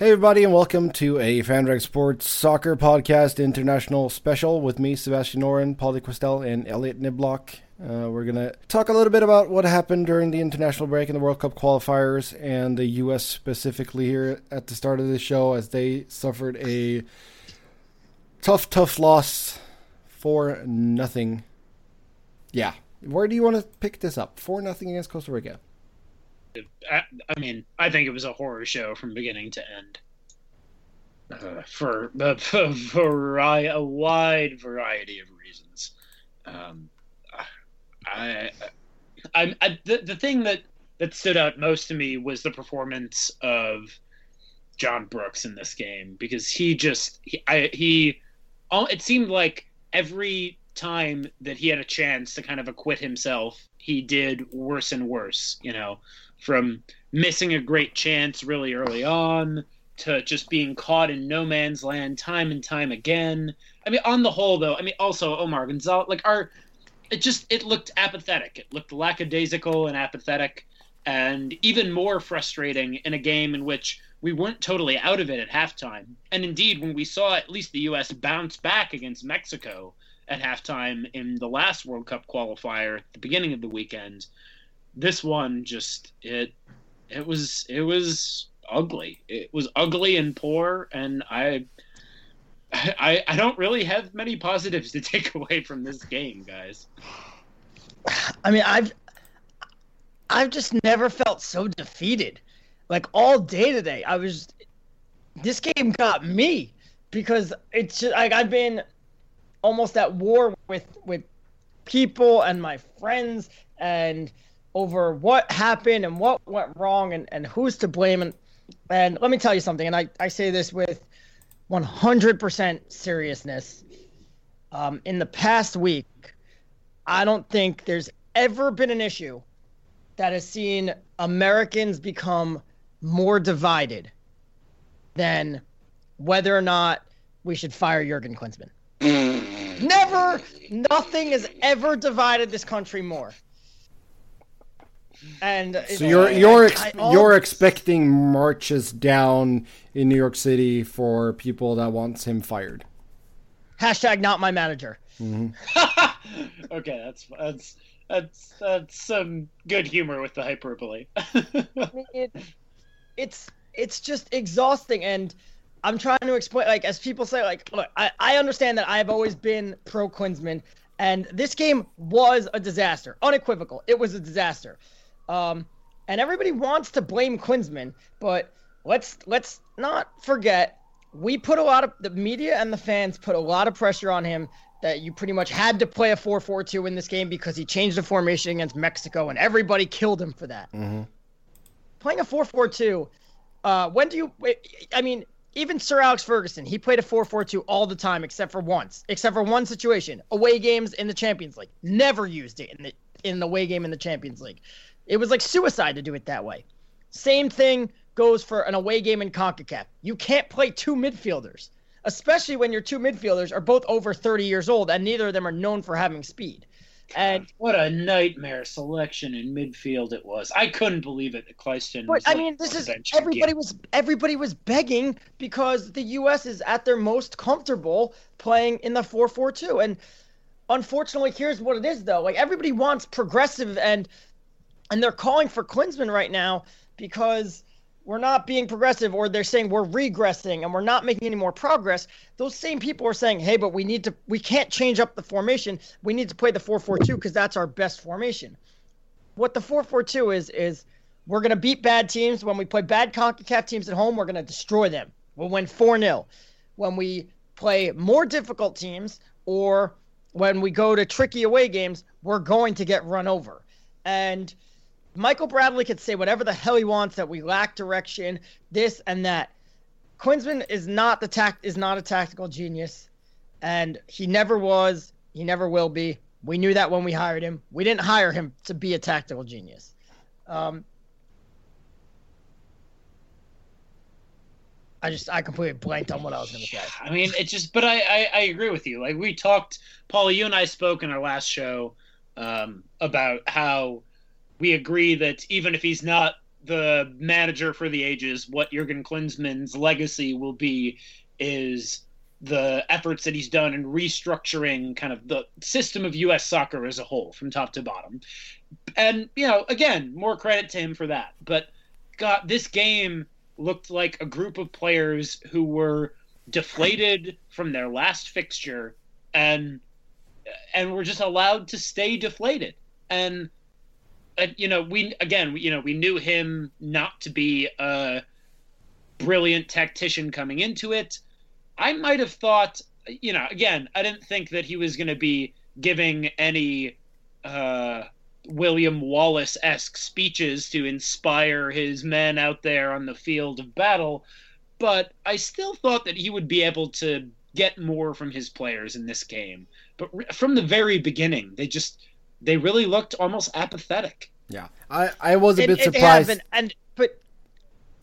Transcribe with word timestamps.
Hey, 0.00 0.12
everybody, 0.12 0.44
and 0.44 0.54
welcome 0.54 0.90
to 0.92 1.18
a 1.18 1.42
FanRag 1.42 1.82
Sports 1.82 2.26
Soccer 2.26 2.74
Podcast 2.74 3.38
International 3.38 4.08
Special 4.08 4.62
with 4.62 4.78
me, 4.78 4.96
Sebastian 4.96 5.42
Noren, 5.42 5.76
Paulie 5.76 6.00
Questel, 6.00 6.42
and 6.42 6.66
Elliot 6.66 7.02
Niblock. 7.02 7.56
Uh, 7.78 8.08
we're 8.08 8.24
going 8.24 8.36
to 8.36 8.54
talk 8.66 8.88
a 8.88 8.94
little 8.94 9.12
bit 9.12 9.22
about 9.22 9.50
what 9.50 9.66
happened 9.66 10.06
during 10.06 10.30
the 10.30 10.40
international 10.40 10.86
break 10.86 11.10
and 11.10 11.16
the 11.16 11.20
World 11.20 11.40
Cup 11.40 11.54
qualifiers 11.54 12.34
and 12.42 12.78
the 12.78 12.86
U.S. 12.86 13.26
specifically 13.26 14.06
here 14.06 14.40
at 14.50 14.68
the 14.68 14.74
start 14.74 15.00
of 15.00 15.08
the 15.08 15.18
show 15.18 15.52
as 15.52 15.68
they 15.68 16.06
suffered 16.08 16.56
a 16.56 17.02
tough, 18.40 18.70
tough 18.70 18.98
loss 18.98 19.58
for 20.08 20.62
nothing. 20.64 21.44
Yeah. 22.52 22.72
Where 23.02 23.28
do 23.28 23.34
you 23.34 23.42
want 23.42 23.56
to 23.56 23.64
pick 23.80 24.00
this 24.00 24.16
up? 24.16 24.40
For 24.40 24.62
nothing 24.62 24.88
against 24.88 25.10
Costa 25.10 25.30
Rica. 25.30 25.60
I, 26.90 27.02
I, 27.28 27.40
mean, 27.40 27.64
I 27.78 27.90
think 27.90 28.06
it 28.06 28.10
was 28.10 28.24
a 28.24 28.32
horror 28.32 28.64
show 28.64 28.94
from 28.94 29.14
beginning 29.14 29.50
to 29.52 29.62
end. 29.76 30.00
Uh, 31.30 31.62
for, 31.62 32.10
uh, 32.20 32.34
for 32.74 33.38
a 33.38 33.82
wide 33.82 34.60
variety 34.60 35.20
of 35.20 35.28
reasons. 35.30 35.92
Um, 36.46 36.88
I, 38.06 38.50
I, 39.34 39.54
I, 39.60 39.78
the, 39.84 39.98
the 39.98 40.16
thing 40.16 40.42
that, 40.44 40.62
that 40.98 41.14
stood 41.14 41.36
out 41.36 41.58
most 41.58 41.88
to 41.88 41.94
me 41.94 42.16
was 42.16 42.42
the 42.42 42.50
performance 42.50 43.30
of 43.42 43.98
John 44.76 45.04
Brooks 45.04 45.44
in 45.44 45.54
this 45.54 45.74
game 45.74 46.16
because 46.18 46.48
he 46.48 46.74
just 46.74 47.20
he, 47.22 47.42
I, 47.46 47.70
he 47.72 48.20
it 48.72 49.02
seemed 49.02 49.28
like 49.28 49.66
every 49.92 50.58
time 50.74 51.26
that 51.42 51.58
he 51.58 51.68
had 51.68 51.78
a 51.78 51.84
chance 51.84 52.34
to 52.34 52.42
kind 52.42 52.58
of 52.58 52.66
acquit 52.66 52.98
himself, 52.98 53.68
he 53.76 54.00
did 54.00 54.50
worse 54.52 54.92
and 54.92 55.06
worse. 55.06 55.58
You 55.62 55.74
know, 55.74 55.98
from 56.40 56.82
missing 57.12 57.54
a 57.54 57.60
great 57.60 57.94
chance 57.94 58.42
really 58.42 58.74
early 58.74 59.04
on 59.04 59.64
to 60.00 60.22
just 60.22 60.48
being 60.48 60.74
caught 60.74 61.10
in 61.10 61.28
no 61.28 61.44
man's 61.44 61.84
land 61.84 62.18
time 62.18 62.50
and 62.50 62.64
time 62.64 62.90
again. 62.90 63.54
I 63.86 63.90
mean, 63.90 64.00
on 64.04 64.22
the 64.22 64.30
whole, 64.30 64.58
though, 64.58 64.74
I 64.74 64.82
mean, 64.82 64.94
also 64.98 65.36
Omar 65.36 65.66
Gonzalez, 65.66 66.08
like 66.08 66.22
our, 66.24 66.50
it 67.10 67.20
just 67.20 67.46
it 67.50 67.64
looked 67.64 67.90
apathetic. 67.96 68.58
It 68.58 68.72
looked 68.72 68.92
lackadaisical 68.92 69.88
and 69.88 69.96
apathetic, 69.96 70.66
and 71.04 71.54
even 71.62 71.92
more 71.92 72.20
frustrating 72.20 72.96
in 72.96 73.14
a 73.14 73.18
game 73.18 73.54
in 73.54 73.64
which 73.64 74.00
we 74.22 74.32
weren't 74.32 74.60
totally 74.60 74.98
out 74.98 75.20
of 75.20 75.30
it 75.30 75.40
at 75.40 75.50
halftime. 75.50 76.06
And 76.32 76.44
indeed, 76.44 76.80
when 76.80 76.94
we 76.94 77.04
saw 77.04 77.34
at 77.34 77.50
least 77.50 77.72
the 77.72 77.80
U.S. 77.80 78.12
bounce 78.12 78.56
back 78.56 78.92
against 78.92 79.24
Mexico 79.24 79.94
at 80.28 80.40
halftime 80.40 81.10
in 81.12 81.36
the 81.36 81.48
last 81.48 81.84
World 81.84 82.06
Cup 82.06 82.26
qualifier 82.26 82.98
at 82.98 83.12
the 83.12 83.18
beginning 83.18 83.52
of 83.52 83.60
the 83.60 83.68
weekend, 83.68 84.26
this 84.94 85.22
one 85.22 85.64
just 85.64 86.12
it 86.22 86.52
it 87.08 87.26
was 87.26 87.66
it 87.68 87.82
was 87.82 88.46
ugly. 88.70 89.20
It 89.28 89.52
was 89.52 89.68
ugly 89.76 90.16
and 90.16 90.34
poor, 90.34 90.88
and 90.92 91.24
I 91.30 91.66
I 92.72 93.22
I 93.26 93.36
don't 93.36 93.58
really 93.58 93.84
have 93.84 94.14
many 94.14 94.36
positives 94.36 94.92
to 94.92 95.00
take 95.00 95.34
away 95.34 95.62
from 95.62 95.84
this 95.84 96.04
game, 96.04 96.44
guys. 96.46 96.86
I 98.44 98.50
mean, 98.50 98.62
I've 98.64 98.92
I've 100.30 100.50
just 100.50 100.72
never 100.84 101.10
felt 101.10 101.42
so 101.42 101.68
defeated. 101.68 102.40
Like 102.88 103.06
all 103.12 103.38
day 103.38 103.72
today, 103.72 104.04
I 104.04 104.16
was. 104.16 104.48
This 105.42 105.60
game 105.60 105.92
got 105.92 106.26
me 106.26 106.74
because 107.12 107.52
it's 107.72 108.00
just, 108.00 108.12
like 108.12 108.32
I've 108.32 108.50
been 108.50 108.82
almost 109.62 109.96
at 109.96 110.12
war 110.12 110.54
with 110.68 110.86
with 111.04 111.22
people 111.84 112.42
and 112.42 112.60
my 112.60 112.76
friends 112.76 113.48
and 113.78 114.32
over 114.74 115.12
what 115.12 115.50
happened 115.50 116.04
and 116.04 116.18
what 116.18 116.40
went 116.46 116.76
wrong 116.76 117.12
and, 117.12 117.28
and 117.32 117.46
who's 117.46 117.76
to 117.78 117.88
blame. 117.88 118.22
And, 118.22 118.34
and 118.88 119.18
let 119.20 119.30
me 119.30 119.38
tell 119.38 119.54
you 119.54 119.60
something, 119.60 119.86
and 119.86 119.96
I, 119.96 120.08
I 120.18 120.28
say 120.28 120.50
this 120.50 120.72
with 120.72 121.04
100% 121.70 122.92
seriousness. 122.92 123.84
Um, 124.72 125.00
in 125.04 125.18
the 125.18 125.26
past 125.26 125.76
week, 125.76 126.06
I 127.06 127.24
don't 127.24 127.48
think 127.48 127.84
there's 127.84 128.08
ever 128.34 128.70
been 128.70 128.90
an 128.90 129.00
issue 129.00 129.42
that 130.16 130.32
has 130.32 130.46
seen 130.46 130.94
Americans 131.18 131.98
become 131.98 132.62
more 133.00 133.40
divided 133.40 134.10
than 135.14 135.60
whether 136.18 136.56
or 136.56 136.62
not 136.62 137.02
we 137.42 137.54
should 137.54 137.72
fire 137.72 138.04
Jurgen 138.04 138.36
Klinsmann. 138.36 138.70
Never, 139.82 140.40
nothing 140.70 141.30
has 141.30 141.48
ever 141.62 141.96
divided 141.96 142.50
this 142.50 142.64
country 142.64 143.00
more. 143.02 143.32
And 145.42 145.84
so 145.88 146.04
you're 146.04 146.30
you're 146.30 146.64
ex- 146.64 146.80
I, 146.82 147.12
you're 147.12 147.34
expecting 147.34 148.10
marches 148.10 148.92
down 148.92 149.66
in 149.94 150.08
New 150.08 150.16
York 150.16 150.36
City 150.36 150.82
for 150.82 151.32
people 151.34 151.74
that 151.76 151.92
wants 151.92 152.24
him 152.24 152.40
fired. 152.40 152.84
Hashtag 153.80 154.20
not 154.20 154.40
my 154.40 154.50
manager. 154.50 154.98
Mm-hmm. 155.20 156.66
okay, 156.72 157.02
that's 157.04 157.26
that's 157.38 157.76
that's 158.08 158.54
that's 158.60 159.02
some 159.02 159.48
good 159.68 159.86
humor 159.86 160.20
with 160.20 160.34
the 160.34 160.42
hyperbole. 160.42 161.06
it, 162.14 162.34
it's 163.16 163.50
it's 163.74 164.00
just 164.00 164.32
exhausting, 164.32 165.04
and 165.04 165.34
I'm 165.84 165.98
trying 165.98 166.18
to 166.22 166.34
explain. 166.34 166.66
Like 166.66 166.84
as 166.84 166.98
people 166.98 167.26
say, 167.26 167.42
like 167.42 167.70
look, 167.72 167.88
I 167.96 168.10
I 168.18 168.36
understand 168.36 168.78
that 168.78 168.88
I've 168.88 169.10
always 169.10 169.34
been 169.34 169.76
pro 169.84 170.08
Klinsmann, 170.08 170.62
and 170.98 171.26
this 171.32 171.54
game 171.54 171.86
was 171.96 172.48
a 172.52 172.60
disaster, 172.60 173.16
unequivocal. 173.22 173.82
It 173.86 173.98
was 173.98 174.14
a 174.14 174.20
disaster. 174.20 174.78
Um, 175.30 175.66
and 176.08 176.20
everybody 176.20 176.50
wants 176.50 176.90
to 176.92 177.02
blame 177.02 177.38
Klinsmann, 177.38 177.94
but 178.18 178.52
let's 178.84 179.16
let's 179.26 179.60
not 179.78 180.08
forget 180.24 180.80
we 181.12 181.38
put 181.38 181.58
a 181.58 181.62
lot 181.62 181.84
of 181.84 181.92
the 182.00 182.10
media 182.10 182.58
and 182.58 182.72
the 182.72 182.76
fans 182.76 183.16
put 183.16 183.36
a 183.36 183.38
lot 183.38 183.68
of 183.68 183.74
pressure 183.74 184.10
on 184.10 184.24
him 184.24 184.48
that 184.82 185.00
you 185.00 185.12
pretty 185.12 185.32
much 185.32 185.50
had 185.50 185.78
to 185.78 185.86
play 185.86 186.10
a 186.10 186.16
4-4-2 186.16 186.88
in 186.88 186.94
this 186.94 187.06
game 187.06 187.28
because 187.28 187.56
he 187.56 187.64
changed 187.64 187.96
the 187.96 188.02
formation 188.02 188.52
against 188.52 188.74
Mexico 188.74 189.28
and 189.28 189.38
everybody 189.38 189.86
killed 189.86 190.20
him 190.20 190.32
for 190.32 190.46
that. 190.46 190.72
Mm-hmm. 190.72 191.02
Playing 191.98 192.20
a 192.20 192.24
4-4-2, 192.24 193.08
uh, 193.62 193.90
when 193.90 194.08
do 194.08 194.16
you? 194.16 194.32
I 194.92 195.02
mean, 195.02 195.24
even 195.54 195.78
Sir 195.78 196.00
Alex 196.00 196.24
Ferguson, 196.24 196.64
he 196.64 196.78
played 196.78 196.98
a 196.98 197.02
4-4-2 197.02 197.62
all 197.68 197.86
the 197.86 197.94
time 197.94 198.24
except 198.24 198.50
for 198.50 198.60
once, 198.60 199.04
except 199.08 199.34
for 199.34 199.42
one 199.42 199.66
situation, 199.66 200.22
away 200.30 200.58
games 200.58 200.92
in 200.94 201.06
the 201.06 201.14
Champions 201.14 201.56
League. 201.56 201.70
Never 201.82 202.26
used 202.26 202.58
it 202.58 202.70
in 202.70 202.84
the 202.84 202.92
in 203.22 203.38
the 203.38 203.46
away 203.46 203.66
game 203.66 203.84
in 203.84 203.90
the 203.90 203.96
Champions 203.96 204.40
League. 204.40 204.60
It 205.10 205.16
was 205.16 205.28
like 205.28 205.40
suicide 205.40 205.96
to 205.96 206.02
do 206.02 206.14
it 206.14 206.26
that 206.26 206.44
way. 206.44 206.64
Same 207.10 207.50
thing 207.50 207.90
goes 208.14 208.44
for 208.44 208.60
an 208.60 208.76
away 208.76 209.00
game 209.00 209.20
in 209.22 209.32
CONCACAF. 209.32 209.86
You 210.02 210.14
can't 210.14 210.48
play 210.48 210.70
two 210.70 210.94
midfielders, 210.94 211.70
especially 212.04 212.54
when 212.54 212.70
your 212.70 212.80
two 212.80 213.00
midfielders 213.00 213.52
are 213.52 213.60
both 213.60 213.84
over 213.88 214.14
30 214.14 214.44
years 214.44 214.68
old 214.68 214.88
and 214.88 215.02
neither 215.02 215.26
of 215.26 215.32
them 215.32 215.48
are 215.48 215.52
known 215.52 215.82
for 215.82 215.96
having 215.96 216.22
speed. 216.22 216.64
And 217.16 217.52
what 217.58 217.74
a 217.74 217.90
nightmare 217.90 218.64
selection 218.64 219.34
in 219.34 219.52
midfield 219.52 220.12
it 220.12 220.24
was. 220.24 220.52
I 220.54 220.68
couldn't 220.68 221.00
believe 221.00 221.34
it. 221.34 221.56
Kljestan. 221.58 222.06
But 222.06 222.22
I 222.24 222.36
mean, 222.36 222.56
this 222.56 222.76
is 222.76 222.88
everybody 223.12 223.52
was 223.52 223.74
everybody 223.92 224.36
was 224.36 224.54
begging 224.54 225.18
because 225.38 225.90
the 225.90 226.02
U.S. 226.02 226.46
is 226.46 226.60
at 226.60 226.84
their 226.84 226.96
most 226.96 227.36
comfortable 227.36 228.14
playing 228.38 228.78
in 228.84 228.94
the 228.94 229.02
four-four-two, 229.02 229.80
and 229.80 229.96
unfortunately, 230.68 231.32
here's 231.32 231.60
what 231.60 231.76
it 231.76 231.84
is 231.84 232.04
though. 232.04 232.22
Like 232.22 232.36
everybody 232.36 232.70
wants 232.70 233.06
progressive 233.06 233.76
and 233.76 234.08
and 234.90 235.02
they're 235.02 235.12
calling 235.12 235.48
for 235.48 235.64
Klinsmann 235.64 236.12
right 236.12 236.30
now 236.30 236.64
because 236.96 237.64
we're 238.04 238.18
not 238.18 238.46
being 238.46 238.66
progressive 238.66 239.14
or 239.14 239.28
they're 239.28 239.44
saying 239.44 239.68
we're 239.68 239.84
regressing 239.84 240.62
and 240.62 240.72
we're 240.72 240.80
not 240.80 241.04
making 241.04 241.26
any 241.26 241.36
more 241.36 241.52
progress. 241.52 242.08
Those 242.38 242.54
same 242.54 242.78
people 242.78 243.06
are 243.06 243.14
saying 243.14 243.40
hey 243.40 243.56
but 243.56 243.72
we 243.72 243.84
need 243.84 244.04
to 244.04 244.14
we 244.26 244.38
can't 244.38 244.70
change 244.70 245.00
up 245.00 245.14
the 245.14 245.22
formation. 245.22 245.78
We 246.02 246.14
need 246.14 246.28
to 246.28 246.34
play 246.34 246.50
the 246.50 246.60
4-4-2 246.60 247.14
because 247.14 247.32
that's 247.32 247.56
our 247.56 247.66
best 247.66 248.00
formation. 248.00 248.56
What 249.36 249.54
the 249.54 249.60
4-4-2 249.60 250.36
is 250.36 250.50
is 250.50 250.84
we're 251.26 251.40
going 251.40 251.50
to 251.50 251.56
beat 251.56 251.82
bad 251.82 252.08
teams. 252.08 252.44
When 252.44 252.56
we 252.56 252.64
play 252.64 252.82
bad 252.82 253.12
concacaf 253.12 253.66
teams 253.66 253.88
at 253.88 253.94
home 253.94 254.16
we're 254.16 254.24
going 254.24 254.34
to 254.34 254.42
destroy 254.42 254.88
them. 254.88 255.12
We'll 255.36 255.48
win 255.48 255.66
4-0 255.66 256.26
when 256.76 256.96
we 256.96 257.28
play 257.54 257.92
more 257.92 258.26
difficult 258.26 258.76
teams 258.76 259.20
or 259.44 259.94
when 260.32 260.60
we 260.60 260.70
go 260.70 260.96
to 260.96 261.04
tricky 261.04 261.42
away 261.42 261.68
games 261.68 262.04
we're 262.22 262.38
going 262.38 262.74
to 262.74 262.84
get 262.84 263.04
run 263.04 263.28
over. 263.28 263.62
And 264.04 264.52
Michael 265.14 265.46
Bradley 265.46 265.84
could 265.84 266.00
say 266.00 266.14
whatever 266.14 266.44
the 266.44 266.52
hell 266.52 266.76
he 266.76 266.84
wants 266.84 267.16
that 267.16 267.28
we 267.28 267.42
lack 267.42 267.76
direction, 267.76 268.38
this 268.70 269.00
and 269.06 269.24
that. 269.24 269.50
Klinsmann 270.18 270.64
is 270.68 270.86
not 270.86 271.20
the 271.20 271.28
tact 271.28 271.64
is 271.64 271.76
not 271.76 271.96
a 271.96 272.02
tactical 272.02 272.46
genius, 272.46 273.08
and 273.62 273.98
he 274.06 274.26
never 274.26 274.58
was. 274.58 275.12
He 275.32 275.44
never 275.44 275.68
will 275.68 275.88
be. 275.88 276.18
We 276.44 276.58
knew 276.58 276.74
that 276.74 276.90
when 276.90 277.04
we 277.04 277.12
hired 277.12 277.42
him. 277.42 277.62
We 277.70 277.84
didn't 277.84 278.02
hire 278.02 278.32
him 278.32 278.52
to 278.64 278.74
be 278.74 278.94
a 278.94 278.98
tactical 278.98 279.44
genius. 279.44 279.94
Um, 280.46 280.84
I 285.02 285.10
just 285.10 285.30
I 285.30 285.42
completely 285.42 285.78
blanked 285.78 286.12
on 286.12 286.22
what 286.22 286.32
I 286.32 286.40
was 286.40 286.50
going 286.50 286.64
to 286.64 286.70
say. 286.70 286.82
I 287.00 287.10
mean, 287.10 287.30
it 287.38 287.44
just, 287.44 287.72
but 287.72 287.84
I, 287.84 288.00
I, 288.00 288.28
I 288.34 288.40
agree 288.42 288.70
with 288.70 288.86
you. 288.86 289.00
Like 289.00 289.16
we 289.16 289.34
talked, 289.34 289.78
Paul, 290.08 290.30
you 290.30 290.44
and 290.44 290.54
I 290.54 290.66
spoke 290.66 291.02
in 291.02 291.10
our 291.10 291.20
last 291.20 291.48
show 291.48 291.94
um, 292.36 292.84
about 293.00 293.40
how 293.46 294.02
we 294.60 294.74
agree 294.74 295.14
that 295.16 295.44
even 295.48 295.74
if 295.74 295.82
he's 295.82 296.02
not 296.02 296.34
the 296.64 297.12
manager 297.18 297.72
for 297.72 297.88
the 297.88 298.02
ages, 298.02 298.48
what 298.48 298.70
Jurgen 298.70 299.02
Klinsmann's 299.02 299.74
legacy 299.74 300.34
will 300.34 300.52
be 300.52 300.98
is 301.38 302.02
the 302.42 302.84
efforts 302.88 303.24
that 303.24 303.34
he's 303.34 303.48
done 303.48 303.74
in 303.74 303.84
restructuring 303.84 304.96
kind 304.96 305.12
of 305.12 305.26
the 305.26 305.46
system 305.60 306.04
of 306.04 306.14
U.S. 306.14 306.46
soccer 306.46 306.86
as 306.86 306.98
a 306.98 307.04
whole 307.04 307.32
from 307.32 307.50
top 307.50 307.72
to 307.72 307.82
bottom. 307.82 308.20
And, 308.96 309.28
you 309.36 309.46
know, 309.46 309.64
again, 309.68 310.14
more 310.14 310.36
credit 310.36 310.70
to 310.70 310.78
him 310.78 310.94
for 310.94 311.06
that. 311.06 311.34
But, 311.44 311.68
God, 312.16 312.42
this 312.46 312.66
game 312.66 313.26
looked 313.56 313.90
like 313.90 314.20
a 314.20 314.26
group 314.26 314.58
of 314.58 314.72
players 314.72 315.40
who 315.50 315.64
were 315.64 316.14
deflated 316.48 317.36
from 317.48 317.72
their 317.72 317.88
last 317.88 318.30
fixture 318.30 318.96
and 319.34 319.80
and 320.74 320.92
were 320.92 321.04
just 321.04 321.20
allowed 321.20 321.68
to 321.68 321.78
stay 321.78 322.16
deflated. 322.16 322.74
And, 323.08 323.50
uh, 324.38 324.46
you 324.56 324.68
know, 324.68 324.82
we, 324.82 325.14
again, 325.20 325.56
you 325.56 325.70
know, 325.70 325.80
we 325.80 325.94
knew 325.94 326.16
him 326.16 326.70
not 326.80 327.20
to 327.22 327.30
be 327.30 327.68
a 327.78 328.22
brilliant 329.18 329.68
tactician 329.68 330.30
coming 330.30 330.60
into 330.60 330.92
it 330.92 331.20
I 331.80 331.94
might 331.94 332.20
have 332.20 332.32
thought, 332.32 332.82
you 333.06 333.32
know, 333.32 333.46
again, 333.50 333.88
I 333.94 334.02
didn't 334.02 334.22
think 334.22 334.50
that 334.50 334.66
he 334.66 334.76
was 334.76 334.96
going 334.96 335.06
to 335.06 335.16
be 335.16 335.54
giving 335.80 336.26
any 336.38 336.98
uh, 337.42 338.04
William 338.46 339.00
Wallace 339.00 339.56
esque 339.62 339.96
speeches 339.96 340.68
to 340.70 340.84
inspire 340.84 341.70
his 341.70 342.04
men 342.04 342.36
out 342.36 342.62
there 342.62 342.92
on 342.92 343.06
the 343.06 343.14
field 343.14 343.60
of 343.60 343.74
battle, 343.74 344.24
but 344.78 345.14
I 345.24 345.36
still 345.36 345.74
thought 345.74 346.04
that 346.04 346.18
he 346.18 346.28
would 346.28 346.46
be 346.46 346.62
able 346.62 346.90
to 346.90 347.30
get 347.56 347.78
more 347.78 348.12
from 348.12 348.30
his 348.30 348.50
players 348.50 348.94
in 348.94 349.06
this 349.06 349.24
game. 349.24 349.66
But 349.96 350.34
from 350.34 350.54
the 350.54 350.62
very 350.62 350.98
beginning, 350.98 351.54
they 351.54 351.66
just 351.66 351.98
they 352.40 352.56
really 352.56 352.86
looked 352.86 353.14
almost 353.14 353.50
apathetic. 353.54 354.30
Yeah, 354.48 354.68
I 354.90 355.10
I 355.20 355.36
was 355.36 355.58
a 355.58 355.62
and, 355.62 355.76
bit 355.76 355.84
surprised. 355.84 356.30
And, 356.30 356.42
and 356.52 356.74
but 356.96 357.20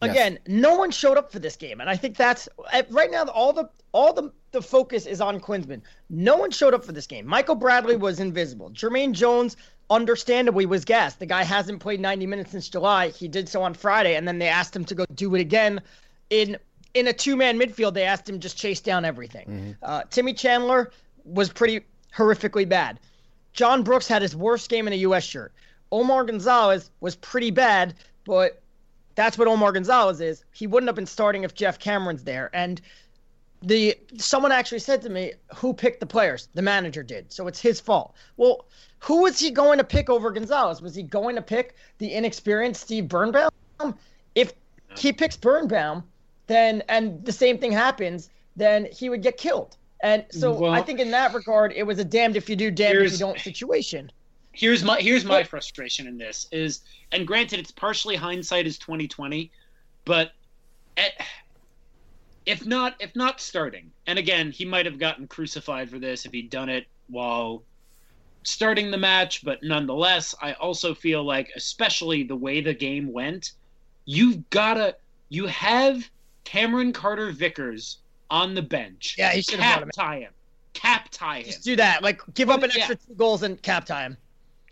Again, 0.02 0.34
yes. 0.34 0.42
no 0.48 0.76
one 0.76 0.92
showed 0.92 1.18
up 1.18 1.32
for 1.32 1.40
this 1.40 1.56
game, 1.56 1.82
and 1.82 1.90
I 1.90 1.96
think 1.96 2.18
that's 2.18 2.48
right 2.90 3.10
now. 3.10 3.24
All 3.26 3.52
the 3.52 3.70
all 3.94 4.14
the 4.14 4.32
the 4.52 4.62
focus 4.62 5.08
is 5.08 5.22
on 5.22 5.40
Klinsmann. 5.40 5.82
No 6.10 6.38
one 6.38 6.52
showed 6.52 6.74
up 6.74 6.86
for 6.86 6.92
this 6.92 7.08
game. 7.08 7.26
Michael 7.26 7.56
Bradley 7.56 7.96
was 7.98 8.20
invisible. 8.20 8.70
Jermaine 8.72 9.12
Jones, 9.12 9.58
understandably, 9.90 10.68
was 10.68 10.86
gassed. 10.86 11.20
The 11.20 11.26
guy 11.26 11.44
hasn't 11.44 11.80
played 11.80 12.00
90 12.00 12.28
minutes 12.28 12.52
since 12.52 12.70
July. 12.70 13.10
He 13.10 13.28
did 13.28 13.50
so 13.50 13.64
on 13.64 13.74
Friday, 13.74 14.16
and 14.16 14.28
then 14.28 14.38
they 14.38 14.48
asked 14.48 14.76
him 14.76 14.86
to 14.86 14.96
go 14.96 15.06
do 15.16 15.34
it 15.34 15.42
again 15.42 15.82
in 16.30 16.58
in 16.94 17.08
a 17.08 17.14
two 17.14 17.36
man 17.36 17.60
midfield. 17.60 17.96
They 17.96 18.04
asked 18.04 18.30
him 18.30 18.40
just 18.40 18.56
chase 18.56 18.80
down 18.80 19.04
everything. 19.04 19.48
Mm-hmm. 19.48 19.72
Uh, 19.82 20.04
Timmy 20.12 20.34
Chandler 20.34 20.92
was 21.26 21.50
pretty 21.50 21.82
horrifically 22.16 22.70
bad. 22.70 23.00
John 23.58 23.82
Brooks 23.82 24.08
had 24.08 24.22
his 24.22 24.36
worst 24.36 24.70
game 24.70 24.86
in 24.86 24.94
a 24.94 24.98
U.S. 24.98 25.24
shirt. 25.24 25.52
Omar 25.92 26.26
Gonzalez 26.26 26.92
was 27.00 27.16
pretty 27.16 27.50
bad, 27.50 27.96
but 28.24 28.62
that's 29.16 29.36
what 29.36 29.48
Omar 29.48 29.72
Gonzalez 29.72 30.22
is. 30.22 30.46
He 30.54 30.68
wouldn't 30.68 30.88
have 30.88 30.96
been 30.96 31.08
starting 31.08 31.44
if 31.44 31.56
Geoff 31.56 31.80
Cameron's 31.80 32.24
there. 32.24 32.52
And 32.54 32.80
the 33.64 33.98
someone 34.18 34.52
actually 34.52 34.78
said 34.78 35.02
to 35.02 35.10
me, 35.10 35.34
"Who 35.56 35.74
picked 35.74 36.02
the 36.02 36.06
players?" 36.06 36.50
The 36.54 36.62
manager 36.62 37.02
did. 37.02 37.34
So 37.34 37.48
it's 37.48 37.60
his 37.60 37.80
fault. 37.80 38.14
Well, 38.38 38.66
who 39.00 39.24
was 39.24 39.40
he 39.40 39.50
going 39.50 39.80
to 39.80 39.84
pick 39.84 40.08
over 40.08 40.30
Gonzalez? 40.30 40.80
Was 40.80 40.94
he 40.94 41.02
going 41.02 41.36
to 41.36 41.42
pick 41.42 41.74
the 41.98 42.14
inexperienced 42.14 42.84
Steve 42.84 43.08
Birnbaum? 43.08 43.50
If 44.36 44.54
he 44.96 45.12
picks 45.12 45.36
Birnbaum, 45.36 46.04
then 46.46 46.84
and 46.90 47.26
the 47.26 47.32
same 47.32 47.58
thing 47.58 47.72
happens, 47.72 48.30
then 48.56 48.88
he 48.92 49.10
would 49.10 49.24
get 49.24 49.38
killed. 49.38 49.78
And 50.02 50.26
so 50.30 50.54
well, 50.54 50.72
I 50.72 50.82
think 50.82 51.00
in 51.00 51.12
that 51.12 51.34
regard, 51.34 51.74
it 51.74 51.84
was 51.84 52.00
a 52.00 52.06
damned 52.06 52.36
if 52.36 52.50
you 52.50 52.56
do, 52.56 52.70
damned 52.70 53.00
if 53.00 53.14
you 53.14 53.18
don't 53.18 53.40
situation. 53.40 54.12
Here's 54.52 54.84
my 54.84 55.00
here's 55.00 55.24
my 55.24 55.44
frustration 55.44 56.08
in 56.08 56.18
this 56.18 56.48
is 56.52 56.82
and 57.12 57.28
granted 57.28 57.60
it's 57.60 57.72
partially 57.72 58.16
hindsight 58.16 58.66
is 58.66 58.80
2020 58.80 59.52
but 60.04 60.32
at, 60.98 61.12
if 62.48 62.66
not 62.66 62.96
if 63.00 63.16
not 63.16 63.40
starting 63.40 63.92
and 64.08 64.18
again 64.18 64.50
he 64.52 64.66
might 64.66 64.88
have 64.88 64.98
gotten 64.98 65.28
crucified 65.28 65.92
for 65.92 66.00
this 66.00 66.26
if 66.26 66.32
he'd 66.32 66.50
done 66.50 66.70
it 66.70 66.88
while 67.08 67.62
starting 68.42 68.90
the 68.90 68.98
match 68.98 69.46
but 69.46 69.62
nonetheless 69.62 70.34
i 70.42 70.54
also 70.54 70.96
feel 70.96 71.24
like 71.24 71.52
especially 71.56 72.24
the 72.24 72.36
way 72.36 72.60
the 72.60 72.74
game 72.74 73.14
went 73.14 73.52
you've 74.06 74.50
gotta 74.50 74.96
you 75.30 75.46
have 75.46 76.10
cameron 76.46 76.92
carter 76.92 77.32
vickers 77.32 78.00
on 78.30 78.54
the 78.54 78.62
bench 78.62 79.16
yeah 79.18 79.32
he 79.32 79.42
should 79.42 79.60
cap 79.60 79.88
tie 79.94 80.20
him 80.20 80.32
cap 80.74 81.08
tie 81.12 81.40
him 81.40 81.46
just 81.46 81.64
do 81.64 81.76
that 81.76 82.04
like 82.04 82.22
give 82.34 82.50
up 82.50 82.64
an 82.64 82.72
extra 82.72 82.96
yeah. 82.96 83.08
two 83.08 83.16
goals 83.16 83.44
and 83.44 83.62
cap 83.62 83.86
tie 83.86 84.04
him 84.04 84.18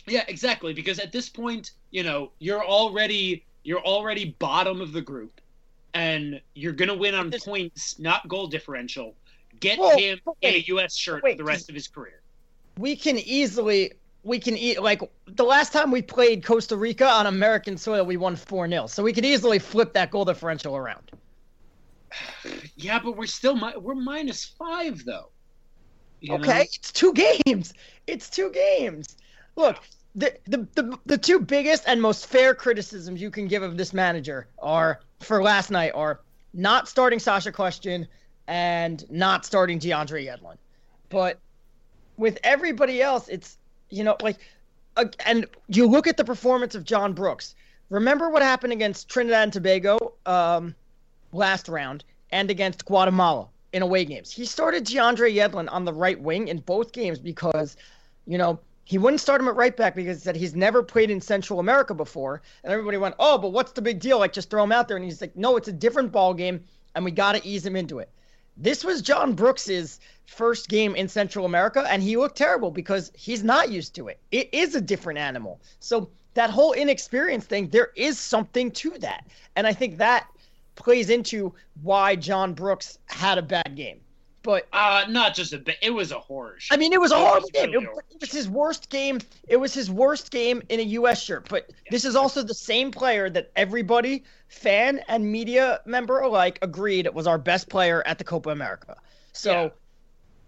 yeah, 0.06 0.24
exactly. 0.28 0.72
Because 0.72 0.98
at 0.98 1.12
this 1.12 1.28
point, 1.28 1.72
you 1.90 2.02
know, 2.02 2.30
you're 2.38 2.64
already 2.64 3.44
you're 3.64 3.84
already 3.84 4.36
bottom 4.38 4.80
of 4.80 4.92
the 4.92 5.00
group, 5.00 5.40
and 5.94 6.40
you're 6.54 6.72
gonna 6.72 6.94
win 6.94 7.14
on 7.14 7.32
points, 7.44 7.98
not 7.98 8.26
goal 8.28 8.46
differential. 8.46 9.14
Get 9.60 9.78
well, 9.78 9.96
him 9.98 10.20
wait, 10.42 10.54
a 10.54 10.66
U.S. 10.68 10.94
shirt 10.94 11.22
wait, 11.22 11.32
for 11.32 11.38
the 11.38 11.44
rest 11.44 11.68
of 11.68 11.74
his 11.74 11.88
career. 11.88 12.20
We 12.78 12.94
can 12.94 13.18
easily 13.18 13.92
we 14.22 14.38
can 14.38 14.56
eat 14.56 14.80
like 14.80 15.00
the 15.26 15.44
last 15.44 15.72
time 15.72 15.90
we 15.90 16.02
played 16.02 16.44
Costa 16.44 16.76
Rica 16.76 17.08
on 17.08 17.26
American 17.26 17.76
soil, 17.76 18.04
we 18.04 18.16
won 18.16 18.36
four 18.36 18.68
0 18.68 18.86
So 18.86 19.02
we 19.02 19.12
could 19.12 19.24
easily 19.24 19.58
flip 19.58 19.92
that 19.94 20.10
goal 20.10 20.24
differential 20.24 20.76
around. 20.76 21.10
Yeah, 22.76 22.98
but 22.98 23.16
we're 23.16 23.26
still 23.26 23.58
we're 23.80 23.94
minus 23.94 24.44
five 24.44 25.04
though. 25.04 25.30
okay, 26.28 26.58
know? 26.58 26.60
it's 26.60 26.92
two 26.92 27.12
games. 27.12 27.74
It's 28.06 28.30
two 28.30 28.50
games. 28.50 29.16
Look, 29.56 29.78
the, 30.14 30.34
the, 30.46 30.66
the, 30.74 30.98
the 31.06 31.18
two 31.18 31.40
biggest 31.40 31.84
and 31.86 32.00
most 32.00 32.26
fair 32.26 32.54
criticisms 32.54 33.20
you 33.20 33.30
can 33.30 33.48
give 33.48 33.62
of 33.62 33.76
this 33.76 33.92
manager 33.92 34.48
are 34.58 35.00
for 35.20 35.42
last 35.42 35.70
night 35.70 35.92
are 35.94 36.20
not 36.54 36.88
starting 36.88 37.18
Sacha 37.18 37.52
Kljestan 37.52 38.06
and 38.48 39.04
not 39.10 39.44
starting 39.44 39.78
DeAndre 39.78 40.26
Yedlin. 40.26 40.56
But 41.10 41.38
with 42.16 42.38
everybody 42.42 43.02
else, 43.02 43.28
it's 43.28 43.58
you 43.90 44.04
know 44.04 44.16
like, 44.22 44.38
uh, 44.96 45.04
and 45.24 45.46
you 45.68 45.86
look 45.86 46.06
at 46.06 46.16
the 46.16 46.24
performance 46.24 46.74
of 46.74 46.84
John 46.84 47.12
Brooks. 47.12 47.54
Remember 47.90 48.30
what 48.30 48.42
happened 48.42 48.72
against 48.72 49.08
Trinidad 49.08 49.44
and 49.44 49.52
Tobago 49.52 50.14
um, 50.24 50.74
last 51.32 51.68
round 51.68 52.04
and 52.30 52.50
against 52.50 52.84
Guatemala 52.84 53.48
in 53.72 53.82
away 53.82 54.04
games. 54.04 54.30
He 54.30 54.44
started 54.44 54.84
DeAndre 54.84 55.34
Yedlin 55.34 55.70
on 55.70 55.84
the 55.84 55.92
right 55.92 56.20
wing 56.20 56.48
in 56.48 56.58
both 56.58 56.92
games 56.92 57.18
because, 57.18 57.76
you 58.26 58.38
know, 58.38 58.58
he 58.84 58.98
wouldn't 58.98 59.20
start 59.20 59.40
him 59.40 59.48
at 59.48 59.56
right 59.56 59.76
back 59.76 59.96
because 59.96 60.18
he 60.18 60.22
said 60.22 60.36
he's 60.36 60.54
never 60.54 60.82
played 60.82 61.10
in 61.10 61.20
Central 61.20 61.58
America 61.58 61.92
before. 61.92 62.40
And 62.62 62.72
everybody 62.72 62.96
went, 62.96 63.16
"Oh, 63.18 63.36
but 63.36 63.52
what's 63.52 63.72
the 63.72 63.82
big 63.82 63.98
deal? 63.98 64.18
Like 64.20 64.32
just 64.32 64.48
throw 64.48 64.62
him 64.62 64.70
out 64.70 64.86
there." 64.86 64.96
And 64.96 65.04
he's 65.04 65.20
like, 65.20 65.36
"No, 65.36 65.56
it's 65.56 65.68
a 65.68 65.72
different 65.72 66.12
ball 66.12 66.32
game, 66.32 66.64
and 66.94 67.04
we 67.04 67.10
got 67.10 67.32
to 67.34 67.44
ease 67.44 67.66
him 67.66 67.74
into 67.74 67.98
it." 67.98 68.10
This 68.56 68.84
was 68.84 69.02
John 69.02 69.34
Brooks's 69.34 69.98
first 70.24 70.68
game 70.68 70.94
in 70.94 71.08
Central 71.08 71.44
America, 71.44 71.84
and 71.90 72.02
he 72.02 72.16
looked 72.16 72.38
terrible 72.38 72.70
because 72.70 73.10
he's 73.14 73.42
not 73.42 73.70
used 73.70 73.94
to 73.96 74.08
it. 74.08 74.20
It 74.30 74.48
is 74.52 74.74
a 74.76 74.80
different 74.80 75.18
animal. 75.18 75.60
So 75.80 76.08
that 76.34 76.50
whole 76.50 76.72
inexperience 76.72 77.44
thing, 77.44 77.68
there 77.68 77.90
is 77.96 78.18
something 78.18 78.70
to 78.70 78.90
that, 79.00 79.26
and 79.56 79.66
I 79.66 79.72
think 79.72 79.98
that 79.98 80.28
plays 80.76 81.10
into 81.10 81.52
why 81.82 82.14
John 82.16 82.54
Brooks 82.54 82.98
had 83.06 83.38
a 83.38 83.42
bad 83.42 83.74
game. 83.74 84.00
But 84.46 84.68
uh, 84.72 85.06
not 85.08 85.34
just 85.34 85.52
a 85.52 85.58
bit. 85.58 85.76
It 85.82 85.90
was 85.90 86.12
a 86.12 86.20
horror 86.20 86.54
show. 86.58 86.72
I 86.72 86.78
mean, 86.78 86.92
it 86.92 87.00
was 87.00 87.10
a 87.10 87.18
horrible 87.18 87.48
game. 87.48 87.74
It, 87.74 87.82
it, 87.82 88.20
was 88.20 88.30
his 88.30 88.48
worst 88.48 88.88
game. 88.90 89.18
It 89.48 89.56
was 89.56 89.74
his 89.74 89.90
worst 89.90 90.30
game 90.30 90.62
in 90.68 90.78
a 90.78 90.84
U.S. 90.84 91.20
shirt. 91.20 91.48
But 91.48 91.66
yeah. 91.68 91.74
this 91.90 92.04
is 92.04 92.14
also 92.14 92.44
the 92.44 92.54
same 92.54 92.92
player 92.92 93.28
that 93.28 93.50
everybody, 93.56 94.22
fan 94.46 95.00
and 95.08 95.32
media 95.32 95.80
member 95.84 96.20
alike, 96.20 96.60
agreed 96.62 97.08
was 97.12 97.26
our 97.26 97.38
best 97.38 97.68
player 97.68 98.04
at 98.06 98.18
the 98.18 98.24
Copa 98.24 98.50
America. 98.50 98.96
So. 99.32 99.50
Yeah. 99.50 99.68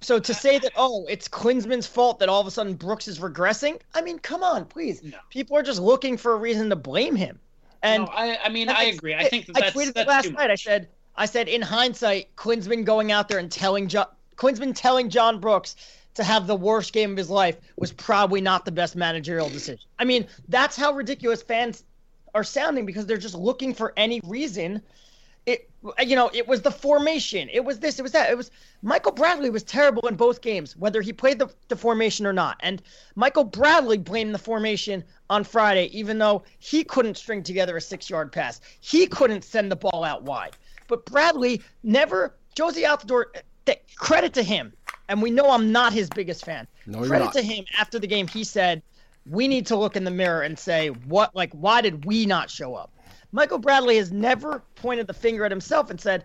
So 0.00 0.20
to 0.20 0.32
say 0.32 0.61
that 0.61 0.70
oh 0.76 1.06
it's 1.08 1.26
Klinsmann's 1.26 1.88
fault 1.88 2.20
that 2.20 2.28
all 2.28 2.40
of 2.40 2.47
a 2.47 2.52
sudden 2.52 2.75
Brooks 2.75 3.08
is 3.08 3.18
regressing, 3.18 3.80
I 3.94 4.00
mean 4.00 4.20
come 4.20 4.44
on 4.44 4.64
please. 4.64 5.02
No. 5.02 5.18
People 5.28 5.56
are 5.56 5.62
just 5.64 5.80
looking 5.80 6.16
for 6.16 6.35
a 6.35 6.37
reason 6.37 6.70
to 6.70 6.76
blame 6.76 7.16
him. 7.16 7.40
And 7.82 8.04
no, 8.04 8.11
I, 8.12 8.38
I 8.44 8.49
mean 8.49 8.68
I, 8.68 8.75
I 8.75 8.82
agree. 8.85 9.14
I 9.14 9.28
think 9.28 9.47
that 9.47 9.62
I 9.62 9.70
tweeted 9.70 9.94
that's 9.94 10.08
last 10.08 10.32
night. 10.32 10.50
I 10.50 10.56
said 10.56 10.88
I 11.16 11.26
said 11.26 11.49
in 11.49 11.62
hindsight, 11.62 12.35
Klinsmann 12.37 12.85
going 12.85 13.11
out 13.11 13.28
there 13.28 13.38
and 13.38 13.50
telling 13.50 13.88
John, 13.88 14.06
Klinsmann 14.37 14.73
telling 14.75 15.11
John 15.11 15.40
Brooks 15.40 15.75
to 16.14 16.25
have 16.25 16.47
the 16.47 16.56
worst 16.56 16.92
game 16.92 17.12
of 17.12 17.16
his 17.16 17.30
life 17.30 17.56
was 17.76 17.92
probably 17.92 18.40
not 18.40 18.64
the 18.64 18.73
best 18.73 18.97
managerial 18.97 19.49
decision. 19.49 19.85
I 19.99 20.04
mean, 20.04 20.26
that's 20.49 20.76
how 20.76 20.92
ridiculous 20.92 21.42
fans 21.42 21.85
are 22.35 22.44
sounding 22.44 22.87
because 22.87 23.06
they're 23.06 23.16
just 23.16 23.35
looking 23.35 23.75
for 23.75 23.92
any 23.97 24.20
reason. 24.25 24.82
It 25.48 25.68
you 26.04 26.16
know, 26.16 26.30
it 26.34 26.46
was 26.48 26.62
the 26.62 26.70
formation. 26.70 27.48
It 27.52 27.64
was 27.64 27.78
this, 27.78 27.98
it 27.98 28.02
was 28.02 28.12
that. 28.12 28.30
It 28.30 28.36
was 28.36 28.50
Michael 28.82 29.12
Bradley 29.12 29.48
was 29.48 29.62
terrible 29.62 30.06
in 30.08 30.16
both 30.16 30.40
games, 30.40 30.76
whether 30.76 31.00
he 31.00 31.12
played 31.12 31.38
the, 31.38 31.48
the 31.68 31.76
formation 31.76 32.26
or 32.26 32.32
not. 32.32 32.56
And 32.60 32.82
Michael 33.14 33.44
Bradley 33.44 33.98
blamed 33.98 34.34
the 34.34 34.38
formation 34.38 35.04
on 35.30 35.44
Friday, 35.44 35.86
even 35.96 36.18
though 36.18 36.42
he 36.58 36.82
couldn't 36.84 37.16
string 37.16 37.42
together 37.42 37.76
a 37.76 37.80
six 37.80 38.10
yard 38.10 38.32
pass. 38.32 38.60
He 38.80 39.06
couldn't 39.06 39.44
send 39.44 39.70
the 39.70 39.76
ball 39.76 40.04
out 40.04 40.24
wide. 40.24 40.56
But 40.88 41.06
Bradley 41.06 41.62
never, 41.82 42.34
Jozy 42.56 42.84
Altidore, 42.84 43.26
eh, 43.66 43.74
credit 43.96 44.34
to 44.34 44.42
him. 44.42 44.72
And 45.08 45.22
we 45.22 45.30
know 45.30 45.50
I'm 45.50 45.72
not 45.72 45.92
his 45.92 46.10
biggest 46.10 46.44
fan. 46.44 46.66
No, 46.86 47.02
credit 47.04 47.26
not. 47.26 47.34
to 47.34 47.42
him 47.42 47.64
after 47.78 47.98
the 47.98 48.06
game, 48.06 48.26
he 48.26 48.44
said, 48.44 48.82
we 49.24 49.48
need 49.48 49.66
to 49.66 49.76
look 49.76 49.96
in 49.96 50.04
the 50.04 50.10
mirror 50.10 50.42
and 50.42 50.58
say, 50.58 50.88
what, 50.88 51.34
like, 51.34 51.52
why 51.52 51.80
did 51.80 52.04
we 52.04 52.26
not 52.26 52.50
show 52.50 52.74
up? 52.74 52.90
Michael 53.32 53.58
Bradley 53.58 53.97
has 53.97 54.11
never 54.11 54.62
pointed 54.76 55.06
the 55.06 55.14
finger 55.14 55.44
at 55.44 55.52
himself 55.52 55.90
and 55.90 56.00
said, 56.00 56.25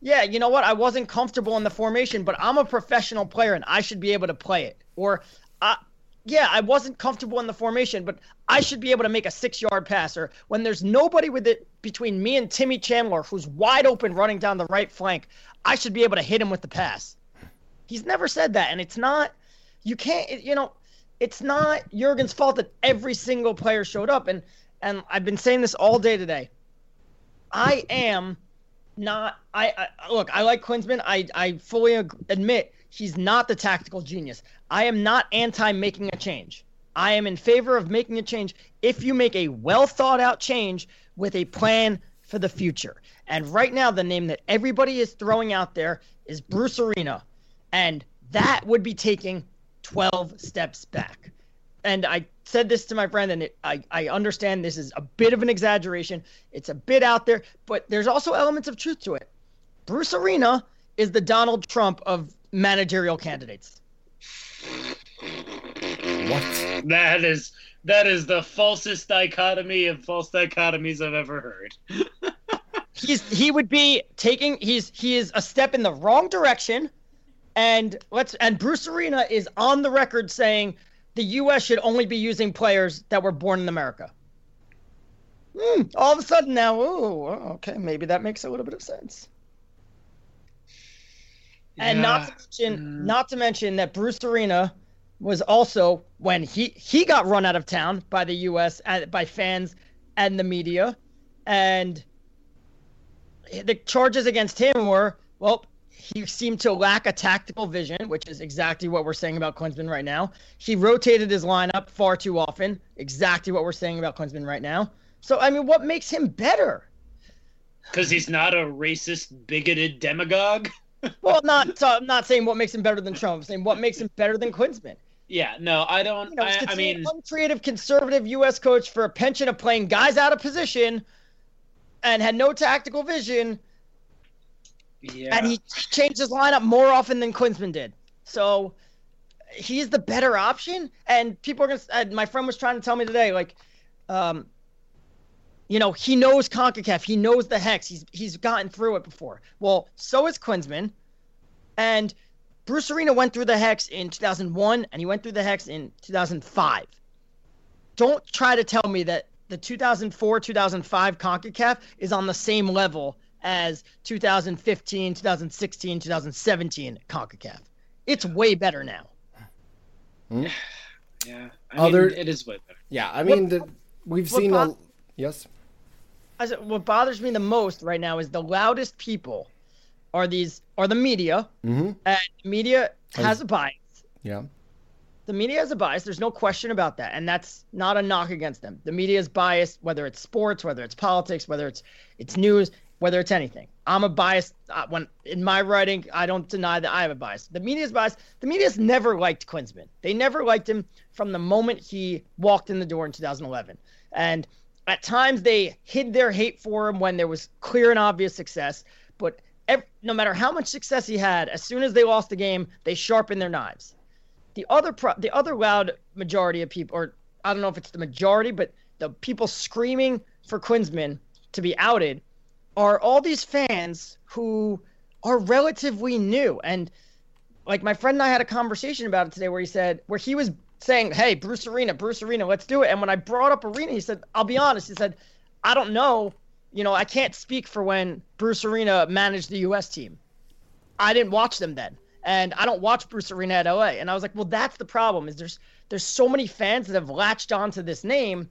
"Yeah, 0.00 0.22
you 0.22 0.38
know 0.38 0.48
what? 0.48 0.64
I 0.64 0.72
wasn't 0.72 1.08
comfortable 1.08 1.56
in 1.56 1.64
the 1.64 1.70
formation, 1.70 2.22
but 2.22 2.36
I'm 2.38 2.58
a 2.58 2.64
professional 2.64 3.26
player 3.26 3.54
and 3.54 3.64
I 3.66 3.80
should 3.80 4.00
be 4.00 4.12
able 4.12 4.28
to 4.28 4.34
play 4.34 4.66
it." 4.66 4.76
Or, 4.96 5.22
uh, 5.60 5.76
"Yeah, 6.24 6.46
I 6.50 6.60
wasn't 6.60 6.98
comfortable 6.98 7.40
in 7.40 7.46
the 7.46 7.52
formation, 7.52 8.04
but 8.04 8.18
I 8.48 8.60
should 8.60 8.80
be 8.80 8.92
able 8.92 9.02
to 9.02 9.08
make 9.08 9.26
a 9.26 9.30
six-yard 9.30 9.86
pass." 9.86 10.16
Or 10.16 10.30
when 10.48 10.62
there's 10.62 10.84
nobody 10.84 11.28
with 11.28 11.46
it 11.46 11.66
between 11.82 12.22
me 12.22 12.36
and 12.36 12.50
Timmy 12.50 12.78
Chandler, 12.78 13.22
who's 13.24 13.46
wide 13.46 13.86
open 13.86 14.14
running 14.14 14.38
down 14.38 14.58
the 14.58 14.66
right 14.66 14.90
flank, 14.90 15.28
I 15.64 15.74
should 15.74 15.92
be 15.92 16.04
able 16.04 16.16
to 16.16 16.22
hit 16.22 16.40
him 16.40 16.50
with 16.50 16.60
the 16.60 16.68
pass. 16.68 17.16
He's 17.86 18.04
never 18.04 18.28
said 18.28 18.52
that, 18.52 18.70
and 18.70 18.80
it's 18.80 18.96
not. 18.96 19.32
You 19.82 19.96
can't. 19.96 20.42
You 20.42 20.54
know, 20.54 20.72
it's 21.20 21.42
not 21.42 21.82
Jurgen's 21.92 22.32
fault 22.32 22.56
that 22.56 22.72
every 22.82 23.14
single 23.14 23.54
player 23.54 23.84
showed 23.84 24.08
up, 24.08 24.28
and 24.28 24.42
and 24.84 25.02
I've 25.10 25.24
been 25.24 25.38
saying 25.38 25.62
this 25.62 25.74
all 25.74 25.98
day 25.98 26.16
today. 26.16 26.50
I 27.50 27.84
am 27.88 28.36
not. 28.96 29.38
I, 29.54 29.72
I 29.76 30.12
look. 30.12 30.28
I 30.32 30.42
like 30.42 30.62
Klinsmann. 30.62 31.00
I 31.04 31.26
I 31.34 31.56
fully 31.56 31.94
admit 31.94 32.74
he's 32.90 33.16
not 33.16 33.48
the 33.48 33.56
tactical 33.56 34.02
genius. 34.02 34.42
I 34.70 34.84
am 34.84 35.02
not 35.02 35.26
anti 35.32 35.72
making 35.72 36.10
a 36.12 36.16
change. 36.16 36.64
I 36.94 37.12
am 37.12 37.26
in 37.26 37.36
favor 37.36 37.76
of 37.76 37.90
making 37.90 38.18
a 38.18 38.22
change 38.22 38.54
if 38.82 39.02
you 39.02 39.14
make 39.14 39.34
a 39.34 39.48
well 39.48 39.86
thought 39.86 40.20
out 40.20 40.38
change 40.38 40.86
with 41.16 41.34
a 41.34 41.46
plan 41.46 41.98
for 42.22 42.38
the 42.38 42.48
future. 42.48 42.96
And 43.26 43.46
right 43.48 43.72
now, 43.72 43.90
the 43.90 44.04
name 44.04 44.26
that 44.26 44.42
everybody 44.48 45.00
is 45.00 45.14
throwing 45.14 45.52
out 45.52 45.74
there 45.74 46.02
is 46.26 46.40
Bruce 46.40 46.78
Arena. 46.78 47.24
And 47.72 48.04
that 48.32 48.66
would 48.66 48.82
be 48.82 48.94
taking 48.94 49.44
12 49.82 50.40
steps 50.40 50.84
back. 50.84 51.30
And 51.84 52.04
I 52.04 52.26
said 52.44 52.68
this 52.68 52.84
to 52.86 52.94
my 52.94 53.06
friend, 53.06 53.32
and 53.32 53.42
it, 53.44 53.56
I, 53.64 53.82
I 53.90 54.08
understand 54.08 54.64
this 54.64 54.76
is 54.76 54.92
a 54.96 55.00
bit 55.00 55.32
of 55.32 55.42
an 55.42 55.48
exaggeration. 55.48 56.22
It's 56.52 56.68
a 56.68 56.74
bit 56.74 57.02
out 57.02 57.26
there, 57.26 57.42
but 57.66 57.88
there's 57.88 58.06
also 58.06 58.32
elements 58.32 58.68
of 58.68 58.76
truth 58.76 59.00
to 59.00 59.14
it. 59.14 59.28
Bruce 59.86 60.14
Arena 60.14 60.64
is 60.96 61.12
the 61.12 61.20
Donald 61.20 61.66
Trump 61.66 62.00
of 62.06 62.34
managerial 62.52 63.16
candidates. 63.16 63.80
What? 65.20 66.84
That 66.86 67.24
is 67.24 67.52
that 67.84 68.06
is 68.06 68.26
the 68.26 68.40
falsest 68.40 69.08
dichotomy 69.08 69.86
of 69.86 70.04
false 70.04 70.30
dichotomies 70.30 71.04
I've 71.06 71.14
ever 71.14 71.40
heard. 71.40 71.76
he's 72.94 73.28
he 73.30 73.50
would 73.50 73.68
be 73.68 74.02
taking 74.16 74.56
he's 74.60 74.90
he 74.94 75.16
is 75.16 75.32
a 75.34 75.42
step 75.42 75.74
in 75.74 75.82
the 75.82 75.92
wrong 75.92 76.28
direction 76.28 76.88
and 77.56 77.98
let's 78.10 78.34
and 78.34 78.58
Bruce 78.58 78.86
Arena 78.86 79.26
is 79.30 79.48
on 79.56 79.82
the 79.82 79.90
record 79.90 80.30
saying 80.30 80.76
the 81.14 81.24
U.S. 81.24 81.64
should 81.64 81.78
only 81.82 82.06
be 82.06 82.16
using 82.16 82.52
players 82.52 83.04
that 83.08 83.22
were 83.22 83.32
born 83.32 83.60
in 83.60 83.68
America. 83.68 84.10
Mm, 85.54 85.92
all 85.94 86.12
of 86.12 86.18
a 86.18 86.22
sudden 86.22 86.54
now, 86.54 86.80
oh, 86.80 87.52
okay, 87.54 87.74
maybe 87.78 88.06
that 88.06 88.22
makes 88.22 88.44
a 88.44 88.50
little 88.50 88.64
bit 88.64 88.74
of 88.74 88.82
sense. 88.82 89.28
Yeah. 91.76 91.84
And 91.84 92.02
not 92.02 92.26
to 92.26 92.32
mention, 92.32 92.78
mm. 92.78 93.04
not 93.04 93.28
to 93.28 93.36
mention 93.36 93.76
that 93.76 93.94
Bruce 93.94 94.22
Arena 94.24 94.74
was 95.20 95.40
also 95.42 96.04
when 96.18 96.42
he 96.42 96.74
he 96.76 97.04
got 97.04 97.26
run 97.26 97.46
out 97.46 97.56
of 97.56 97.66
town 97.66 98.02
by 98.10 98.24
the 98.24 98.34
U.S. 98.34 98.80
Uh, 98.84 99.06
by 99.06 99.24
fans 99.24 99.76
and 100.16 100.38
the 100.38 100.44
media, 100.44 100.96
and 101.46 102.02
the 103.64 103.74
charges 103.74 104.26
against 104.26 104.58
him 104.58 104.86
were 104.86 105.16
well, 105.38 105.66
he 106.04 106.26
seemed 106.26 106.60
to 106.60 106.72
lack 106.72 107.06
a 107.06 107.12
tactical 107.12 107.66
vision, 107.66 108.08
which 108.08 108.28
is 108.28 108.40
exactly 108.40 108.88
what 108.88 109.04
we're 109.04 109.14
saying 109.14 109.36
about 109.36 109.56
Klinsmann 109.56 109.88
right 109.88 110.04
now. 110.04 110.32
He 110.58 110.76
rotated 110.76 111.30
his 111.30 111.44
lineup 111.44 111.88
far 111.88 112.16
too 112.16 112.38
often, 112.38 112.78
exactly 112.96 113.52
what 113.52 113.62
we're 113.62 113.72
saying 113.72 113.98
about 113.98 114.16
Klinsmann 114.16 114.46
right 114.46 114.60
now. 114.60 114.90
So, 115.20 115.40
I 115.40 115.48
mean, 115.48 115.66
what 115.66 115.84
makes 115.84 116.10
him 116.10 116.28
better? 116.28 116.86
Because 117.90 118.10
he's 118.10 118.28
not 118.28 118.52
a 118.52 118.58
racist, 118.58 119.32
bigoted 119.46 119.98
demagogue. 119.98 120.68
well, 121.22 121.40
not 121.42 121.78
so 121.78 121.88
I'm 121.88 122.06
not 122.06 122.26
saying 122.26 122.44
what 122.44 122.58
makes 122.58 122.74
him 122.74 122.82
better 122.82 123.00
than 123.00 123.14
Trump. 123.14 123.36
I'm 123.36 123.42
saying 123.42 123.64
what 123.64 123.78
makes 123.78 123.98
him 123.98 124.10
better 124.16 124.36
than 124.36 124.52
Klinsmann. 124.52 124.96
Yeah, 125.28 125.54
no, 125.58 125.86
I 125.88 126.02
don't. 126.02 126.30
You 126.30 126.36
know, 126.36 126.42
I, 126.42 126.64
I 126.68 126.74
mean, 126.74 127.04
uncreative 127.10 127.62
conservative 127.62 128.26
U.S. 128.26 128.58
coach 128.58 128.90
for 128.90 129.04
a 129.04 129.08
penchant 129.08 129.48
of 129.48 129.56
playing 129.56 129.86
guys 129.86 130.18
out 130.18 130.32
of 130.34 130.40
position, 130.40 131.02
and 132.02 132.22
had 132.22 132.34
no 132.34 132.52
tactical 132.52 133.02
vision 133.02 133.58
yeah. 135.12 135.36
And 135.36 135.46
he 135.46 135.58
changed 135.90 136.18
his 136.18 136.30
lineup 136.30 136.62
more 136.62 136.86
often 136.86 137.20
than 137.20 137.32
Klinsmann 137.32 137.72
did. 137.72 137.92
So 138.24 138.74
he's 139.50 139.90
the 139.90 139.98
better 139.98 140.36
option. 140.36 140.90
And 141.06 141.40
people 141.42 141.64
are 141.64 141.68
going 141.68 141.80
to, 141.80 142.14
my 142.14 142.26
friend 142.26 142.46
was 142.46 142.56
trying 142.56 142.76
to 142.76 142.80
tell 142.80 142.96
me 142.96 143.04
today, 143.04 143.32
like, 143.32 143.54
um, 144.08 144.46
you 145.68 145.78
know, 145.78 145.92
he 145.92 146.16
knows 146.16 146.48
CONCACAF. 146.48 147.02
He 147.02 147.16
knows 147.16 147.48
the 147.48 147.58
hex. 147.58 147.86
He's 147.86 148.04
he's 148.12 148.36
gotten 148.36 148.68
through 148.68 148.96
it 148.96 149.04
before. 149.04 149.40
Well, 149.60 149.88
so 149.96 150.26
is 150.26 150.38
Klinsmann. 150.38 150.90
And 151.78 152.12
Bruce 152.66 152.90
Arena 152.90 153.12
went 153.12 153.32
through 153.32 153.46
the 153.46 153.58
hex 153.58 153.88
in 153.88 154.10
2001 154.10 154.86
and 154.92 155.00
he 155.00 155.06
went 155.06 155.22
through 155.22 155.32
the 155.32 155.42
hex 155.42 155.68
in 155.68 155.90
2005. 156.02 156.86
Don't 157.96 158.26
try 158.32 158.56
to 158.56 158.64
tell 158.64 158.88
me 158.88 159.02
that 159.04 159.28
the 159.48 159.56
2004 159.56 160.40
2005 160.40 161.18
CONCACAF 161.18 161.78
is 161.98 162.12
on 162.12 162.26
the 162.26 162.34
same 162.34 162.68
level 162.68 163.16
as 163.44 163.84
2015, 164.04 165.14
2016, 165.14 166.00
2017 166.00 166.98
CONCACAF. 167.08 167.60
It's 168.06 168.24
way 168.24 168.54
better 168.54 168.82
now. 168.82 169.06
Hmm? 170.30 170.46
Yeah. 171.26 171.48
I 171.70 171.76
Other, 171.76 172.08
mean, 172.08 172.18
it 172.18 172.28
is 172.28 172.46
way 172.46 172.58
better. 172.66 172.78
Yeah. 172.88 173.10
I 173.12 173.22
mean, 173.22 173.48
what, 173.48 173.50
the, 173.50 173.68
we've 174.06 174.30
seen. 174.30 174.50
Bo- 174.50 174.70
a, 174.70 174.76
yes. 175.16 175.46
I 176.40 176.46
said, 176.46 176.64
what 176.64 176.84
bothers 176.84 177.20
me 177.20 177.30
the 177.30 177.38
most 177.38 177.82
right 177.82 178.00
now 178.00 178.18
is 178.18 178.30
the 178.30 178.42
loudest 178.42 178.98
people 178.98 179.48
are 180.12 180.26
these 180.26 180.62
are 180.78 180.88
the 180.88 180.94
media, 180.94 181.48
mm-hmm. 181.64 181.92
and 182.06 182.18
media 182.44 182.90
has 183.14 183.40
a 183.40 183.44
bias. 183.44 183.74
Yeah. 184.22 184.42
The 185.26 185.32
media 185.32 185.60
has 185.60 185.70
a 185.70 185.76
bias. 185.76 186.02
There's 186.02 186.20
no 186.20 186.30
question 186.30 186.70
about 186.70 186.96
that, 186.98 187.12
and 187.14 187.28
that's 187.28 187.64
not 187.72 187.96
a 187.96 188.02
knock 188.02 188.30
against 188.30 188.62
them. 188.62 188.80
The 188.84 188.92
media 188.92 189.18
is 189.18 189.28
biased, 189.28 189.78
whether 189.82 190.06
it's 190.06 190.20
sports, 190.20 190.64
whether 190.64 190.84
it's 190.84 190.94
politics, 190.94 191.48
whether 191.48 191.66
it's 191.66 191.82
it's 192.18 192.36
news 192.36 192.70
whether 193.04 193.20
it's 193.20 193.32
anything. 193.32 193.68
I'm 193.86 194.02
a 194.02 194.08
bias 194.08 194.54
uh, 194.70 194.86
when 194.88 195.06
in 195.26 195.44
my 195.44 195.60
writing. 195.60 196.06
I 196.10 196.24
don't 196.24 196.48
deny 196.48 196.80
that 196.80 196.90
I 196.90 197.02
have 197.02 197.10
a 197.10 197.14
bias. 197.14 197.48
The 197.48 197.60
media's 197.60 197.92
bias. 197.92 198.16
The 198.40 198.46
media's 198.46 198.78
never 198.78 199.18
liked 199.18 199.46
Klinsmann. 199.46 199.88
They 200.00 200.14
never 200.14 200.42
liked 200.42 200.66
him 200.66 200.86
from 201.12 201.30
the 201.30 201.38
moment 201.38 201.80
he 201.80 202.24
walked 202.38 202.70
in 202.70 202.78
the 202.78 202.86
door 202.86 203.04
in 203.04 203.12
2011. 203.12 203.76
And 204.12 204.46
at 204.86 205.02
times 205.02 205.42
they 205.42 205.76
hid 205.82 206.14
their 206.14 206.30
hate 206.30 206.58
for 206.58 206.88
him 206.88 206.98
when 206.98 207.18
there 207.18 207.28
was 207.28 207.50
clear 207.60 207.90
and 207.90 207.98
obvious 207.98 208.34
success. 208.34 208.84
But 209.18 209.40
every, 209.68 209.84
no 210.00 210.14
matter 210.14 210.32
how 210.32 210.50
much 210.50 210.68
success 210.68 211.06
he 211.06 211.18
had, 211.18 211.50
as 211.50 211.62
soon 211.62 211.82
as 211.82 211.92
they 211.92 212.04
lost 212.04 212.30
the 212.30 212.36
game, 212.36 212.66
they 212.84 212.94
sharpened 212.94 213.42
their 213.42 213.50
knives. 213.50 213.94
The 214.54 214.64
other 214.70 214.94
pro- 214.94 215.18
the 215.18 215.30
other 215.32 215.54
loud 215.54 215.92
majority 216.14 216.62
of 216.62 216.70
people, 216.70 216.96
or 216.96 217.16
I 217.44 217.52
don't 217.52 217.60
know 217.60 217.68
if 217.68 217.76
it's 217.76 217.90
the 217.90 217.98
majority, 217.98 218.50
but 218.50 218.72
the 218.98 219.10
people 219.10 219.46
screaming 219.46 220.22
for 220.46 220.58
Klinsmann 220.58 221.18
to 221.52 221.60
be 221.60 221.76
outed 221.76 222.22
are 222.76 223.00
all 223.00 223.20
these 223.20 223.44
fans 223.44 224.18
who 224.24 224.80
are 225.22 225.38
relatively 225.38 226.18
new. 226.18 226.60
And 226.62 226.90
like 227.66 227.82
my 227.82 227.94
friend 227.94 228.16
and 228.16 228.22
I 228.22 228.28
had 228.28 228.40
a 228.40 228.44
conversation 228.44 229.06
about 229.06 229.26
it 229.26 229.32
today 229.32 229.48
where 229.48 229.60
he 229.60 229.66
said, 229.66 230.00
where 230.06 230.18
he 230.18 230.34
was 230.34 230.50
saying, 230.80 231.12
Hey, 231.12 231.34
Bruce 231.34 231.66
Arena, 231.66 231.94
Bruce 231.94 232.22
Arena, 232.22 232.46
let's 232.46 232.66
do 232.66 232.82
it. 232.82 232.88
And 232.88 233.00
when 233.00 233.10
I 233.10 233.16
brought 233.16 233.52
up 233.52 233.64
Arena, 233.64 233.92
he 233.92 234.00
said, 234.00 234.22
I'll 234.34 234.44
be 234.44 234.58
honest. 234.58 234.88
He 234.88 234.94
said, 234.94 235.16
I 235.62 235.74
don't 235.74 235.92
know. 235.92 236.32
You 236.72 236.84
know, 236.84 236.92
I 236.92 237.04
can't 237.04 237.34
speak 237.34 237.66
for 237.66 237.82
when 237.82 238.20
Bruce 238.36 238.64
Arena 238.64 239.06
managed 239.08 239.48
the 239.48 239.58
U.S. 239.58 239.88
team. 239.88 240.18
I 240.98 241.12
didn't 241.12 241.30
watch 241.30 241.58
them 241.58 241.74
then. 241.74 241.96
And 242.24 242.54
I 242.54 242.64
don't 242.64 242.80
watch 242.80 243.08
Bruce 243.08 243.30
Arena 243.30 243.54
at 243.54 243.66
LA. 243.66 243.98
And 243.98 244.10
I 244.10 244.14
was 244.14 244.22
like, 244.22 244.34
well, 244.34 244.46
that's 244.46 244.76
the 244.76 244.84
problem 244.84 245.28
is 245.28 245.36
there's 245.36 245.58
there's 245.88 246.04
so 246.04 246.28
many 246.28 246.46
fans 246.46 246.86
that 246.86 246.94
have 246.94 247.10
latched 247.10 247.52
onto 247.52 247.82
this 247.82 248.04
name 248.04 248.48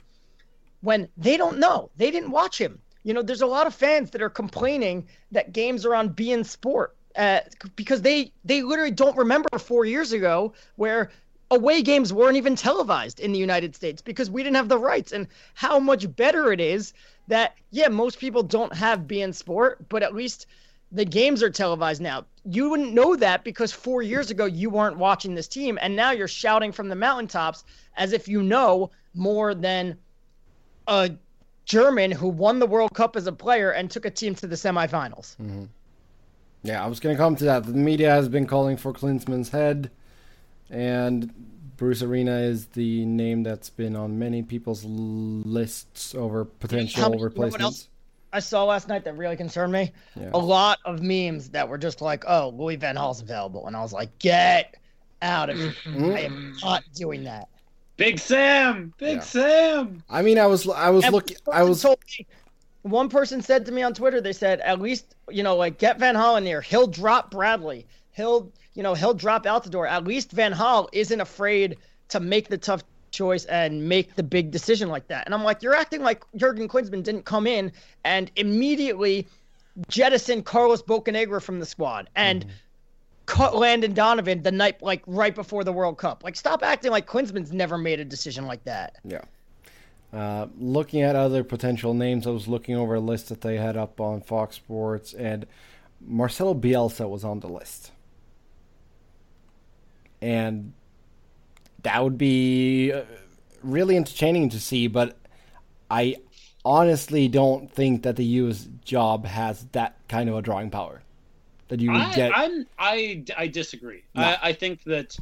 when 0.81 1.09
they 1.17 1.37
don't 1.37 1.57
know. 1.57 1.89
They 1.97 2.11
didn't 2.11 2.31
watch 2.31 2.59
him. 2.59 2.79
You 3.03 3.13
know, 3.13 3.21
there's 3.21 3.41
a 3.41 3.47
lot 3.47 3.67
of 3.67 3.75
fans 3.75 4.11
that 4.11 4.21
are 4.21 4.29
complaining 4.29 5.07
that 5.31 5.53
games 5.53 5.85
are 5.85 5.95
on 5.95 6.09
beIN 6.09 6.45
Sport 6.45 6.95
uh, 7.15 7.41
because 7.75 8.01
they 8.01 8.31
they 8.43 8.61
literally 8.61 8.91
don't 8.91 9.17
remember 9.17 9.49
four 9.59 9.85
years 9.85 10.11
ago 10.11 10.53
where 10.75 11.11
away 11.51 11.81
games 11.81 12.11
weren't 12.11 12.37
even 12.37 12.55
televised 12.55 13.19
in 13.19 13.31
the 13.31 13.39
United 13.39 13.75
States 13.75 14.01
because 14.01 14.29
we 14.29 14.41
didn't 14.41 14.55
have 14.55 14.69
the 14.69 14.77
rights. 14.77 15.11
And 15.11 15.27
how 15.53 15.79
much 15.79 16.13
better 16.15 16.51
it 16.51 16.59
is 16.59 16.93
that 17.27 17.55
yeah 17.71 17.87
most 17.87 18.19
people 18.19 18.43
don't 18.43 18.73
have 18.73 19.01
beIN 19.01 19.33
Sport 19.33 19.87
but 19.89 20.03
at 20.03 20.15
least 20.15 20.47
the 20.91 21.05
games 21.05 21.41
are 21.41 21.49
televised 21.49 22.01
now. 22.01 22.25
You 22.45 22.69
wouldn't 22.69 22.93
know 22.93 23.15
that 23.15 23.43
because 23.43 23.71
four 23.71 24.01
years 24.01 24.29
ago 24.29 24.45
you 24.45 24.69
weren't 24.69 24.97
watching 24.97 25.33
this 25.33 25.47
team 25.47 25.79
and 25.81 25.95
now 25.95 26.11
you're 26.11 26.27
shouting 26.27 26.71
from 26.71 26.89
the 26.89 26.95
mountaintops 26.95 27.63
as 27.95 28.13
if 28.13 28.27
you 28.27 28.43
know 28.43 28.91
more 29.13 29.55
than 29.55 29.97
a 30.87 31.11
German 31.65 32.11
who 32.11 32.27
won 32.27 32.59
the 32.59 32.65
World 32.65 32.93
Cup 32.93 33.15
as 33.15 33.27
a 33.27 33.31
player 33.31 33.71
and 33.71 33.89
took 33.89 34.05
a 34.05 34.11
team 34.11 34.35
to 34.35 34.47
the 34.47 34.55
semifinals. 34.55 35.35
Mm-hmm. 35.37 35.65
Yeah, 36.63 36.83
I 36.83 36.87
was 36.87 36.99
going 36.99 37.15
to 37.15 37.21
come 37.21 37.35
to 37.37 37.45
that. 37.45 37.65
The 37.65 37.73
media 37.73 38.09
has 38.09 38.29
been 38.29 38.47
calling 38.47 38.77
for 38.77 38.93
Klinsmann's 38.93 39.49
head, 39.49 39.91
and 40.69 41.33
Bruce 41.75 42.01
Arena 42.01 42.37
is 42.37 42.67
the 42.67 43.05
name 43.05 43.43
that's 43.43 43.69
been 43.69 43.95
on 43.95 44.17
many 44.17 44.43
people's 44.43 44.85
lists 44.85 46.15
over 46.15 46.45
potential 46.45 47.09
many, 47.09 47.21
replacements. 47.21 47.89
I 48.31 48.39
saw 48.39 48.63
last 48.63 48.87
night 48.87 49.03
that 49.03 49.17
really 49.17 49.35
concerned 49.35 49.73
me? 49.73 49.91
Yeah. 50.15 50.29
A 50.33 50.37
lot 50.37 50.79
of 50.85 51.01
memes 51.01 51.49
that 51.49 51.67
were 51.67 51.77
just 51.77 52.01
like, 52.01 52.23
"Oh, 52.27 52.49
Louis 52.49 52.77
Van 52.77 52.95
Gaal's 52.95 53.21
available," 53.21 53.67
and 53.67 53.75
I 53.75 53.81
was 53.81 53.91
like, 53.91 54.17
"Get 54.19 54.77
out 55.21 55.49
of 55.49 55.57
here! 55.57 55.73
I 55.85 56.21
am 56.21 56.55
not 56.63 56.83
doing 56.95 57.25
that." 57.25 57.49
Big 57.97 58.19
Sam, 58.19 58.93
Big 58.97 59.17
yeah. 59.17 59.21
Sam. 59.21 60.03
I 60.09 60.21
mean, 60.21 60.39
I 60.39 60.47
was, 60.47 60.67
I 60.67 60.89
was 60.89 61.07
looking, 61.09 61.37
I 61.51 61.63
was. 61.63 61.83
Me, 61.83 62.25
one 62.81 63.07
person 63.07 63.41
said 63.41 63.65
to 63.67 63.71
me 63.71 63.83
on 63.83 63.93
Twitter, 63.93 64.19
they 64.19 64.33
said, 64.33 64.59
"At 64.61 64.81
least 64.81 65.15
you 65.29 65.43
know, 65.43 65.55
like 65.55 65.77
get 65.77 65.99
Van 65.99 66.15
Gaal 66.15 66.37
in 66.37 66.43
there. 66.43 66.61
He'll 66.61 66.87
drop 66.87 67.31
Bradley. 67.31 67.85
He'll, 68.11 68.51
you 68.73 68.83
know, 68.83 68.93
he'll 68.93 69.13
drop 69.13 69.45
out 69.45 69.63
the 69.63 69.69
door. 69.69 69.87
At 69.87 70.05
least 70.05 70.31
Van 70.31 70.53
Gaal 70.53 70.87
isn't 70.91 71.21
afraid 71.21 71.77
to 72.09 72.19
make 72.19 72.49
the 72.49 72.57
tough 72.57 72.83
choice 73.11 73.45
and 73.45 73.87
make 73.87 74.15
the 74.15 74.23
big 74.23 74.51
decision 74.51 74.89
like 74.89 75.07
that. 75.07 75.25
And 75.25 75.33
I'm 75.33 75.43
like, 75.43 75.63
you're 75.63 75.75
acting 75.75 76.01
like 76.01 76.23
Jurgen 76.35 76.67
Klinsmann 76.67 77.03
didn't 77.03 77.25
come 77.25 77.47
in 77.47 77.71
and 78.03 78.31
immediately 78.35 79.27
jettison 79.87 80.43
Carlos 80.43 80.81
Bocanegra 80.81 81.41
from 81.41 81.59
the 81.59 81.65
squad 81.65 82.09
and 82.15 82.45
mm. 82.45 82.49
Cut 83.25 83.55
Landon 83.55 83.93
Donovan 83.93 84.43
the 84.43 84.51
night 84.51 84.81
like 84.81 85.03
right 85.07 85.33
before 85.33 85.63
the 85.63 85.73
World 85.73 85.97
Cup. 85.97 86.23
Like, 86.23 86.35
stop 86.35 86.63
acting 86.63 86.91
like 86.91 87.07
Klinsmann's 87.07 87.53
never 87.53 87.77
made 87.77 87.99
a 87.99 88.05
decision 88.05 88.45
like 88.45 88.63
that. 88.65 88.97
Yeah. 89.03 89.21
Uh, 90.11 90.47
looking 90.59 91.01
at 91.01 91.15
other 91.15 91.43
potential 91.43 91.93
names, 91.93 92.27
I 92.27 92.29
was 92.29 92.47
looking 92.47 92.75
over 92.75 92.95
a 92.95 92.99
list 92.99 93.29
that 93.29 93.41
they 93.41 93.57
had 93.57 93.75
up 93.75 93.99
on 93.99 94.21
Fox 94.21 94.55
Sports, 94.55 95.13
and 95.13 95.47
Marcelo 95.99 96.53
Bielsa 96.53 97.09
was 97.09 97.23
on 97.23 97.39
the 97.39 97.47
list. 97.47 97.91
And 100.21 100.73
that 101.81 102.03
would 102.03 102.17
be 102.17 102.91
uh, 102.91 103.03
really 103.63 103.97
entertaining 103.97 104.49
to 104.49 104.59
see, 104.59 104.87
but 104.87 105.17
I 105.89 106.17
honestly 106.63 107.27
don't 107.27 107.71
think 107.71 108.03
that 108.03 108.15
the 108.15 108.25
U.S. 108.25 108.67
job 108.85 109.25
has 109.25 109.65
that 109.71 109.97
kind 110.07 110.29
of 110.29 110.35
a 110.35 110.41
drawing 110.41 110.69
power 110.69 111.02
that 111.73 111.81
you 111.81 111.91
would 111.91 112.01
I, 112.01 112.13
get. 112.13 112.31
I'm, 112.37 112.67
I 112.77 113.23
I 113.35 113.47
disagree. 113.47 114.03
No. 114.13 114.21
I, 114.21 114.37
I 114.49 114.53
think 114.53 114.83
that 114.83 115.17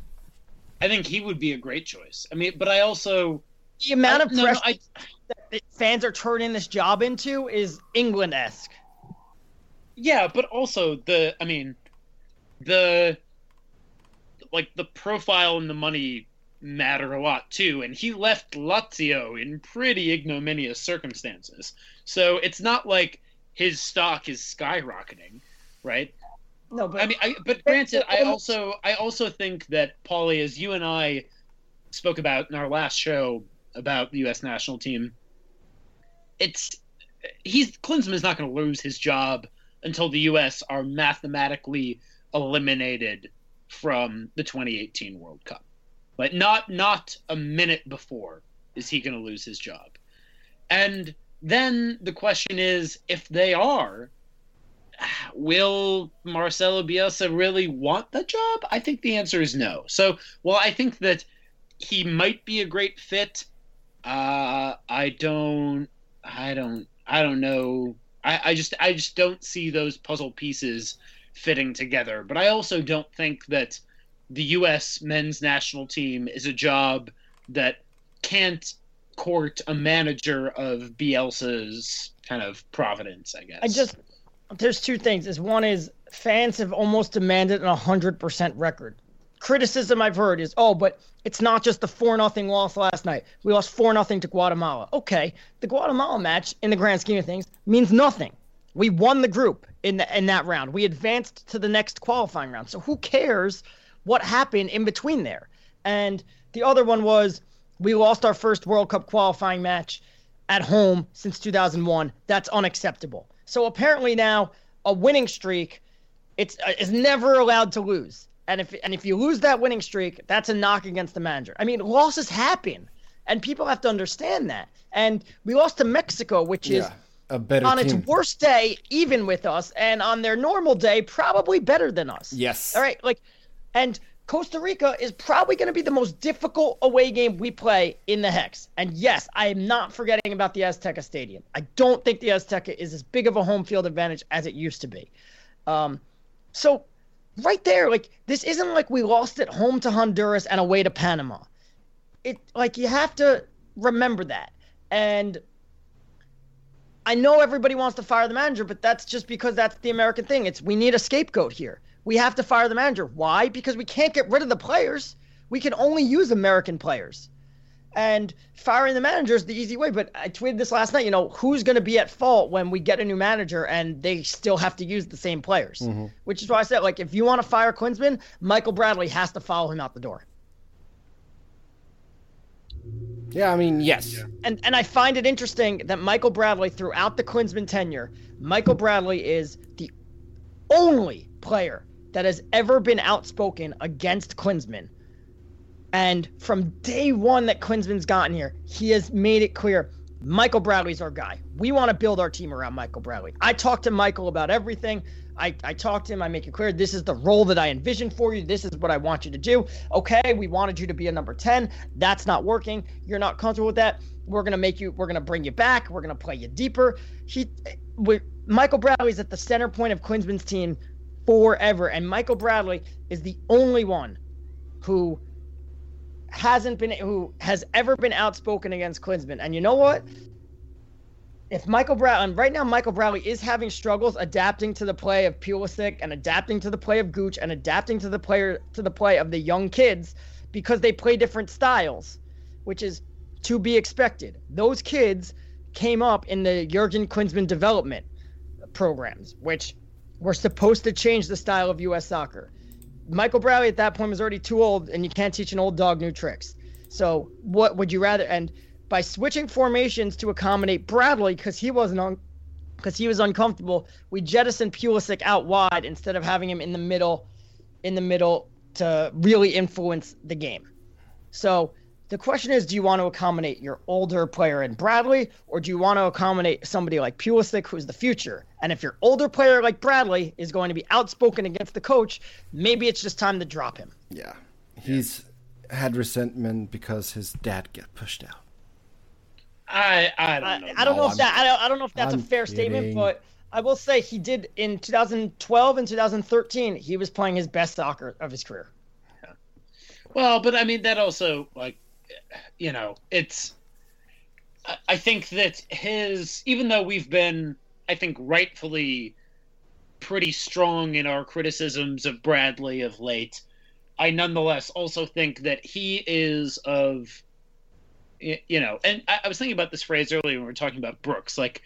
I 0.81 0.89
think 0.89 1.07
he 1.07 1.21
would 1.21 1.39
be 1.39 1.53
a 1.53 1.57
great 1.57 1.85
choice. 1.85 2.27
I 2.29 2.35
mean, 2.35 2.55
but 2.57 2.67
I 2.67 2.81
also 2.81 3.41
the 3.87 3.93
amount 3.93 4.19
I, 4.19 4.25
of 4.25 4.31
pressure 4.31 4.61
no, 4.65 4.73
no, 4.73 5.35
that 5.51 5.61
fans 5.71 6.03
are 6.03 6.11
turning 6.11 6.51
this 6.51 6.67
job 6.67 7.03
into 7.03 7.47
is 7.47 7.79
England 7.93 8.33
esque. 8.33 8.71
Yeah, 9.95 10.27
but 10.27 10.43
also 10.43 10.97
the 10.97 11.37
I 11.39 11.45
mean 11.45 11.73
the 12.59 13.17
like 14.51 14.67
the 14.75 14.83
profile 14.83 15.55
and 15.55 15.69
the 15.69 15.73
money 15.73 16.27
matter 16.59 17.13
a 17.13 17.23
lot 17.23 17.49
too. 17.49 17.81
And 17.81 17.95
he 17.95 18.11
left 18.11 18.55
Lazio 18.55 19.41
in 19.41 19.61
pretty 19.61 20.11
ignominious 20.11 20.81
circumstances. 20.81 21.75
So 22.03 22.39
it's 22.39 22.59
not 22.59 22.85
like 22.85 23.21
his 23.53 23.79
stock 23.79 24.27
is 24.27 24.41
skyrocketing, 24.41 25.39
right? 25.81 26.13
No, 26.71 26.87
but 26.87 27.01
I 27.01 27.05
mean, 27.05 27.17
I, 27.21 27.35
but 27.45 27.63
granted, 27.65 28.03
I 28.09 28.21
also 28.21 28.75
I 28.83 28.93
also 28.93 29.29
think 29.29 29.67
that 29.67 30.01
Paulie, 30.03 30.41
as 30.41 30.57
you 30.57 30.71
and 30.71 30.83
I 30.83 31.25
spoke 31.91 32.17
about 32.17 32.49
in 32.49 32.55
our 32.55 32.69
last 32.69 32.97
show 32.97 33.43
about 33.75 34.11
the 34.11 34.19
U.S. 34.19 34.41
national 34.41 34.77
team, 34.77 35.13
it's 36.39 36.71
he's 37.43 37.77
Klinsmann 37.77 38.13
is 38.13 38.23
not 38.23 38.37
going 38.37 38.49
to 38.49 38.55
lose 38.55 38.79
his 38.79 38.97
job 38.97 39.47
until 39.83 40.09
the 40.09 40.19
U.S. 40.21 40.63
are 40.69 40.83
mathematically 40.83 41.99
eliminated 42.33 43.29
from 43.67 44.29
the 44.35 44.43
2018 44.43 45.19
World 45.19 45.43
Cup. 45.43 45.65
But 46.15 46.33
not 46.33 46.69
not 46.69 47.17
a 47.27 47.35
minute 47.35 47.87
before 47.89 48.41
is 48.75 48.87
he 48.87 49.01
going 49.01 49.13
to 49.13 49.19
lose 49.19 49.43
his 49.43 49.59
job. 49.59 49.89
And 50.69 51.13
then 51.41 51.97
the 52.01 52.13
question 52.13 52.59
is 52.59 52.99
if 53.09 53.27
they 53.27 53.53
are, 53.53 54.09
will 55.33 56.11
Marcelo 56.23 56.83
Bielsa 56.83 57.35
really 57.35 57.67
want 57.67 58.11
the 58.11 58.23
job? 58.23 58.61
I 58.71 58.79
think 58.79 59.01
the 59.01 59.17
answer 59.17 59.41
is 59.41 59.55
no. 59.55 59.83
So, 59.87 60.17
well, 60.43 60.57
I 60.57 60.71
think 60.71 60.99
that 60.99 61.25
he 61.77 62.03
might 62.03 62.43
be 62.45 62.61
a 62.61 62.65
great 62.65 62.99
fit. 62.99 63.45
Uh, 64.03 64.75
I 64.89 65.09
don't, 65.19 65.87
I 66.23 66.53
don't, 66.53 66.87
I 67.07 67.23
don't 67.23 67.39
know. 67.39 67.95
I, 68.23 68.39
I 68.45 68.55
just, 68.55 68.73
I 68.79 68.93
just 68.93 69.15
don't 69.15 69.43
see 69.43 69.69
those 69.69 69.97
puzzle 69.97 70.31
pieces 70.31 70.97
fitting 71.33 71.73
together. 71.73 72.23
But 72.27 72.37
I 72.37 72.49
also 72.49 72.81
don't 72.81 73.11
think 73.13 73.45
that 73.47 73.79
the 74.29 74.43
U.S. 74.43 75.01
men's 75.01 75.41
national 75.41 75.87
team 75.87 76.27
is 76.27 76.45
a 76.45 76.53
job 76.53 77.11
that 77.49 77.77
can't 78.21 78.73
court 79.15 79.61
a 79.67 79.73
manager 79.73 80.49
of 80.49 80.91
Bielsa's 80.97 82.11
kind 82.27 82.41
of 82.41 82.69
providence, 82.71 83.35
I 83.35 83.43
guess. 83.43 83.59
I 83.61 83.67
just 83.67 83.95
there's 84.57 84.81
two 84.81 84.97
things. 84.97 85.27
Is 85.27 85.39
one 85.39 85.63
is 85.63 85.91
fans 86.11 86.57
have 86.57 86.73
almost 86.73 87.13
demanded 87.13 87.63
a 87.63 87.75
hundred 87.75 88.19
percent 88.19 88.55
record. 88.55 88.95
Criticism 89.39 90.01
I've 90.01 90.15
heard 90.15 90.39
is, 90.39 90.53
oh, 90.55 90.75
but 90.75 90.99
it's 91.25 91.41
not 91.41 91.63
just 91.63 91.81
the 91.81 91.87
four 91.87 92.15
nothing 92.15 92.47
loss 92.47 92.77
last 92.77 93.05
night. 93.05 93.23
We 93.43 93.53
lost 93.53 93.71
four 93.71 93.91
nothing 93.93 94.19
to 94.19 94.27
Guatemala. 94.27 94.87
Okay, 94.93 95.33
the 95.61 95.67
Guatemala 95.67 96.19
match, 96.19 96.53
in 96.61 96.69
the 96.69 96.75
grand 96.75 97.01
scheme 97.01 97.17
of 97.17 97.25
things, 97.25 97.47
means 97.65 97.91
nothing. 97.91 98.35
We 98.75 98.89
won 98.89 99.21
the 99.21 99.27
group 99.27 99.65
in 99.81 99.97
the, 99.97 100.17
in 100.17 100.27
that 100.27 100.45
round. 100.45 100.73
We 100.73 100.85
advanced 100.85 101.47
to 101.49 101.59
the 101.59 101.67
next 101.67 102.01
qualifying 102.01 102.51
round. 102.51 102.69
So 102.69 102.79
who 102.79 102.97
cares? 102.97 103.63
what 104.03 104.23
happened 104.23 104.69
in 104.69 104.85
between 104.85 105.23
there. 105.23 105.47
And 105.83 106.23
the 106.53 106.63
other 106.63 106.83
one 106.83 107.03
was 107.03 107.41
we 107.79 107.95
lost 107.95 108.25
our 108.25 108.33
first 108.33 108.67
World 108.67 108.89
Cup 108.89 109.07
qualifying 109.07 109.61
match 109.61 110.01
at 110.49 110.61
home 110.61 111.07
since 111.13 111.39
2001. 111.39 112.11
That's 112.27 112.49
unacceptable. 112.49 113.27
So 113.45 113.65
apparently 113.65 114.15
now 114.15 114.51
a 114.85 114.93
winning 114.93 115.27
streak 115.27 115.81
it's 116.37 116.57
uh, 116.65 116.73
is 116.79 116.91
never 116.91 117.35
allowed 117.35 117.71
to 117.73 117.81
lose. 117.81 118.27
And 118.47 118.59
if 118.59 118.73
and 118.83 118.93
if 118.93 119.05
you 119.05 119.15
lose 119.15 119.39
that 119.41 119.59
winning 119.59 119.81
streak, 119.81 120.19
that's 120.27 120.49
a 120.49 120.53
knock 120.53 120.85
against 120.85 121.13
the 121.13 121.19
manager. 121.19 121.55
I 121.59 121.63
mean, 121.65 121.79
losses 121.79 122.29
happen, 122.29 122.89
and 123.27 123.41
people 123.41 123.65
have 123.65 123.81
to 123.81 123.89
understand 123.89 124.49
that. 124.49 124.69
And 124.91 125.23
we 125.45 125.53
lost 125.53 125.77
to 125.77 125.83
Mexico, 125.83 126.43
which 126.43 126.69
is 126.69 126.85
yeah, 126.85 126.93
a 127.29 127.39
better 127.39 127.65
on 127.65 127.77
team. 127.77 127.85
its 127.85 128.07
worst 128.07 128.39
day, 128.39 128.77
even 128.89 129.25
with 129.25 129.45
us, 129.45 129.71
and 129.71 130.01
on 130.01 130.21
their 130.21 130.35
normal 130.35 130.75
day, 130.75 131.01
probably 131.01 131.59
better 131.59 131.91
than 131.91 132.09
us. 132.09 132.33
Yes. 132.33 132.75
All 132.75 132.81
right, 132.81 133.01
like 133.03 133.21
and 133.73 133.99
Costa 134.27 134.59
Rica 134.59 134.95
is 134.99 135.11
probably 135.11 135.55
going 135.55 135.67
to 135.67 135.73
be 135.73 135.81
the 135.81 135.91
most 135.91 136.19
difficult 136.21 136.77
away 136.81 137.11
game 137.11 137.37
we 137.37 137.51
play 137.51 137.97
in 138.07 138.21
the 138.21 138.31
Hex. 138.31 138.69
And 138.77 138.93
yes, 138.93 139.27
I 139.35 139.47
am 139.47 139.67
not 139.67 139.91
forgetting 139.91 140.31
about 140.31 140.53
the 140.53 140.61
Azteca 140.61 141.03
Stadium. 141.03 141.43
I 141.53 141.61
don't 141.75 142.03
think 142.05 142.21
the 142.21 142.29
Azteca 142.29 142.73
is 142.75 142.93
as 142.93 143.03
big 143.03 143.27
of 143.27 143.35
a 143.35 143.43
home 143.43 143.65
field 143.65 143.85
advantage 143.85 144.23
as 144.31 144.45
it 144.45 144.53
used 144.53 144.81
to 144.81 144.87
be. 144.87 145.11
Um, 145.67 145.99
so, 146.53 146.85
right 147.43 147.61
there, 147.65 147.89
like, 147.89 148.09
this 148.27 148.43
isn't 148.45 148.73
like 148.73 148.89
we 148.89 149.03
lost 149.03 149.39
at 149.39 149.49
home 149.49 149.79
to 149.81 149.91
Honduras 149.91 150.45
and 150.45 150.61
away 150.61 150.83
to 150.83 150.89
Panama. 150.89 151.39
It, 152.23 152.37
like, 152.55 152.77
you 152.77 152.87
have 152.87 153.13
to 153.15 153.43
remember 153.75 154.23
that. 154.25 154.53
And 154.91 155.39
I 157.05 157.15
know 157.15 157.41
everybody 157.41 157.75
wants 157.75 157.95
to 157.95 158.03
fire 158.03 158.27
the 158.27 158.33
manager, 158.33 158.63
but 158.63 158.81
that's 158.81 159.03
just 159.03 159.27
because 159.27 159.55
that's 159.55 159.75
the 159.79 159.89
American 159.89 160.23
thing. 160.23 160.45
It's 160.45 160.61
we 160.61 160.75
need 160.75 160.93
a 160.93 160.99
scapegoat 160.99 161.51
here 161.51 161.81
we 162.03 162.17
have 162.17 162.35
to 162.35 162.43
fire 162.43 162.67
the 162.67 162.75
manager. 162.75 163.05
Why? 163.05 163.49
Because 163.49 163.77
we 163.77 163.85
can't 163.85 164.13
get 164.13 164.29
rid 164.29 164.41
of 164.41 164.49
the 164.49 164.55
players. 164.55 165.15
We 165.49 165.59
can 165.59 165.73
only 165.73 166.03
use 166.03 166.31
American 166.31 166.77
players. 166.77 167.29
And 167.93 168.33
firing 168.55 168.93
the 168.93 169.01
manager 169.01 169.35
is 169.35 169.45
the 169.45 169.53
easy 169.53 169.75
way. 169.75 169.91
But 169.91 170.11
I 170.15 170.29
tweeted 170.29 170.57
this 170.57 170.71
last 170.71 170.93
night. 170.93 171.03
You 171.03 171.11
know, 171.11 171.29
who's 171.29 171.61
going 171.63 171.75
to 171.75 171.81
be 171.81 171.99
at 171.99 172.09
fault 172.09 172.49
when 172.49 172.71
we 172.71 172.79
get 172.79 173.01
a 173.01 173.05
new 173.05 173.17
manager 173.17 173.65
and 173.65 174.01
they 174.01 174.23
still 174.23 174.57
have 174.57 174.77
to 174.77 174.85
use 174.85 175.07
the 175.07 175.17
same 175.17 175.41
players? 175.41 175.79
Mm-hmm. 175.79 176.05
Which 176.23 176.41
is 176.41 176.49
why 176.49 176.59
I 176.59 176.63
said, 176.63 176.79
like, 176.79 177.01
if 177.01 177.13
you 177.13 177.25
want 177.25 177.41
to 177.41 177.47
fire 177.47 177.73
Klinsmann, 177.73 178.21
Michael 178.39 178.71
Bradley 178.71 179.09
has 179.09 179.33
to 179.33 179.41
follow 179.41 179.71
him 179.71 179.81
out 179.81 179.93
the 179.93 179.99
door. 179.99 180.25
Yeah, 183.31 183.51
I 183.51 183.55
mean, 183.55 183.81
yes. 183.81 184.23
And 184.43 184.59
and 184.63 184.75
I 184.75 184.83
find 184.83 185.17
it 185.17 185.25
interesting 185.25 185.79
that 185.85 185.99
Michael 185.99 186.31
Bradley, 186.31 186.69
throughout 186.69 187.17
the 187.17 187.23
Klinsmann 187.23 187.67
tenure, 187.67 188.11
Michael 188.39 188.75
Bradley 188.75 189.23
is 189.25 189.57
the 189.77 189.91
only 190.69 191.29
player 191.41 191.83
that 192.13 192.25
has 192.25 192.41
ever 192.53 192.79
been 192.79 192.99
outspoken 192.99 193.73
against 193.81 194.35
Klinsmann. 194.35 194.89
And 195.93 196.29
from 196.39 196.69
day 196.81 197.11
one 197.11 197.45
that 197.47 197.59
Klinsmann's 197.59 198.05
gotten 198.05 198.35
here, 198.35 198.55
he 198.65 198.89
has 198.91 199.11
made 199.11 199.41
it 199.41 199.53
clear 199.53 199.91
Michael 200.23 200.59
Bradley's 200.59 201.01
our 201.01 201.11
guy. 201.11 201.39
We 201.57 201.71
want 201.71 201.89
to 201.89 201.95
build 201.95 202.19
our 202.19 202.29
team 202.29 202.53
around 202.53 202.73
Michael 202.73 203.01
Bradley. 203.01 203.33
I 203.41 203.53
talked 203.53 203.83
to 203.83 203.91
Michael 203.91 204.27
about 204.27 204.49
everything. 204.49 205.01
I, 205.37 205.55
I 205.63 205.73
talked 205.73 206.07
to 206.07 206.13
him. 206.13 206.21
I 206.21 206.27
make 206.27 206.45
it 206.45 206.51
clear 206.51 206.71
this 206.71 206.93
is 206.93 207.03
the 207.03 207.15
role 207.15 207.45
that 207.45 207.57
I 207.57 207.69
envisioned 207.69 208.13
for 208.13 208.33
you. 208.33 208.43
This 208.43 208.63
is 208.63 208.77
what 208.77 208.91
I 208.91 208.97
want 208.97 209.25
you 209.25 209.31
to 209.31 209.37
do. 209.37 209.65
Okay, 209.91 210.33
we 210.35 210.47
wanted 210.47 210.79
you 210.79 210.85
to 210.85 210.93
be 210.93 211.07
a 211.07 211.11
number 211.11 211.33
10. 211.33 211.69
That's 211.95 212.27
not 212.27 212.43
working. 212.43 212.83
You're 213.05 213.19
not 213.19 213.37
comfortable 213.37 213.67
with 213.67 213.75
that. 213.77 214.01
We're 214.25 214.43
going 214.43 214.51
to 214.51 214.57
make 214.57 214.79
you, 214.79 214.91
we're 214.91 215.07
going 215.07 215.15
to 215.15 215.21
bring 215.21 215.43
you 215.43 215.51
back. 215.51 215.89
We're 215.89 216.01
going 216.01 216.15
to 216.15 216.23
play 216.23 216.35
you 216.35 216.47
deeper. 216.47 216.99
He, 217.25 217.49
we, 217.95 218.19
Michael 218.45 218.77
Bradley's 218.77 219.19
at 219.19 219.29
the 219.29 219.37
center 219.37 219.67
point 219.67 219.93
of 219.93 220.01
Klinsmann's 220.01 220.43
team 220.43 220.77
forever. 221.31 221.89
And 221.89 222.09
Michael 222.09 222.35
Bradley 222.35 222.83
is 223.09 223.21
the 223.21 223.37
only 223.47 223.85
one 223.85 224.17
who 224.83 225.17
hasn't 226.29 226.77
been 226.77 226.91
who 226.91 227.33
has 227.39 227.63
ever 227.73 227.95
been 227.95 228.11
outspoken 228.11 228.73
against 228.73 229.01
Klinsmann. 229.01 229.37
And 229.39 229.55
you 229.55 229.61
know 229.61 229.75
what? 229.75 230.03
if 231.49 231.67
Michael 231.67 231.95
Brown 231.95 232.35
right 232.35 232.51
now, 232.51 232.65
Michael 232.65 232.91
Bradley 232.91 233.25
is 233.25 233.41
having 233.41 233.69
struggles 233.69 234.17
adapting 234.17 234.73
to 234.73 234.85
the 234.85 234.93
play 234.93 235.25
of 235.25 235.39
Pulisic 235.39 235.97
and 236.01 236.11
adapting 236.11 236.59
to 236.61 236.69
the 236.69 236.77
play 236.77 236.99
of 236.99 237.13
Gooch 237.13 237.37
and 237.41 237.51
adapting 237.51 237.97
to 237.99 238.09
the 238.09 238.19
player 238.19 238.59
to 238.73 238.81
the 238.81 238.91
play 238.91 239.17
of 239.17 239.31
the 239.31 239.39
young 239.39 239.69
kids 239.69 240.15
because 240.51 240.81
they 240.81 240.91
play 240.91 241.15
different 241.15 241.49
styles, 241.49 242.19
which 242.65 242.81
is 242.81 243.01
to 243.43 243.57
be 243.57 243.77
expected. 243.77 244.37
Those 244.49 244.81
kids 244.81 245.33
came 245.73 246.01
up 246.01 246.25
in 246.27 246.43
the 246.43 246.65
Jurgen 246.65 247.07
Klinsmann 247.07 247.47
development 247.47 248.05
programs, 248.73 249.35
which 249.39 249.75
were 250.21 250.33
supposed 250.33 250.83
to 250.85 250.93
change 250.93 251.27
the 251.27 251.35
style 251.35 251.69
of 251.69 251.81
U.S. 251.81 252.05
soccer. 252.05 252.51
Michael 253.09 253.39
Bradley 253.39 253.67
at 253.67 253.77
that 253.77 253.95
point 253.95 254.11
was 254.11 254.21
already 254.21 254.39
too 254.39 254.63
old, 254.63 254.87
and 254.87 255.03
you 255.03 255.09
can't 255.09 255.33
teach 255.33 255.51
an 255.51 255.59
old 255.59 255.75
dog 255.75 255.99
new 255.99 256.11
tricks. 256.11 256.55
So, 256.87 257.31
what 257.41 257.75
would 257.75 257.91
you 257.91 258.01
rather? 258.01 258.25
And 258.25 258.51
by 258.87 259.01
switching 259.01 259.47
formations 259.47 260.15
to 260.17 260.29
accommodate 260.29 260.85
Bradley, 260.87 261.35
because 261.35 261.57
he 261.57 261.71
wasn't 261.71 261.99
on, 261.99 262.17
because 262.77 262.95
he 262.95 263.07
was 263.07 263.19
uncomfortable, 263.19 263.87
we 264.11 264.21
jettisoned 264.21 264.73
Pulisic 264.73 265.21
out 265.23 265.45
wide 265.45 265.83
instead 265.83 266.15
of 266.15 266.23
having 266.23 266.49
him 266.49 266.61
in 266.61 266.71
the 266.71 266.77
middle, 266.77 267.27
in 267.83 267.95
the 267.95 268.01
middle 268.01 268.47
to 268.75 269.11
really 269.13 269.49
influence 269.49 270.15
the 270.23 270.35
game. 270.35 270.67
So 271.31 271.73
the 272.11 272.17
question 272.17 272.51
is, 272.51 272.65
do 272.65 272.75
you 272.75 272.83
want 272.83 272.99
to 272.99 273.05
accommodate 273.05 273.61
your 273.61 273.79
older 273.87 274.27
player 274.27 274.63
in 274.63 274.73
Bradley, 274.73 275.29
or 275.47 275.61
do 275.61 275.71
you 275.71 275.77
want 275.77 275.95
to 275.95 276.03
accommodate 276.03 276.67
somebody 276.67 276.99
like 276.99 277.17
Pulisic, 277.17 277.65
who's 277.65 277.85
the 277.85 277.93
future? 277.93 278.43
And 278.61 278.69
if 278.69 278.83
your 278.83 278.97
older 279.01 279.29
player 279.29 279.63
like 279.63 279.79
Bradley 279.79 280.33
is 280.37 280.51
going 280.51 280.67
to 280.67 280.75
be 280.75 280.83
outspoken 280.91 281.45
against 281.45 281.73
the 281.73 281.79
coach, 281.79 282.19
maybe 282.51 282.89
it's 282.89 283.01
just 283.01 283.17
time 283.17 283.39
to 283.39 283.45
drop 283.45 283.77
him. 283.77 283.93
Yeah, 284.09 284.33
he's 284.77 285.23
had 285.69 285.95
resentment 285.95 286.69
because 286.69 287.13
his 287.13 287.31
dad 287.31 287.69
got 287.71 287.85
pushed 287.95 288.25
out. 288.25 288.41
I 289.69 290.11
I 290.17 290.39
don't 290.41 290.61
know. 290.61 290.67
I, 290.67 290.81
I 290.81 290.83
don't 290.83 290.97
know 290.97 291.09
if 291.09 291.15
that 291.15 291.33
I 291.37 291.45
don't, 291.45 291.61
I 291.61 291.67
don't 291.69 291.79
know 291.79 291.85
if 291.85 291.93
that's 291.93 292.13
I'm 292.13 292.19
a 292.19 292.23
fair 292.23 292.45
kidding. 292.45 292.55
statement, 292.55 292.93
but 292.93 293.23
I 293.53 293.61
will 293.61 293.77
say 293.77 294.01
he 294.01 294.19
did 294.19 294.49
in 294.57 294.79
2012 294.79 295.77
and 295.77 295.87
2013. 295.87 296.75
He 296.75 296.97
was 296.97 297.09
playing 297.09 297.37
his 297.37 297.47
best 297.47 297.75
soccer 297.75 298.17
of 298.19 298.31
his 298.31 298.43
career. 298.43 298.67
Well, 300.13 300.41
but 300.41 300.55
I 300.55 300.65
mean 300.65 300.81
that 300.81 300.97
also 300.97 301.47
like 301.55 301.77
you 302.57 302.71
know, 302.71 302.95
it's 303.09 303.53
I- 304.87 304.97
think 304.97 305.29
that 305.29 305.63
his 305.69 306.43
even 306.45 306.67
though 306.67 306.83
we've 306.83 307.09
been 307.09 307.55
I 307.89 307.95
think 307.95 308.17
rightfully 308.19 309.15
pretty 309.99 310.31
strong 310.31 310.95
in 310.95 311.05
our 311.05 311.23
criticisms 311.25 312.05
of 312.05 312.21
Bradley 312.21 312.81
of 312.81 312.99
late, 312.99 313.41
I 313.99 314.11
nonetheless 314.11 314.69
also 314.71 315.05
think 315.05 315.41
that 315.41 315.65
he 315.65 316.03
is 316.07 316.57
of 316.59 317.23
you 318.19 318.59
know, 318.59 318.79
and 318.83 319.01
I, 319.07 319.21
I 319.23 319.27
was 319.27 319.39
thinking 319.39 319.53
about 319.53 319.71
this 319.71 319.81
phrase 319.81 320.11
earlier 320.11 320.37
when 320.37 320.41
we 320.41 320.45
were 320.45 320.53
talking 320.53 320.77
about 320.77 321.01
Brooks, 321.01 321.37
like, 321.37 321.61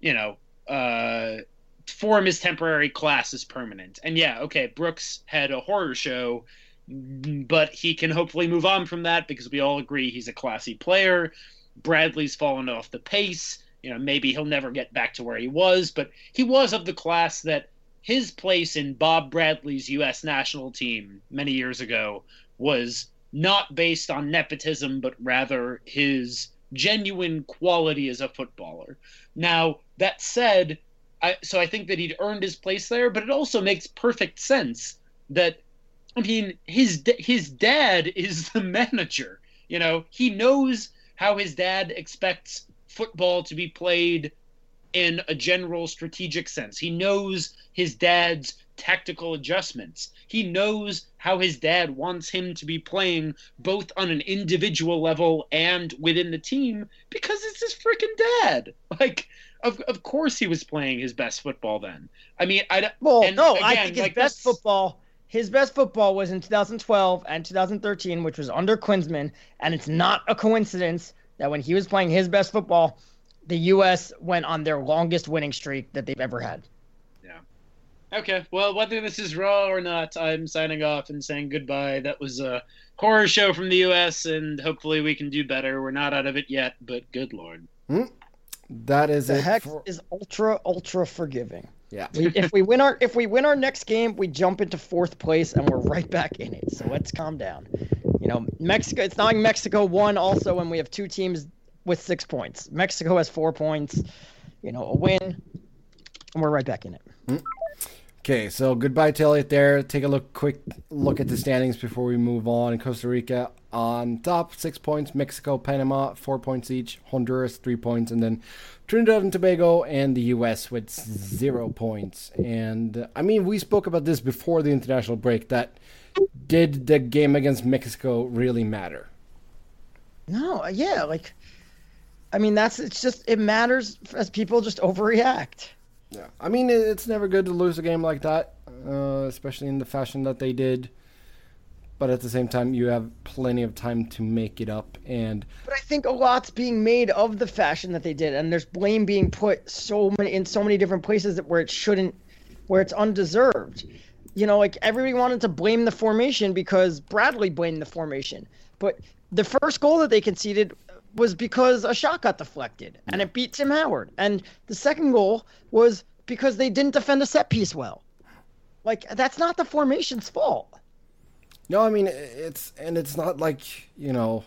you 0.00 0.14
know, 0.14 0.36
uh 0.68 1.42
form 1.86 2.26
is 2.26 2.40
temporary, 2.40 2.88
class 2.88 3.34
is 3.34 3.44
permanent. 3.44 3.98
And 4.02 4.16
yeah, 4.16 4.40
okay, 4.40 4.68
Brooks 4.68 5.20
had 5.26 5.50
a 5.50 5.60
horror 5.60 5.94
show 5.94 6.44
but 6.90 7.72
he 7.72 7.94
can 7.94 8.10
hopefully 8.10 8.48
move 8.48 8.66
on 8.66 8.84
from 8.84 9.04
that 9.04 9.28
because 9.28 9.50
we 9.50 9.60
all 9.60 9.78
agree 9.78 10.10
he's 10.10 10.28
a 10.28 10.32
classy 10.32 10.74
player. 10.74 11.32
Bradley's 11.76 12.34
fallen 12.34 12.68
off 12.68 12.90
the 12.90 12.98
pace. 12.98 13.58
You 13.82 13.90
know, 13.90 13.98
maybe 13.98 14.32
he'll 14.32 14.44
never 14.44 14.70
get 14.70 14.92
back 14.92 15.14
to 15.14 15.22
where 15.22 15.38
he 15.38 15.48
was, 15.48 15.90
but 15.90 16.10
he 16.32 16.42
was 16.42 16.72
of 16.72 16.84
the 16.84 16.92
class 16.92 17.42
that 17.42 17.70
his 18.02 18.30
place 18.30 18.76
in 18.76 18.94
Bob 18.94 19.30
Bradley's 19.30 19.88
U.S. 19.90 20.24
national 20.24 20.70
team 20.72 21.22
many 21.30 21.52
years 21.52 21.80
ago 21.80 22.24
was 22.58 23.06
not 23.32 23.74
based 23.74 24.10
on 24.10 24.30
nepotism, 24.30 25.00
but 25.00 25.14
rather 25.20 25.80
his 25.84 26.48
genuine 26.72 27.44
quality 27.44 28.08
as 28.08 28.20
a 28.20 28.28
footballer. 28.28 28.98
Now, 29.36 29.78
that 29.98 30.20
said, 30.20 30.78
I, 31.22 31.36
so 31.42 31.60
I 31.60 31.66
think 31.66 31.88
that 31.88 31.98
he'd 31.98 32.16
earned 32.18 32.42
his 32.42 32.56
place 32.56 32.88
there, 32.88 33.10
but 33.10 33.22
it 33.22 33.30
also 33.30 33.60
makes 33.60 33.86
perfect 33.86 34.40
sense 34.40 34.98
that 35.30 35.60
I 36.16 36.20
mean, 36.20 36.58
his 36.66 37.02
his 37.18 37.50
dad 37.50 38.12
is 38.16 38.48
the 38.52 38.60
manager. 38.62 39.40
You 39.68 39.78
know, 39.78 40.04
he 40.10 40.30
knows 40.30 40.88
how 41.16 41.36
his 41.36 41.54
dad 41.54 41.92
expects 41.96 42.66
football 42.88 43.42
to 43.44 43.54
be 43.54 43.68
played 43.68 44.32
in 44.92 45.20
a 45.28 45.34
general 45.34 45.86
strategic 45.86 46.48
sense. 46.48 46.76
He 46.78 46.90
knows 46.90 47.54
his 47.72 47.94
dad's 47.94 48.54
tactical 48.76 49.34
adjustments. 49.34 50.10
He 50.26 50.42
knows 50.42 51.06
how 51.18 51.38
his 51.38 51.58
dad 51.58 51.90
wants 51.90 52.28
him 52.28 52.54
to 52.54 52.66
be 52.66 52.78
playing 52.78 53.34
both 53.60 53.92
on 53.96 54.10
an 54.10 54.22
individual 54.22 55.00
level 55.00 55.46
and 55.52 55.94
within 56.00 56.30
the 56.32 56.38
team 56.38 56.88
because 57.10 57.38
it's 57.44 57.60
his 57.62 57.74
freaking 57.74 58.16
dad. 58.42 58.74
Like 58.98 59.28
of 59.62 59.78
of 59.82 60.02
course 60.02 60.38
he 60.38 60.46
was 60.48 60.64
playing 60.64 60.98
his 60.98 61.12
best 61.12 61.42
football 61.42 61.78
then. 61.78 62.08
I 62.40 62.46
mean, 62.46 62.62
I 62.70 62.90
Well, 63.00 63.22
and 63.22 63.36
no, 63.36 63.56
I 63.62 63.76
think 63.76 63.94
his 63.96 64.02
like, 64.02 64.14
best 64.16 64.42
that's- 64.42 64.56
football. 64.56 65.00
His 65.30 65.48
best 65.48 65.76
football 65.76 66.16
was 66.16 66.32
in 66.32 66.40
2012 66.40 67.24
and 67.28 67.44
2013, 67.46 68.24
which 68.24 68.36
was 68.36 68.50
under 68.50 68.76
Klinsmann, 68.76 69.30
and 69.60 69.72
it's 69.72 69.86
not 69.86 70.22
a 70.26 70.34
coincidence 70.34 71.14
that 71.38 71.48
when 71.48 71.60
he 71.60 71.72
was 71.72 71.86
playing 71.86 72.10
his 72.10 72.28
best 72.28 72.50
football, 72.50 72.98
the 73.46 73.56
U.S. 73.58 74.12
went 74.20 74.44
on 74.44 74.64
their 74.64 74.78
longest 74.80 75.28
winning 75.28 75.52
streak 75.52 75.92
that 75.92 76.04
they've 76.04 76.18
ever 76.20 76.40
had. 76.40 76.64
Yeah. 77.24 77.38
Okay, 78.12 78.44
well, 78.50 78.74
whether 78.74 79.00
this 79.00 79.20
is 79.20 79.36
raw 79.36 79.68
or 79.68 79.80
not, 79.80 80.16
I'm 80.16 80.48
signing 80.48 80.82
off 80.82 81.10
and 81.10 81.24
saying 81.24 81.50
goodbye. 81.50 82.00
That 82.00 82.18
was 82.18 82.40
a 82.40 82.64
horror 82.96 83.28
show 83.28 83.52
from 83.52 83.68
the 83.68 83.76
U.S., 83.76 84.26
and 84.26 84.58
hopefully 84.60 85.00
we 85.00 85.14
can 85.14 85.30
do 85.30 85.46
better. 85.46 85.80
We're 85.80 85.92
not 85.92 86.12
out 86.12 86.26
of 86.26 86.36
it 86.36 86.46
yet, 86.48 86.74
but 86.80 87.04
good 87.12 87.32
lord. 87.32 87.68
Hmm. 87.88 88.06
That 88.68 89.10
is 89.10 89.28
The 89.28 89.38
it. 89.38 89.44
heck 89.44 89.62
for- 89.62 89.84
is 89.86 90.00
ultra 90.10 90.58
ultra 90.66 91.06
forgiving. 91.06 91.68
Yeah. 91.90 92.08
We, 92.14 92.28
if 92.28 92.52
we 92.52 92.62
win 92.62 92.80
our 92.80 92.96
if 93.00 93.16
we 93.16 93.26
win 93.26 93.44
our 93.44 93.56
next 93.56 93.84
game, 93.84 94.16
we 94.16 94.28
jump 94.28 94.60
into 94.60 94.78
fourth 94.78 95.18
place 95.18 95.52
and 95.52 95.68
we're 95.68 95.78
right 95.78 96.08
back 96.08 96.32
in 96.38 96.54
it. 96.54 96.70
So 96.72 96.86
let's 96.88 97.10
calm 97.10 97.36
down. 97.36 97.66
You 98.20 98.28
know, 98.28 98.46
Mexico. 98.58 99.02
It's 99.02 99.16
not 99.16 99.26
like 99.26 99.36
Mexico 99.36 99.84
won 99.84 100.16
also 100.16 100.54
when 100.54 100.70
we 100.70 100.78
have 100.78 100.90
two 100.90 101.08
teams 101.08 101.46
with 101.84 102.00
six 102.00 102.24
points. 102.24 102.70
Mexico 102.70 103.16
has 103.16 103.28
four 103.28 103.52
points. 103.52 104.02
You 104.62 104.72
know, 104.72 104.84
a 104.84 104.96
win, 104.96 105.18
and 105.20 106.42
we're 106.42 106.50
right 106.50 106.66
back 106.66 106.84
in 106.84 106.94
it. 106.94 107.02
Mm-hmm. 107.26 107.44
Okay, 108.20 108.50
so 108.50 108.74
goodbye 108.74 109.14
Elliot 109.18 109.48
there. 109.48 109.82
Take 109.82 110.04
a 110.04 110.08
look, 110.08 110.32
quick 110.34 110.60
look 110.90 111.20
at 111.20 111.28
the 111.28 111.36
standings 111.36 111.78
before 111.78 112.04
we 112.04 112.18
move 112.18 112.46
on. 112.46 112.78
Costa 112.78 113.08
Rica 113.08 113.50
on 113.72 114.18
top, 114.18 114.54
six 114.54 114.78
points. 114.78 115.14
Mexico, 115.14 115.58
Panama, 115.58 116.14
four 116.14 116.38
points 116.38 116.70
each. 116.70 116.98
Honduras, 117.06 117.56
three 117.56 117.76
points, 117.76 118.10
and 118.10 118.22
then 118.22 118.42
Trinidad 118.86 119.22
and 119.22 119.32
Tobago 119.32 119.84
and 119.84 120.16
the 120.16 120.22
U.S. 120.22 120.70
with 120.70 120.90
zero 120.90 121.68
points. 121.68 122.30
And 122.42 122.96
uh, 122.96 123.06
I 123.14 123.22
mean, 123.22 123.44
we 123.44 123.58
spoke 123.58 123.86
about 123.86 124.04
this 124.04 124.20
before 124.20 124.62
the 124.62 124.70
international 124.70 125.16
break. 125.16 125.48
That 125.48 125.78
did 126.46 126.86
the 126.86 126.98
game 126.98 127.36
against 127.36 127.64
Mexico 127.64 128.24
really 128.24 128.64
matter? 128.64 129.08
No, 130.26 130.66
yeah, 130.66 131.04
like, 131.04 131.32
I 132.32 132.38
mean, 132.38 132.54
that's 132.54 132.78
it's 132.78 133.00
just 133.00 133.24
it 133.28 133.38
matters 133.38 133.98
as 134.14 134.30
people 134.30 134.60
just 134.60 134.78
overreact. 134.78 135.68
Yeah, 136.10 136.26
I 136.40 136.48
mean 136.48 136.70
it's 136.70 137.06
never 137.06 137.28
good 137.28 137.44
to 137.44 137.52
lose 137.52 137.78
a 137.78 137.82
game 137.82 138.02
like 138.02 138.22
that, 138.22 138.54
uh, 138.86 139.26
especially 139.28 139.68
in 139.68 139.78
the 139.78 139.84
fashion 139.84 140.24
that 140.24 140.40
they 140.40 140.52
did. 140.52 140.90
But 142.00 142.08
at 142.08 142.22
the 142.22 142.30
same 142.30 142.48
time, 142.48 142.72
you 142.72 142.86
have 142.86 143.10
plenty 143.24 143.62
of 143.62 143.74
time 143.74 144.06
to 144.06 144.22
make 144.22 144.62
it 144.62 144.70
up, 144.70 144.96
and 145.04 145.44
But 145.66 145.74
I 145.74 145.80
think 145.80 146.06
a 146.06 146.10
lot's 146.10 146.48
being 146.48 146.82
made 146.82 147.10
of 147.10 147.38
the 147.38 147.46
fashion 147.46 147.92
that 147.92 148.02
they 148.02 148.14
did, 148.14 148.34
and 148.34 148.50
there's 148.50 148.64
blame 148.64 149.04
being 149.04 149.30
put 149.30 149.68
so 149.68 150.10
many 150.16 150.32
in 150.32 150.46
so 150.46 150.62
many 150.62 150.78
different 150.78 151.02
places 151.02 151.36
that 151.36 151.46
where 151.46 151.60
it 151.60 151.68
shouldn't, 151.68 152.14
where 152.68 152.80
it's 152.80 152.94
undeserved. 152.94 153.84
You 154.34 154.46
know, 154.46 154.56
like 154.56 154.78
everybody 154.80 155.12
wanted 155.12 155.42
to 155.42 155.48
blame 155.48 155.84
the 155.84 155.90
formation 155.90 156.54
because 156.54 157.00
Bradley 157.00 157.50
blamed 157.50 157.82
the 157.82 157.86
formation, 157.86 158.48
but 158.78 158.98
the 159.30 159.44
first 159.44 159.80
goal 159.80 159.98
that 159.98 160.08
they 160.08 160.22
conceded 160.22 160.72
was 161.16 161.34
because 161.34 161.84
a 161.84 161.92
shot 161.92 162.22
got 162.22 162.38
deflected 162.38 162.96
and 163.08 163.20
it 163.20 163.34
beat 163.34 163.52
Tim 163.52 163.68
Howard, 163.68 164.10
and 164.16 164.42
the 164.68 164.74
second 164.74 165.12
goal 165.12 165.44
was 165.70 166.04
because 166.24 166.56
they 166.56 166.70
didn't 166.70 166.94
defend 166.94 167.20
a 167.20 167.26
set 167.26 167.50
piece 167.50 167.74
well. 167.74 168.02
Like 168.84 169.06
that's 169.10 169.36
not 169.36 169.58
the 169.58 169.66
formation's 169.66 170.30
fault. 170.30 170.79
No, 171.70 171.80
I 171.82 171.88
mean 171.88 172.06
it's 172.08 172.72
and 172.78 172.98
it's 172.98 173.16
not 173.16 173.38
like 173.38 173.60
you 173.96 174.12
know. 174.12 174.44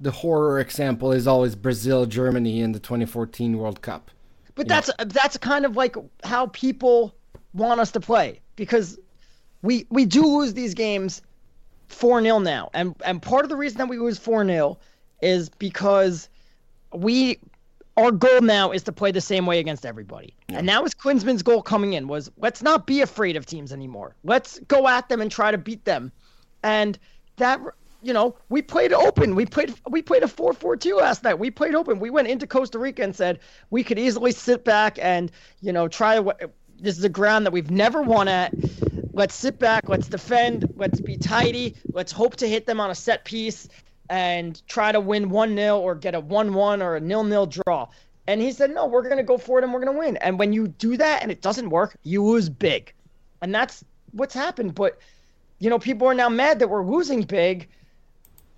The 0.00 0.10
horror 0.10 0.58
example 0.58 1.12
is 1.12 1.26
always 1.26 1.54
Brazil, 1.54 2.04
Germany 2.04 2.60
in 2.60 2.72
the 2.72 2.80
2014 2.80 3.56
World 3.56 3.80
Cup. 3.80 4.10
But 4.54 4.66
Yeah. 4.66 4.80
that's 4.80 4.90
that's 5.14 5.36
kind 5.36 5.64
of 5.64 5.76
like 5.76 5.96
how 6.24 6.46
people 6.48 7.14
want 7.52 7.80
us 7.80 7.92
to 7.92 8.00
play 8.00 8.40
because 8.56 8.98
we 9.62 9.86
we 9.90 10.04
do 10.04 10.26
lose 10.26 10.52
these 10.52 10.74
games 10.74 11.22
4-0 11.88 12.42
now. 12.42 12.70
And 12.74 12.94
and 13.04 13.22
part 13.22 13.44
of 13.44 13.48
the 13.48 13.56
reason 13.56 13.78
that 13.78 13.88
we 13.88 13.98
lose 13.98 14.18
4-0 14.18 14.76
is 15.22 15.48
because 15.48 16.28
we 16.92 17.38
our 17.96 18.10
goal 18.10 18.40
now 18.40 18.72
is 18.72 18.82
to 18.84 18.92
play 18.92 19.12
the 19.12 19.20
same 19.20 19.46
way 19.46 19.60
against 19.60 19.86
everybody. 19.86 20.34
And 20.48 20.68
that 20.68 20.82
was 20.82 20.94
Klinsmann's 20.94 21.42
goal 21.42 21.62
coming 21.62 21.92
in 21.92 22.08
was 22.08 22.30
let's 22.38 22.62
not 22.62 22.86
be 22.86 23.00
afraid 23.00 23.36
of 23.36 23.46
teams 23.46 23.72
anymore. 23.72 24.16
Let's 24.24 24.58
go 24.60 24.88
at 24.88 25.08
them 25.08 25.20
and 25.20 25.30
try 25.30 25.50
to 25.50 25.58
beat 25.58 25.84
them. 25.84 26.12
And 26.62 26.98
that 27.36 27.60
you 28.02 28.12
know, 28.12 28.36
we 28.50 28.60
played 28.60 28.92
open. 28.92 29.34
We 29.34 29.46
played 29.46 29.74
we 29.88 30.02
played 30.02 30.22
a 30.22 30.26
4-4-2 30.26 30.98
last 30.98 31.24
night. 31.24 31.38
We 31.38 31.50
played 31.50 31.74
open. 31.74 31.98
We 31.98 32.10
went 32.10 32.28
into 32.28 32.46
Costa 32.46 32.78
Rica 32.78 33.02
and 33.02 33.16
said 33.16 33.40
we 33.70 33.82
could 33.82 33.98
easily 33.98 34.32
sit 34.32 34.64
back 34.64 34.98
and, 35.00 35.32
you 35.62 35.72
know, 35.72 35.88
try 35.88 36.20
this 36.78 36.98
is 36.98 37.04
a 37.04 37.08
ground 37.08 37.46
that 37.46 37.52
we've 37.52 37.70
never 37.70 38.02
won 38.02 38.28
at. 38.28 38.52
Let's 39.12 39.34
sit 39.34 39.58
back, 39.58 39.88
let's 39.88 40.08
defend, 40.08 40.68
let's 40.76 41.00
be 41.00 41.16
tidy, 41.16 41.76
let's 41.92 42.12
hope 42.12 42.36
to 42.36 42.48
hit 42.48 42.66
them 42.66 42.80
on 42.80 42.90
a 42.90 42.94
set 42.94 43.24
piece 43.24 43.68
and 44.10 44.60
try 44.68 44.92
to 44.92 45.00
win 45.00 45.30
1-0 45.30 45.78
or 45.78 45.94
get 45.94 46.14
a 46.14 46.20
1-1 46.20 46.82
or 46.82 46.96
a 46.96 47.00
nil-nil 47.00 47.46
draw. 47.46 47.88
And 48.26 48.40
he 48.40 48.52
said, 48.52 48.72
"No, 48.72 48.86
we're 48.86 49.02
going 49.02 49.18
to 49.18 49.22
go 49.22 49.36
for 49.36 49.58
it 49.58 49.64
and 49.64 49.72
we're 49.72 49.84
going 49.84 49.94
to 49.94 49.98
win." 49.98 50.16
And 50.16 50.38
when 50.38 50.52
you 50.52 50.68
do 50.68 50.96
that 50.96 51.22
and 51.22 51.30
it 51.30 51.42
doesn't 51.42 51.68
work, 51.68 51.96
you 52.04 52.24
lose 52.24 52.48
big. 52.48 52.92
And 53.42 53.54
that's 53.54 53.84
what's 54.12 54.34
happened, 54.34 54.74
but 54.74 54.98
you 55.58 55.68
know, 55.68 55.78
people 55.78 56.08
are 56.08 56.14
now 56.14 56.28
mad 56.30 56.58
that 56.58 56.68
we're 56.68 56.84
losing 56.84 57.22
big 57.22 57.68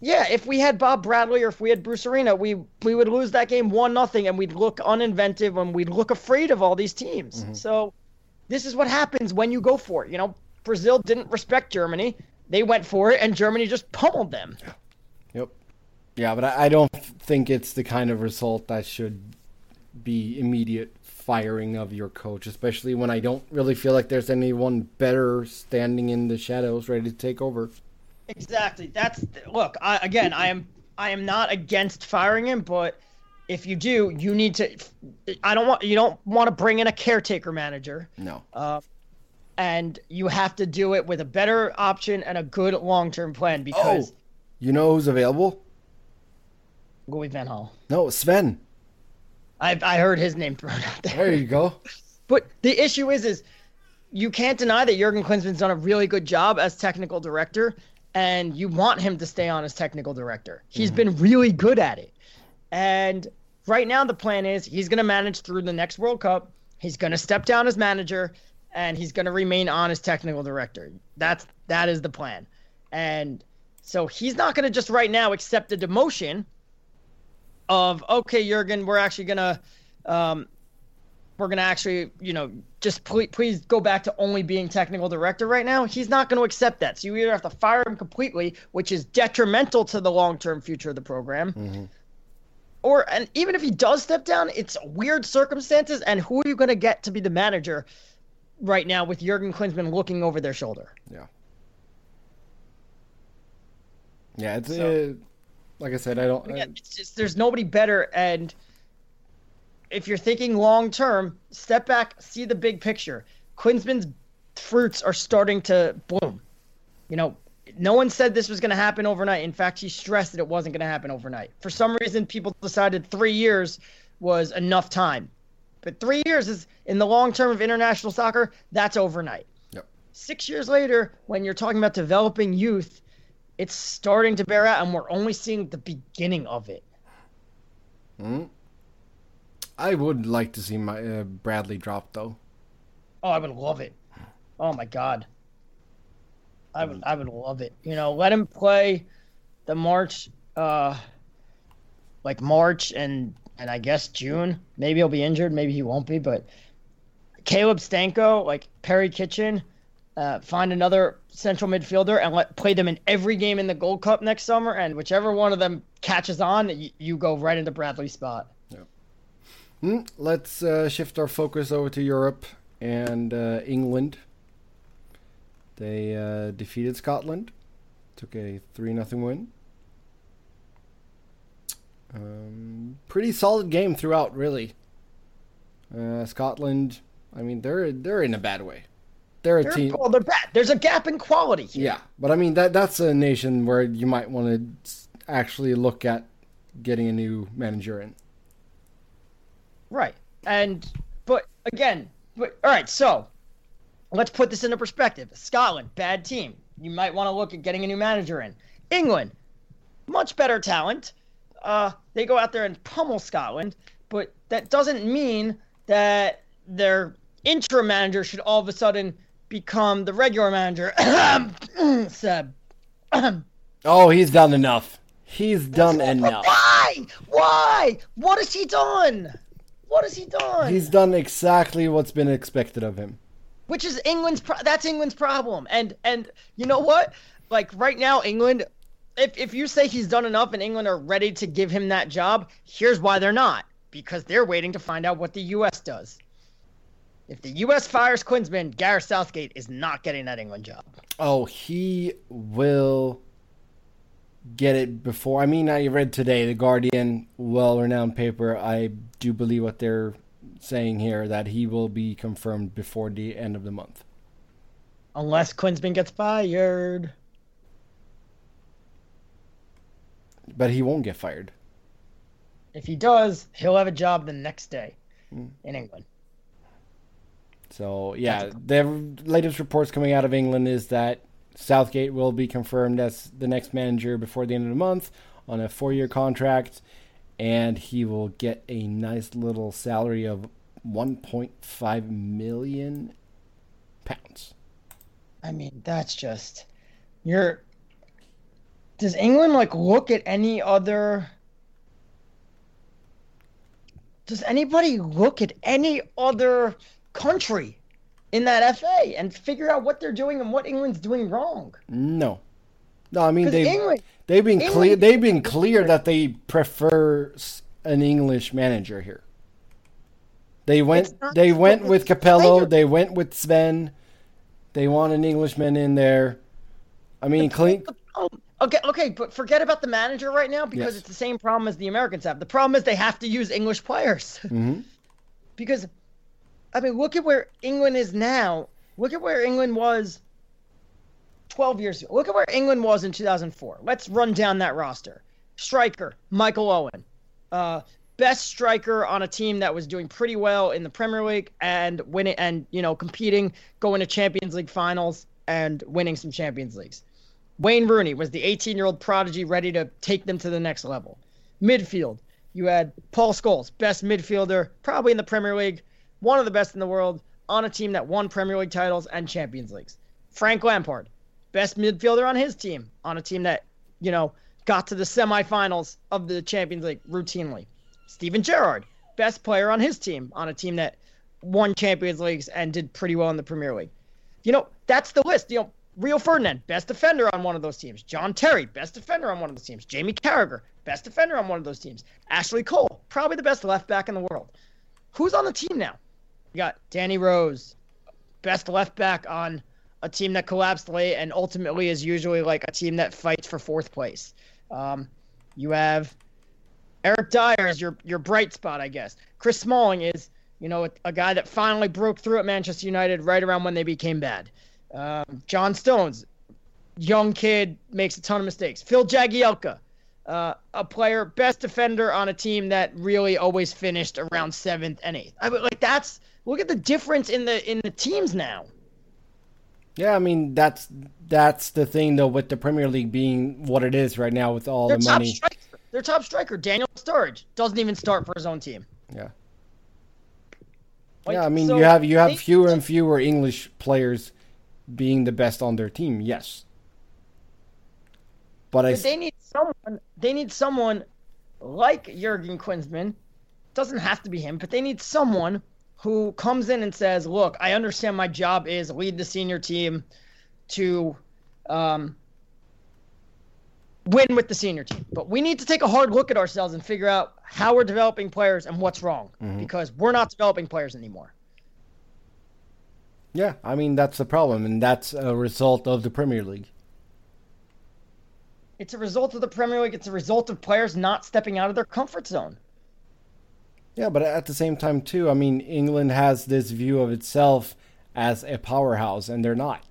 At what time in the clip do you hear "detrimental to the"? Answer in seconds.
89.04-90.10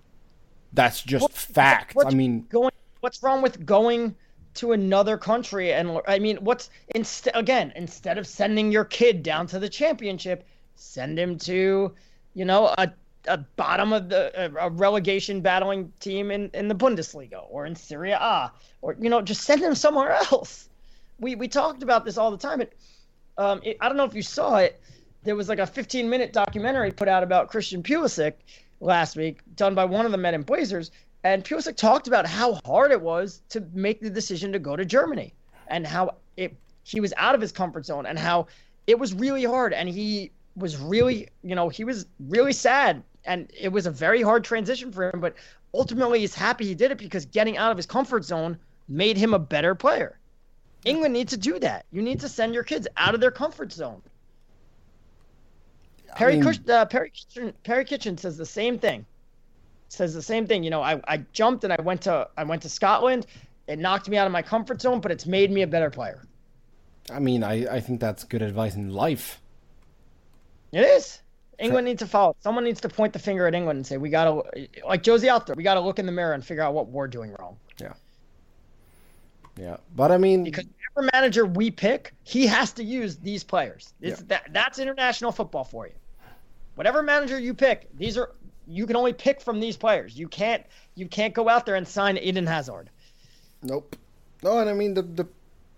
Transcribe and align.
That's 0.71 1.01
just 1.01 1.23
what, 1.23 1.31
fact. 1.31 1.97
I 2.05 2.11
mean, 2.11 2.45
going 2.49 2.71
what's 2.99 3.23
wrong 3.23 3.41
with 3.41 3.65
going 3.65 4.15
to 4.55 4.71
another 4.71 5.17
country 5.17 5.73
and 5.73 5.99
I 6.07 6.19
mean, 6.19 6.37
what's 6.37 6.69
instead 6.93 7.35
again 7.35 7.71
instead 7.75 8.17
of 8.17 8.27
sending 8.27 8.71
your 8.71 8.85
kid 8.85 9.23
down 9.23 9.47
to 9.47 9.59
the 9.59 9.69
championship, 9.69 10.45
send 10.75 11.17
him 11.17 11.37
to, 11.39 11.93
you 12.33 12.45
know, 12.45 12.73
a 12.77 12.91
a 13.27 13.37
bottom 13.37 13.91
of 13.91 14.09
the 14.09 14.31
a 14.63 14.69
relegation 14.69 15.41
battling 15.41 15.91
team 15.99 16.29
in, 16.29 16.49
in 16.53 16.67
the 16.67 16.75
Bundesliga 16.75 17.43
or 17.49 17.65
in 17.65 17.75
Serie 17.75 18.11
A 18.11 18.51
or 18.81 18.95
you 18.99 19.09
know 19.09 19.21
just 19.21 19.41
send 19.41 19.61
him 19.61 19.75
somewhere 19.75 20.11
else. 20.31 20.69
We 21.19 21.35
we 21.35 21.47
talked 21.47 21.83
about 21.83 22.05
this 22.05 22.17
all 22.17 22.31
the 22.31 22.37
time. 22.37 22.61
Um, 23.37 23.61
it, 23.63 23.77
I 23.81 23.87
don't 23.87 23.97
know 23.97 24.05
if 24.05 24.13
you 24.13 24.21
saw 24.21 24.57
it. 24.57 24.79
There 25.23 25.35
was 25.35 25.49
like 25.49 25.59
a 25.59 25.67
15 25.67 26.09
minute 26.09 26.33
documentary 26.33 26.91
put 26.91 27.07
out 27.07 27.23
about 27.23 27.49
Christian 27.49 27.83
Pulisic 27.83 28.33
last 28.79 29.15
week, 29.15 29.39
done 29.55 29.75
by 29.75 29.85
one 29.85 30.05
of 30.05 30.11
the 30.11 30.17
Men 30.17 30.35
in 30.35 30.43
Blazers, 30.43 30.91
and 31.23 31.43
Pulisic 31.43 31.75
talked 31.75 32.07
about 32.07 32.27
how 32.27 32.59
hard 32.65 32.91
it 32.91 33.01
was 33.01 33.41
to 33.49 33.65
make 33.73 33.99
the 33.99 34.09
decision 34.09 34.51
to 34.51 34.59
go 34.59 34.75
to 34.75 34.85
Germany 34.85 35.33
and 35.67 35.87
how 35.87 36.15
it 36.37 36.55
he 36.83 36.99
was 36.99 37.13
out 37.17 37.33
of 37.33 37.41
his 37.41 37.51
comfort 37.51 37.85
zone 37.85 38.05
and 38.05 38.19
how 38.19 38.45
it 38.85 38.99
was 38.99 39.13
really 39.13 39.43
hard 39.43 39.73
and 39.73 39.89
he 39.89 40.31
was 40.55 40.77
really, 40.77 41.27
you 41.43 41.55
know, 41.55 41.67
he 41.67 41.83
was 41.83 42.05
really 42.19 42.53
sad 42.53 43.01
and 43.25 43.51
it 43.59 43.69
was 43.69 43.87
a 43.87 43.91
very 43.91 44.21
hard 44.21 44.43
transition 44.43 44.91
for 44.91 45.09
him, 45.09 45.19
but 45.19 45.35
ultimately 45.73 46.19
he's 46.19 46.35
happy 46.35 46.65
he 46.65 46.75
did 46.75 46.91
it 46.91 46.99
because 46.99 47.25
getting 47.25 47.57
out 47.57 47.71
of 47.71 47.77
his 47.77 47.87
comfort 47.87 48.23
zone 48.23 48.57
made 48.87 49.17
him 49.17 49.33
a 49.33 49.39
better 49.39 49.73
player. 49.73 50.19
England 50.85 51.13
needs 51.13 51.31
to 51.31 51.37
do 51.37 51.59
that. 51.59 51.85
You 51.91 52.01
need 52.01 52.19
to 52.21 52.29
send 52.29 52.53
your 52.53 52.63
kids 52.63 52.87
out 52.95 53.13
of 53.13 53.21
their 53.21 53.31
comfort 53.31 53.71
zone. 53.71 54.01
Perry, 56.15 56.39
I 56.39 56.41
mean, 56.41 56.69
uh, 56.69 56.85
Perry, 56.85 57.09
Kitchen, 57.09 57.53
Perry 57.63 57.83
Kitchen 57.83 58.17
says 58.17 58.37
the 58.37 58.45
same 58.45 58.79
thing 58.79 59.05
says 59.89 60.13
the 60.13 60.21
same 60.21 60.47
thing. 60.47 60.63
You 60.63 60.69
know, 60.69 60.81
I, 60.81 61.01
I 61.07 61.17
jumped 61.33 61.63
and 61.63 61.73
I 61.73 61.81
went 61.81 62.01
to 62.03 62.27
I 62.37 62.43
went 62.43 62.61
to 62.63 62.69
Scotland. 62.69 63.25
It 63.67 63.79
knocked 63.79 64.07
me 64.09 64.17
out 64.17 64.27
of 64.27 64.33
my 64.33 64.41
comfort 64.41 64.81
zone, 64.81 64.99
but 64.99 65.11
it's 65.11 65.25
made 65.25 65.51
me 65.51 65.63
a 65.63 65.67
better 65.67 65.89
player. 65.89 66.23
I 67.11 67.19
mean, 67.19 67.43
I, 67.43 67.75
I 67.75 67.79
think 67.79 67.99
that's 67.99 68.23
good 68.23 68.41
advice 68.41 68.75
in 68.75 68.91
life. 68.91 69.41
It 70.71 70.81
is. 70.81 71.19
England 71.57 71.85
needs 71.85 71.99
to 71.99 72.07
follow. 72.07 72.35
Someone 72.41 72.65
needs 72.65 72.81
to 72.81 72.89
point 72.89 73.13
the 73.13 73.19
finger 73.19 73.47
at 73.47 73.55
England 73.55 73.77
and 73.77 73.87
say, 73.87 73.97
"We 73.97 74.09
gotta, 74.09 74.43
like 74.85 75.03
Josie 75.03 75.29
out 75.29 75.47
there, 75.47 75.55
we 75.55 75.63
gotta 75.63 75.79
look 75.79 75.99
in 75.99 76.05
the 76.05 76.11
mirror 76.11 76.33
and 76.33 76.45
figure 76.45 76.63
out 76.63 76.73
what 76.73 76.89
we're 76.89 77.07
doing 77.07 77.33
wrong." 77.39 77.57
Yeah. 77.79 77.93
Yeah, 79.57 79.77
but 79.95 80.11
I 80.11 80.17
mean, 80.17 80.43
because 80.43 80.65
whatever 80.95 81.09
manager 81.13 81.45
we 81.45 81.71
pick, 81.71 82.13
he 82.23 82.47
has 82.47 82.71
to 82.73 82.83
use 82.83 83.17
these 83.17 83.43
players. 83.43 83.93
It's, 84.01 84.21
Yeah. 84.21 84.25
that, 84.29 84.47
that's 84.53 84.79
international 84.79 85.31
football 85.31 85.63
for 85.63 85.87
you. 85.87 85.93
Whatever 86.75 87.03
manager 87.03 87.39
you 87.39 87.53
pick, 87.53 87.87
these 87.97 88.17
are 88.17 88.31
you 88.67 88.87
can 88.87 88.95
only 88.95 89.13
pick 89.13 89.39
from 89.41 89.59
these 89.59 89.77
players. 89.77 90.17
You 90.17 90.27
can't 90.27 90.63
you 90.95 91.07
can't 91.07 91.33
go 91.33 91.47
out 91.47 91.65
there 91.65 91.75
and 91.75 91.87
sign 91.87 92.17
Eden 92.17 92.47
Hazard. 92.47 92.89
Nope. 93.61 93.95
No, 94.43 94.59
and 94.59 94.69
I 94.69 94.73
mean 94.73 94.93
the 94.93 95.03
the 95.03 95.25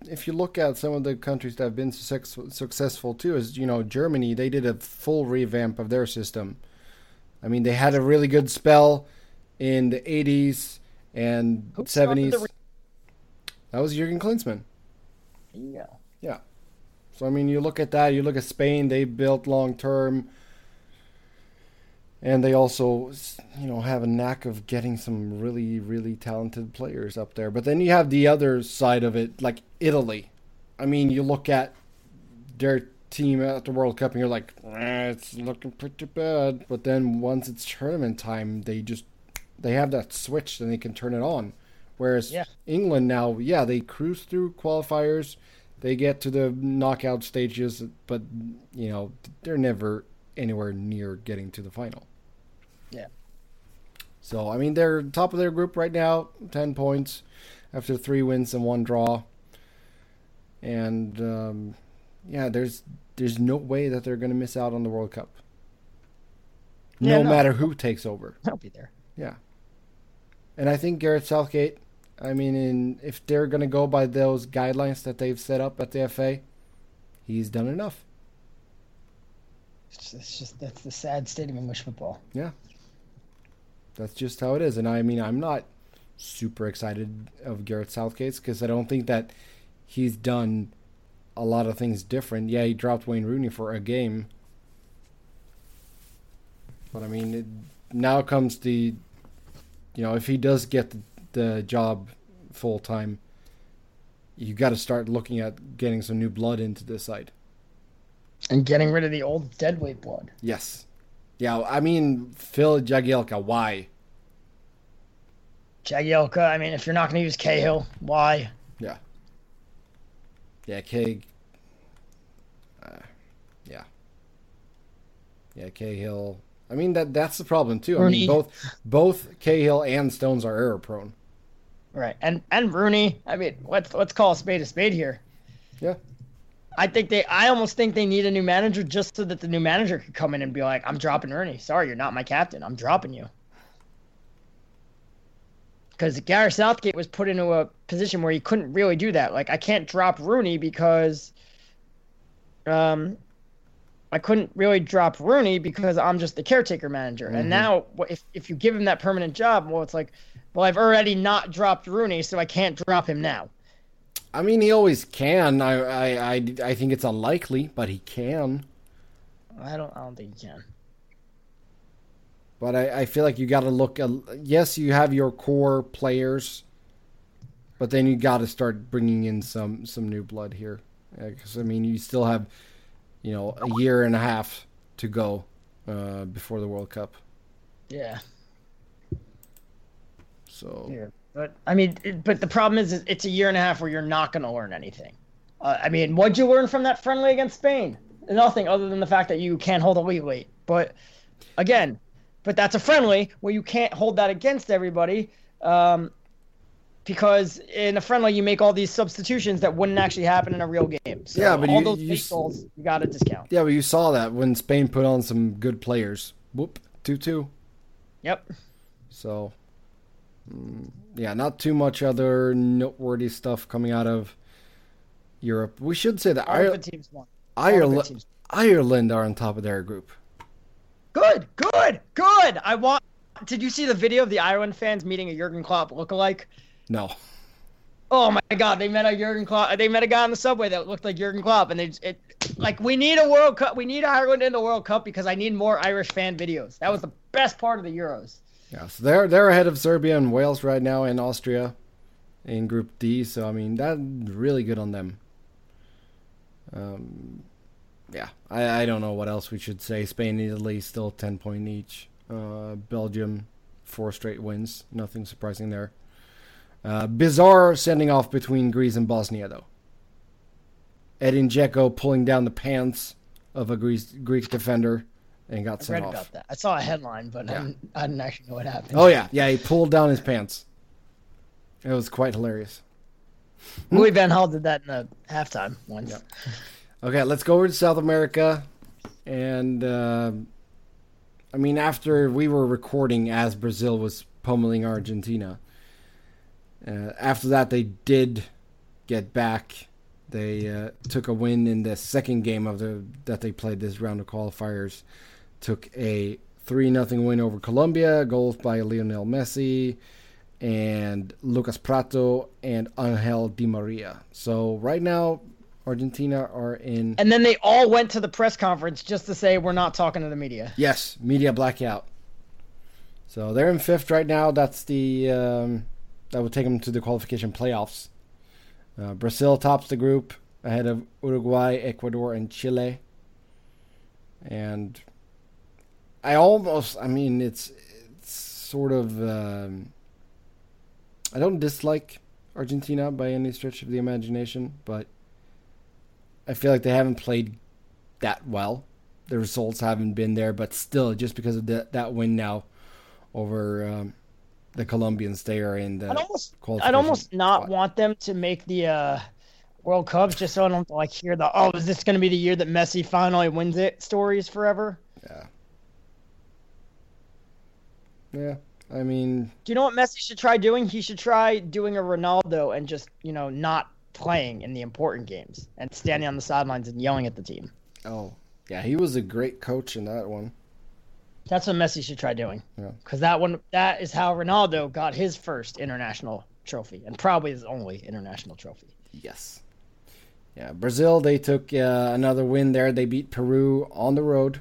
if 0.09 0.25
you 0.27 0.33
look 0.33 0.57
at 0.57 0.77
some 0.77 0.93
of 0.93 1.03
the 1.03 1.15
countries 1.15 1.55
that 1.57 1.63
have 1.65 1.75
been 1.75 1.91
success, 1.91 2.37
successful 2.55 3.13
too, 3.13 3.35
is 3.35 3.57
you 3.57 3.65
know 3.67 3.83
Germany. 3.83 4.33
They 4.33 4.49
did 4.49 4.65
a 4.65 4.73
full 4.75 5.25
revamp 5.25 5.77
of 5.79 5.89
their 5.89 6.05
system. 6.07 6.57
I 7.43 7.47
mean, 7.47 7.61
they 7.63 7.73
had 7.73 7.93
a 7.93 8.01
really 8.01 8.27
good 8.27 8.49
spell 8.49 9.05
in 9.59 9.89
the 9.91 9.99
'80s 10.01 10.79
and 11.13 11.71
Who 11.75 11.83
'70s. 11.83 12.39
re- 12.41 12.47
that 13.71 13.79
was 13.79 13.95
Jurgen 13.95 14.19
Klinsmann. 14.19 14.61
Yeah. 15.53 15.87
Yeah. 16.21 16.39
So 17.15 17.25
I 17.25 17.29
mean, 17.29 17.47
you 17.47 17.59
look 17.59 17.79
at 17.79 17.91
that. 17.91 18.09
You 18.09 18.23
look 18.23 18.37
at 18.37 18.43
Spain. 18.43 18.87
They 18.89 19.03
built 19.03 19.47
long 19.47 19.75
term, 19.75 20.29
and 22.21 22.43
they 22.43 22.53
also, 22.53 23.11
you 23.59 23.67
know, 23.67 23.81
have 23.81 24.03
a 24.03 24.07
knack 24.07 24.45
of 24.45 24.67
getting 24.67 24.97
some 24.97 25.39
really, 25.39 25.79
really 25.79 26.15
talented 26.15 26.73
players 26.73 27.17
up 27.17 27.33
there. 27.35 27.51
But 27.51 27.63
then 27.63 27.81
you 27.81 27.91
have 27.91 28.09
the 28.09 28.27
other 28.27 28.61
side 28.63 29.03
of 29.03 29.15
it, 29.15 29.41
like 29.41 29.59
Italy. 29.79 30.31
I 30.79 30.85
mean, 30.85 31.09
you 31.09 31.23
look 31.23 31.49
at 31.49 31.73
their 32.57 32.87
team 33.09 33.41
at 33.41 33.65
the 33.65 33.71
World 33.71 33.97
Cup, 33.97 34.11
and 34.11 34.19
you're 34.19 34.27
like, 34.29 34.53
eh, 34.63 35.09
it's 35.09 35.33
looking 35.35 35.71
pretty 35.71 36.05
bad. 36.05 36.65
But 36.67 36.83
then 36.83 37.19
once 37.19 37.47
it's 37.47 37.65
tournament 37.65 38.19
time, 38.19 38.61
they 38.63 38.81
just 38.81 39.05
they 39.59 39.73
have 39.73 39.91
that 39.91 40.13
switch, 40.13 40.59
and 40.59 40.71
they 40.71 40.77
can 40.77 40.93
turn 40.93 41.13
it 41.15 41.21
on. 41.21 41.53
Whereas 41.97 42.31
Yeah. 42.31 42.45
England 42.65 43.07
now, 43.07 43.37
yeah, 43.39 43.65
they 43.65 43.79
cruise 43.79 44.23
through 44.23 44.53
qualifiers 44.53 45.37
they 45.79 45.95
get 45.95 46.21
to 46.21 46.31
the 46.31 46.49
knockout 46.51 47.23
stages, 47.23 47.83
but 48.07 48.21
you 48.73 48.89
know 48.89 49.11
they're 49.43 49.57
never 49.57 50.05
anywhere 50.35 50.73
near 50.73 51.15
getting 51.15 51.51
to 51.51 51.61
the 51.61 51.71
final. 51.71 52.07
Yeah. 52.89 53.07
So 54.21 54.49
I 54.49 54.57
mean 54.57 54.73
they're 54.73 55.03
top 55.03 55.33
of 55.33 55.39
their 55.39 55.51
group 55.51 55.77
right 55.77 55.91
now, 55.91 56.29
ten 56.51 56.73
points 56.73 57.23
after 57.73 57.95
three 57.95 58.21
wins 58.23 58.53
and 58.53 58.63
one 58.63 58.83
draw, 58.83 59.23
and 60.61 61.19
um, 61.21 61.75
yeah, 62.27 62.49
there's 62.49 62.83
there's 63.15 63.37
no 63.39 63.55
way 63.55 63.89
that 63.89 64.03
they're 64.03 64.15
going 64.15 64.31
to 64.31 64.35
miss 64.35 64.57
out 64.57 64.73
on 64.73 64.83
the 64.83 64.89
World 64.89 65.11
Cup. 65.11 65.29
Yeah, 66.99 67.17
no, 67.17 67.23
no. 67.23 67.29
matter 67.29 67.53
who 67.53 67.75
takes 67.75 68.05
over. 68.05 68.37
I'll 68.47 68.57
be 68.57 68.69
there. 68.69 68.91
Yeah. 69.15 69.35
And 70.57 70.67
I 70.67 70.77
think 70.77 70.97
Gareth 70.97 71.27
Southgate, 71.27 71.77
I 72.21 72.33
mean, 72.33 72.55
in, 72.55 72.99
if 73.03 73.25
they're 73.27 73.47
going 73.47 73.61
to 73.61 73.67
go 73.67 73.85
by 73.85 74.07
those 74.07 74.47
guidelines 74.47 75.03
that 75.03 75.17
they've 75.17 75.39
set 75.39 75.61
up 75.61 75.79
at 75.79 75.91
the 75.91 76.07
FA, 76.09 76.39
he's 77.25 77.49
done 77.49 77.67
enough. 77.67 78.03
It's 79.91 79.97
just, 79.97 80.13
it's 80.15 80.39
just 80.39 80.59
that's 80.59 80.81
the 80.81 80.91
sad 80.91 81.27
state 81.27 81.49
of 81.49 81.55
English 81.55 81.83
football. 81.83 82.19
Yeah, 82.33 82.51
that's 83.95 84.13
just 84.13 84.39
how 84.39 84.55
it 84.55 84.61
is. 84.61 84.77
And 84.77 84.87
I 84.87 85.01
mean, 85.01 85.21
I'm 85.21 85.39
not 85.39 85.63
super 86.17 86.67
excited 86.67 87.29
of 87.45 87.63
Gareth 87.65 87.91
Southgate's 87.91 88.39
because 88.39 88.63
I 88.63 88.67
don't 88.67 88.89
think 88.89 89.05
that 89.07 89.31
he's 89.85 90.17
done 90.17 90.73
a 91.35 91.45
lot 91.45 91.67
of 91.67 91.77
things 91.77 92.03
different. 92.03 92.49
Yeah, 92.49 92.63
he 92.63 92.73
dropped 92.73 93.07
Wayne 93.07 93.25
Rooney 93.25 93.49
for 93.49 93.73
a 93.73 93.79
game. 93.79 94.27
But 96.91 97.03
I 97.03 97.07
mean, 97.07 97.33
it, 97.33 97.45
now 97.93 98.21
comes 98.23 98.57
the, 98.57 98.95
you 99.95 100.03
know, 100.03 100.15
if 100.15 100.27
he 100.27 100.37
does 100.37 100.65
get 100.65 100.89
the, 100.89 100.99
the 101.37 101.63
job 101.63 102.09
full 102.51 102.79
time, 102.79 103.19
you 104.35 104.53
got 104.53 104.69
to 104.69 104.75
start 104.75 105.07
looking 105.07 105.39
at 105.39 105.77
getting 105.77 106.01
some 106.01 106.19
new 106.19 106.29
blood 106.29 106.59
into 106.59 106.83
this 106.83 107.03
side. 107.03 107.31
And 108.49 108.65
getting 108.65 108.91
rid 108.91 109.03
of 109.03 109.11
the 109.11 109.23
old 109.23 109.57
deadweight 109.57 110.01
blood. 110.01 110.31
Yes. 110.41 110.85
Yeah, 111.39 111.61
I 111.61 111.79
mean, 111.79 112.33
Phil 112.35 112.81
Jagielka, 112.81 113.43
why? 113.43 113.87
Jagielka, 115.85 116.49
I 116.49 116.57
mean, 116.57 116.73
if 116.73 116.85
you're 116.85 116.93
not 116.93 117.09
going 117.09 117.21
to 117.21 117.23
use 117.23 117.37
Cahill, 117.37 117.85
why? 117.99 118.51
Yeah, 120.67 120.81
K. 120.81 121.21
Uh, 122.83 122.97
yeah. 123.65 123.83
Yeah, 125.55 125.69
Cahill. 125.69 126.39
I 126.69 126.75
mean 126.75 126.91
that 126.93 127.13
that's 127.13 127.37
the 127.37 127.45
problem 127.45 127.79
too. 127.79 127.97
I 127.97 128.09
mean 128.09 128.27
both 128.27 128.75
both 128.83 129.39
Cahill 129.39 129.83
and 129.83 130.11
Stones 130.11 130.43
are 130.43 130.55
error 130.57 130.77
prone. 130.77 131.13
Right. 131.97 132.15
And 132.21 132.43
and 132.51 132.71
Rooney, 132.71 133.19
I 133.25 133.37
mean, 133.37 133.55
let's 133.65 133.91
let's 133.91 134.13
call 134.13 134.33
a 134.33 134.35
spade 134.35 134.61
a 134.61 134.65
spade 134.67 134.93
here. 134.93 135.19
Yeah. 135.81 135.95
I 136.77 136.85
think 136.85 137.09
they 137.09 137.25
I 137.25 137.47
almost 137.47 137.75
think 137.75 137.95
they 137.95 138.05
need 138.05 138.27
a 138.27 138.31
new 138.31 138.43
manager 138.43 138.83
just 138.83 139.15
so 139.15 139.23
that 139.23 139.39
the 139.39 139.47
new 139.47 139.59
manager 139.59 139.97
could 139.97 140.13
come 140.13 140.35
in 140.35 140.43
and 140.43 140.53
be 140.53 140.61
like, 140.61 140.83
I'm 140.85 140.99
dropping 140.99 141.31
Rooney. 141.31 141.57
Sorry, 141.57 141.87
you're 141.87 141.95
not 141.95 142.13
my 142.13 142.21
captain. 142.21 142.61
I'm 142.61 142.75
dropping 142.75 143.13
you. 143.13 143.27
Because 145.89 146.19
Gareth 146.19 146.53
Southgate 146.53 146.95
was 146.95 147.07
put 147.07 147.27
into 147.27 147.51
a 147.51 147.65
position 147.87 148.21
where 148.21 148.31
he 148.31 148.39
couldn't 148.39 148.73
really 148.73 148.95
do 148.95 149.11
that. 149.13 149.33
Like 149.33 149.49
I 149.49 149.57
can't 149.57 149.87
drop 149.87 150.19
Rooney 150.19 150.59
because 150.59 151.33
um 152.67 153.17
I 154.11 154.19
couldn't 154.19 154.51
really 154.53 154.79
drop 154.79 155.19
Rooney 155.19 155.57
because 155.57 155.97
I'm 155.97 156.19
just 156.19 156.35
the 156.35 156.43
caretaker 156.43 156.89
manager. 156.89 157.27
Mhm. 157.31 157.39
And 157.39 157.49
now 157.49 157.85
if 158.07 158.23
if 158.35 158.51
you 158.51 158.55
give 158.55 158.75
him 158.75 158.85
that 158.85 158.99
permanent 158.99 159.33
job, 159.33 159.67
well 159.67 159.81
it's 159.81 159.95
like 159.95 160.11
well, 160.57 160.65
I've 160.65 160.77
already 160.77 161.13
not 161.13 161.51
dropped 161.51 161.85
Rooney, 161.85 162.23
so 162.23 162.39
I 162.39 162.45
can't 162.45 162.83
drop 162.83 163.07
him 163.07 163.21
now. 163.21 163.49
I 164.33 164.41
mean 164.41 164.59
he 164.59 164.71
always 164.71 165.05
can. 165.05 165.61
I 165.61 165.73
I 165.73 166.33
I, 166.33 166.35
I 166.63 166.73
think 166.73 166.91
it's 166.91 167.03
unlikely, 167.03 167.69
but 167.75 167.89
he 167.89 167.99
can. 167.99 168.65
I 169.61 169.77
don't. 169.77 169.95
I 169.95 169.99
don't 169.99 170.15
think 170.15 170.35
he 170.35 170.47
can. 170.47 170.63
But 172.59 172.75
I, 172.75 173.01
I 173.01 173.05
feel 173.05 173.23
like 173.23 173.37
you 173.37 173.45
got 173.45 173.59
to 173.61 173.69
look. 173.69 173.99
At, 173.99 174.09
yes, 174.41 174.79
you 174.79 174.93
have 174.93 175.13
your 175.13 175.29
core 175.29 175.83
players, 175.83 176.63
but 177.77 177.91
then 177.91 178.07
you 178.07 178.15
got 178.15 178.39
to 178.39 178.47
start 178.47 178.89
bringing 178.89 179.25
in 179.25 179.43
some 179.43 179.85
some 179.85 180.09
new 180.09 180.23
blood 180.23 180.55
here. 180.55 180.79
Because 181.19 181.59
I 181.59 181.61
mean, 181.61 181.83
you 181.83 181.99
still 181.99 182.25
have, 182.25 182.47
you 183.21 183.31
know, 183.31 183.55
a 183.61 183.79
year 183.79 184.01
and 184.05 184.15
a 184.15 184.19
half 184.19 184.65
to 184.97 185.07
go 185.07 185.45
uh, 185.87 186.25
before 186.25 186.59
the 186.59 186.67
World 186.67 186.89
Cup. 186.89 187.13
Yeah. 187.89 188.17
So 190.57 190.89
Yeah. 190.91 191.05
But 191.33 191.55
I 191.67 191.75
mean, 191.75 191.97
it, 192.03 192.23
but 192.23 192.41
the 192.41 192.47
problem 192.47 192.79
is, 192.79 192.91
is 192.93 193.03
it's 193.05 193.25
a 193.25 193.29
year 193.29 193.47
and 193.47 193.55
a 193.55 193.59
half 193.59 193.79
where 193.79 193.89
you're 193.89 194.01
not 194.01 194.31
going 194.31 194.41
to 194.43 194.51
learn 194.51 194.73
anything. 194.73 195.13
Uh, 195.61 195.77
I 195.83 195.89
mean, 195.89 196.15
what'd 196.15 196.37
you 196.37 196.47
learn 196.47 196.67
from 196.67 196.83
that 196.83 197.03
friendly 197.03 197.31
against 197.31 197.57
Spain? 197.57 197.97
Nothing 198.29 198.67
other 198.67 198.89
than 198.89 198.99
the 198.99 199.05
fact 199.05 199.29
that 199.29 199.39
you 199.39 199.57
can't 199.57 199.83
hold 199.83 199.97
a 199.97 200.01
lead 200.01 200.23
weight. 200.23 200.47
But 200.65 200.93
again, 201.57 201.99
but 202.43 202.55
that's 202.55 202.73
a 202.75 202.79
friendly 202.79 203.29
where 203.41 203.53
you 203.53 203.61
can't 203.61 203.93
hold 203.93 204.15
that 204.15 204.29
against 204.31 204.71
everybody. 204.71 205.29
Um, 205.61 206.11
because 207.05 207.59
in 207.73 207.95
a 207.97 208.01
friendly, 208.01 208.33
you 208.33 208.43
make 208.43 208.61
all 208.61 208.73
these 208.73 208.89
substitutions 208.91 209.61
that 209.61 209.73
wouldn't 209.75 209.97
actually 209.97 210.25
happen 210.25 210.53
in 210.53 210.59
a 210.61 210.67
real 210.67 210.87
game. 210.87 211.25
So 211.25 211.39
Yeah, 211.39 211.55
but 211.55 211.69
all 211.69 211.79
you- 211.79 211.85
those 211.85 211.99
you 211.99 212.09
late 212.09 212.27
goals, 212.29 212.65
you 212.75 212.83
got 212.83 212.97
to 212.99 213.07
discount. 213.07 213.47
yeah, 213.49 213.61
but 213.63 213.69
you 213.69 213.81
saw 213.81 214.11
that 214.11 214.33
when 214.33 214.55
Spain 214.55 214.87
put 214.89 215.05
on 215.05 215.21
some 215.21 215.51
good 215.53 215.79
players. 215.81 216.33
Whoop, 216.53 216.79
two 217.03 217.17
two. 217.17 217.47
Yep. 218.23 218.51
So, 219.09 219.53
Mm, 220.53 220.91
yeah, 221.15 221.33
not 221.33 221.59
too 221.59 221.73
much 221.73 222.03
other 222.03 222.53
noteworthy 222.53 223.29
stuff 223.29 223.67
coming 223.67 223.91
out 223.91 224.07
of 224.07 224.35
Europe. 225.39 225.79
We 225.79 225.95
should 225.95 226.19
say 226.21 226.33
that 226.33 226.45
the 226.45 226.77
teams 226.77 227.09
won. 227.11 227.25
Ireland. 227.55 228.25
Ireland 228.49 229.11
are 229.11 229.25
on 229.25 229.35
top 229.35 229.57
of 229.57 229.63
their 229.63 229.81
group. 229.83 230.11
Good, 231.13 231.47
good, 231.55 231.99
good. 232.13 232.59
I 232.63 232.75
want. 232.75 233.03
Did 233.45 233.61
you 233.61 233.69
see 233.69 233.85
the 233.85 233.93
video 233.93 234.23
of 234.23 234.29
the 234.29 234.39
Ireland 234.39 234.75
fans 234.75 235.05
meeting 235.05 235.29
a 235.29 235.35
Jurgen 235.35 235.63
Klopp 235.63 235.91
lookalike? 235.91 236.45
No, 236.89 237.11
Oh 238.09 238.31
my 238.31 238.55
God, 238.55 238.79
they 238.79 238.87
met 238.87 239.05
a 239.05 239.17
Jurgen 239.17 239.45
Klopp. 239.45 239.77
They 239.77 239.89
met 239.89 240.01
a 240.01 240.07
guy 240.07 240.23
on 240.23 240.29
the 240.29 240.37
subway 240.37 240.69
that 240.69 240.87
looked 240.87 241.03
like 241.03 241.17
Jurgen 241.17 241.41
Klopp, 241.41 241.71
and 241.71 241.79
they 241.79 241.91
it 242.01 242.21
like 242.57 242.79
we 242.79 242.95
need 242.95 243.17
a 243.17 243.29
World 243.29 243.57
Cup. 243.57 243.75
We 243.75 243.85
need 243.85 244.05
Ireland 244.05 244.41
in 244.41 244.53
the 244.53 244.61
World 244.61 244.85
Cup 244.85 245.03
because 245.03 245.25
I 245.25 245.35
need 245.35 245.53
more 245.53 245.83
Irish 245.85 246.07
fan 246.09 246.37
videos. 246.37 246.79
That 246.79 246.91
was 246.91 247.01
the 247.01 247.11
best 247.33 247.57
part 247.57 247.79
of 247.79 247.85
the 247.85 247.91
Euros. 247.91 248.37
Yeah, 248.71 248.87
so 248.87 249.03
they're 249.03 249.27
they're 249.27 249.49
ahead 249.49 249.67
of 249.67 249.77
Serbia 249.77 250.17
and 250.17 250.31
Wales 250.31 250.63
right 250.63 250.81
now, 250.81 251.03
and 251.03 251.19
Austria 251.19 251.75
in 252.45 252.67
Group 252.67 252.97
D. 252.99 253.23
So 253.23 253.47
I 253.47 253.51
mean, 253.51 253.75
that's 253.75 253.99
really 253.99 254.63
good 254.63 254.77
on 254.79 254.91
them. 254.91 255.19
Um, 256.73 257.43
yeah, 258.11 258.29
I, 258.49 258.81
I 258.81 258.85
don't 258.85 259.01
know 259.01 259.13
what 259.13 259.29
else 259.29 259.51
we 259.51 259.57
should 259.57 259.81
say. 259.81 260.05
Spain, 260.05 260.39
Italy 260.39 260.81
still 260.81 261.11
ten 261.11 261.37
point 261.37 261.67
each. 261.67 262.09
Uh, 262.29 262.75
Belgium, 262.75 263.47
four 263.83 264.11
straight 264.11 264.41
wins. 264.41 264.83
Nothing 264.91 265.25
surprising 265.25 265.69
there. 265.69 265.91
Uh, 266.83 267.07
bizarre 267.07 267.75
sending 267.75 268.09
off 268.09 268.29
between 268.29 268.71
Greece 268.71 268.95
and 268.95 269.07
Bosnia, 269.07 269.47
though. 269.47 269.65
Edin 271.19 271.49
Dzeko 271.49 271.95
pulling 271.95 272.25
down 272.25 272.45
the 272.45 272.51
pants 272.51 273.15
of 273.55 273.71
a 273.71 273.77
Greece, 273.77 274.13
Greek 274.23 274.49
defender 274.49 275.05
and 275.49 275.63
got 275.65 275.81
I 275.81 275.85
sent 275.85 276.03
read 276.03 276.07
off. 276.07 276.13
about 276.13 276.31
that. 276.33 276.45
I 276.49 276.55
saw 276.55 276.77
a 276.77 276.81
headline, 276.81 277.29
but 277.29 277.49
I, 277.49 277.53
Yeah. 277.53 277.59
didn't, 277.61 277.89
I 277.95 278.01
didn't 278.01 278.21
actually 278.21 278.49
know 278.49 278.55
what 278.55 278.65
happened. 278.65 278.97
Oh 278.97 279.07
yeah, 279.07 279.27
yeah. 279.31 279.49
He 279.49 279.57
pulled 279.57 279.91
down 279.91 280.09
his 280.09 280.21
pants. 280.21 280.65
It 281.83 281.91
was 281.91 282.09
quite 282.09 282.33
hilarious. 282.33 282.81
Louis 283.91 284.11
Van 284.11 284.29
Gaal 284.29 284.51
did 284.51 284.63
that 284.63 284.81
in 284.81 284.87
the 284.87 285.07
halftime 285.29 285.77
once. 285.87 286.11
Yep. 286.11 286.21
Okay, 287.03 287.23
let's 287.23 287.43
go 287.43 287.55
over 287.55 287.67
to 287.67 287.73
South 287.73 287.97
America, 287.97 288.63
and 289.25 289.83
uh, 289.83 290.31
I 291.53 291.57
mean, 291.57 291.77
after 291.77 292.29
we 292.29 292.47
were 292.47 292.65
recording 292.65 293.29
as 293.29 293.55
Brazil 293.55 293.97
was 293.99 294.25
pummeling 294.43 294.85
Argentina, 294.85 295.59
uh, 296.87 297.11
after 297.19 297.47
that 297.49 297.69
they 297.69 297.83
did 297.83 298.43
get 299.07 299.33
back. 299.33 299.87
They 300.29 300.67
uh, 300.67 300.89
took 301.07 301.29
a 301.29 301.33
win 301.33 301.67
in 301.67 301.83
the 301.83 301.95
second 301.95 302.41
game 302.43 302.67
of 302.67 302.79
the 302.79 303.01
that 303.23 303.39
they 303.39 303.53
played 303.53 303.79
this 303.79 304.01
round 304.01 304.19
of 304.19 304.25
qualifiers. 304.25 305.03
Took 305.61 305.89
a 305.95 306.37
three 306.65 306.89
nothing 306.89 307.25
win 307.25 307.39
over 307.39 307.59
Colombia. 307.59 308.25
Goals 308.25 308.57
by 308.57 308.81
Lionel 308.81 309.25
Messi 309.25 309.97
and 310.59 311.33
Lucas 311.41 311.77
Pratto 311.77 312.49
and 312.63 312.87
Angel 312.97 313.49
Di 313.49 313.65
Maria. 313.65 314.23
So 314.31 314.77
right 314.77 315.01
now, 315.01 315.41
Argentina 315.85 316.49
are 316.53 316.75
in. 316.75 317.15
And 317.17 317.31
then 317.31 317.43
they 317.43 317.55
all 317.61 317.89
went 317.89 318.11
to 318.11 318.19
the 318.19 318.27
press 318.27 318.57
conference 318.57 319.03
just 319.03 319.25
to 319.27 319.35
say 319.35 319.57
we're 319.57 319.71
not 319.71 319.93
talking 319.93 320.21
to 320.21 320.29
the 320.29 320.35
media. 320.35 320.73
Yes, 320.75 321.17
media 321.21 321.53
blackout. 321.53 322.07
So 323.27 323.53
they're 323.53 323.69
in 323.69 323.79
fifth 323.79 324.09
right 324.11 324.27
now. 324.27 324.51
That's 324.51 324.83
the 324.83 325.31
um, 325.31 325.85
that 326.31 326.41
would 326.41 326.53
take 326.53 326.65
them 326.65 326.79
to 326.81 326.91
the 326.91 327.01
qualification 327.01 327.51
playoffs. 327.51 328.09
Uh, 329.01 329.13
Brazil 329.13 329.57
tops 329.57 329.87
the 329.87 329.95
group 329.95 330.33
ahead 330.63 330.87
of 330.87 331.05
Uruguay, 331.21 331.75
Ecuador, 331.75 332.33
and 332.33 332.49
Chile. 332.49 332.99
And 334.45 335.01
I 336.27 336.35
almost, 336.35 336.97
I 336.99 337.07
mean, 337.07 337.41
it's 337.41 337.71
it's 338.19 338.31
sort 338.31 338.91
of. 338.91 339.17
Um, 339.21 339.93
I 341.33 341.39
don't 341.39 341.59
dislike 341.59 342.19
Argentina 342.53 343.11
by 343.11 343.31
any 343.31 343.53
stretch 343.53 343.81
of 343.81 343.89
the 343.89 343.97
imagination, 343.97 344.73
but 344.83 345.07
I 346.45 346.53
feel 346.53 346.71
like 346.71 346.83
they 346.83 346.89
haven't 346.89 347.15
played 347.15 347.57
that 348.19 348.45
well. 348.45 348.83
The 349.29 349.39
results 349.39 349.79
haven't 349.79 350.13
been 350.15 350.33
there, 350.33 350.51
but 350.51 350.73
still, 350.73 351.13
just 351.13 351.35
because 351.35 351.55
of 351.55 351.65
the, 351.65 351.87
that 351.93 352.13
win 352.13 352.35
now 352.35 352.65
over 353.33 353.87
um, 353.87 354.13
the 354.73 354.83
Colombians, 354.83 355.43
they 355.43 355.59
are 355.61 355.77
in 355.77 355.99
the. 355.99 356.09
I'd 356.09 356.17
almost, 356.17 356.55
I'd 356.81 356.93
almost 356.93 357.33
not 357.33 357.61
spot. 357.61 357.69
want 357.69 357.95
them 357.95 358.15
to 358.21 358.33
make 358.33 358.65
the 358.65 358.87
uh, 358.87 359.19
World 359.83 360.07
Cup 360.07 360.35
just 360.35 360.53
so 360.53 360.65
I 360.65 360.67
don't 360.67 360.89
like 360.89 361.13
hear 361.13 361.37
the 361.37 361.49
oh 361.53 361.71
is 361.71 361.85
this 361.85 362.03
going 362.03 362.15
to 362.15 362.19
be 362.19 362.27
the 362.27 362.35
year 362.35 362.57
that 362.57 362.67
Messi 362.67 363.05
finally 363.05 363.47
wins 363.47 363.77
it 363.77 364.03
stories 364.03 364.49
forever. 364.49 364.99
Yeah. 365.23 365.45
Yeah. 368.33 368.55
I 368.93 369.03
mean, 369.03 369.51
Do 369.65 369.71
you 369.71 369.75
know 369.75 369.83
what 369.83 369.95
Messi 369.95 370.19
should 370.19 370.37
try 370.37 370.55
doing? 370.57 370.87
He 370.87 371.01
should 371.01 371.19
try 371.19 371.59
doing 371.59 371.97
a 371.97 372.01
Ronaldo 372.01 372.75
and 372.75 372.87
just 372.87 373.09
you 373.21 373.33
know 373.33 373.49
not 373.49 373.91
playing 374.13 374.61
in 374.61 374.73
the 374.73 374.81
important 374.81 375.27
games 375.27 375.67
and 375.77 375.93
standing 375.93 376.27
on 376.27 376.35
the 376.35 376.41
sidelines 376.41 376.87
and 376.87 377.01
yelling 377.01 377.27
at 377.27 377.35
the 377.35 377.43
team. 377.43 377.71
oh, 378.05 378.33
yeah, 378.69 378.81
he 378.81 378.95
was 378.95 379.15
a 379.15 379.21
great 379.21 379.61
coach 379.61 379.95
in 379.95 380.05
that 380.05 380.27
one. 380.27 380.51
That's 381.49 381.67
what 381.67 381.75
Messi 381.77 382.03
should 382.03 382.17
try 382.19 382.33
doing. 382.33 382.61
Yeah. 382.77 382.91
Because 383.01 383.21
that 383.21 383.39
one, 383.39 383.61
that 383.71 384.01
is 384.01 384.11
how 384.11 384.35
Ronaldo 384.35 384.91
got 384.91 385.15
his 385.15 385.37
first 385.37 385.77
international 385.77 386.43
trophy, 386.65 387.03
and 387.05 387.17
probably 387.17 387.51
his 387.51 387.63
only 387.63 387.97
international 387.99 388.55
trophy. 388.57 388.87
Yes. 389.11 389.61
Yeah, 390.57 390.73
Brazil, 390.73 391.21
they 391.21 391.37
took 391.37 391.73
uh, 391.73 392.11
another 392.13 392.43
win 392.43 392.71
there. 392.73 392.91
They 392.91 393.05
beat 393.05 393.31
Peru 393.31 393.87
on 393.91 394.15
the 394.15 394.23
road, 394.23 394.59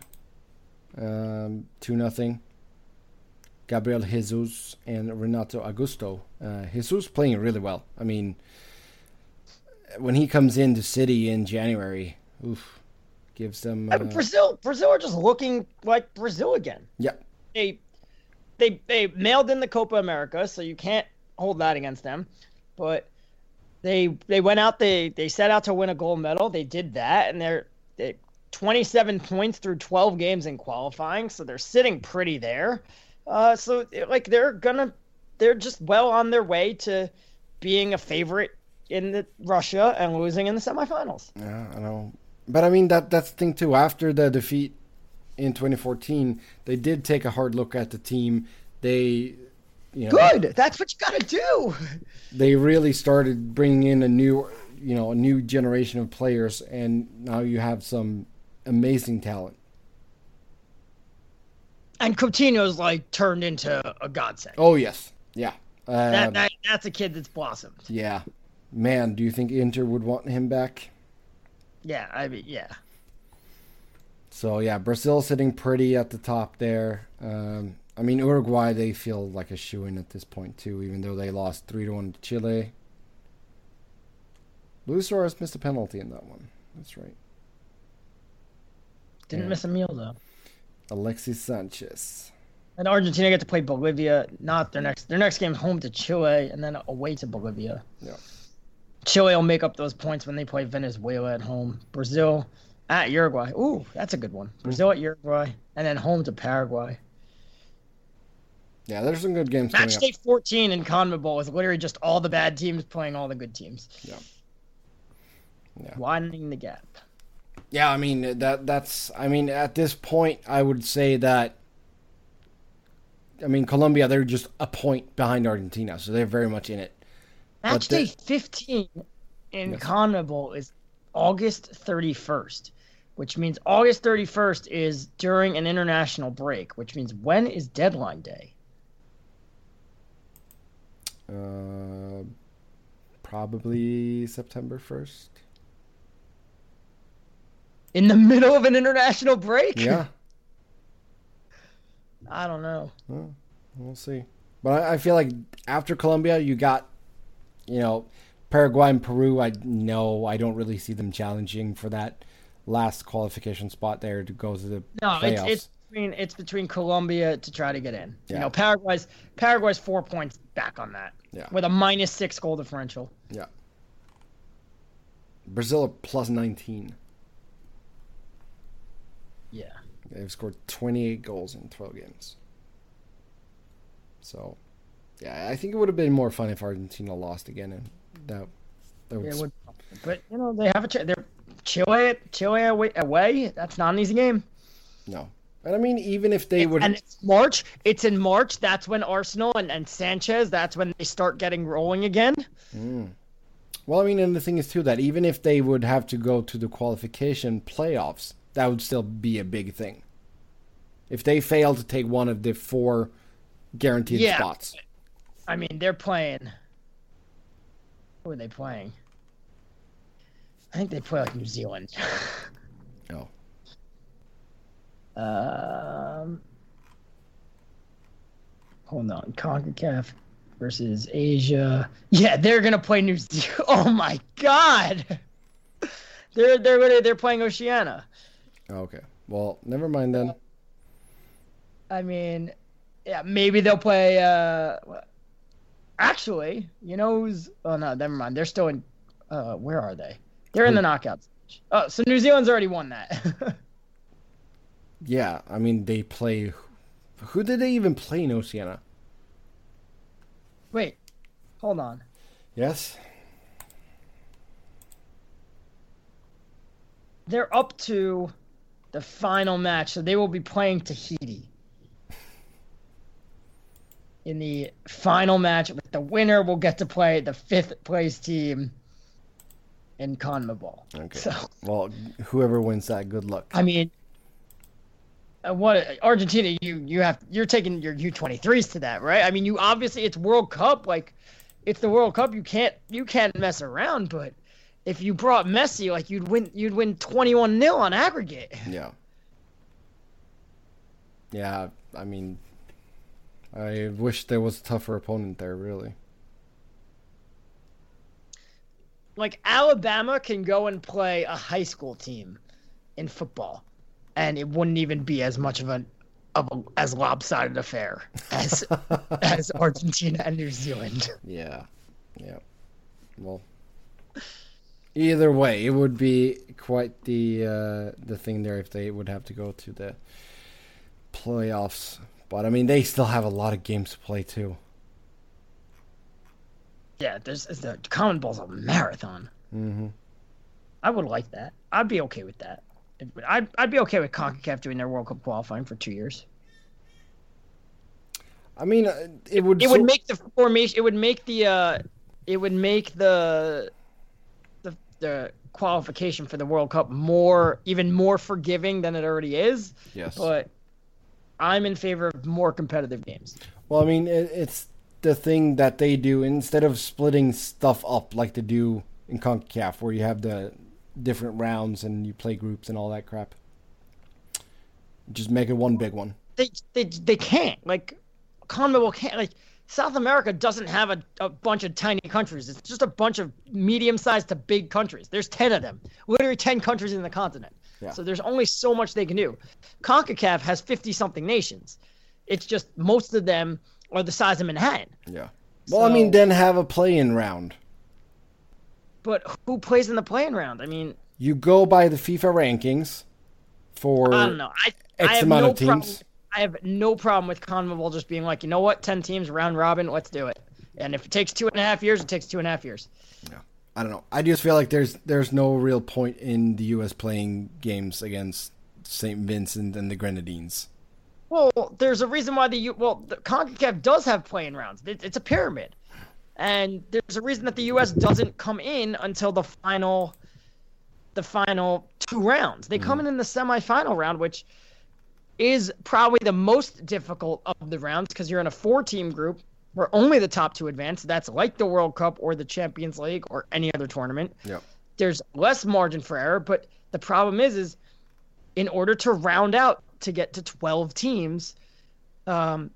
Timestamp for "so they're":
31.28-31.58, 125.98-126.26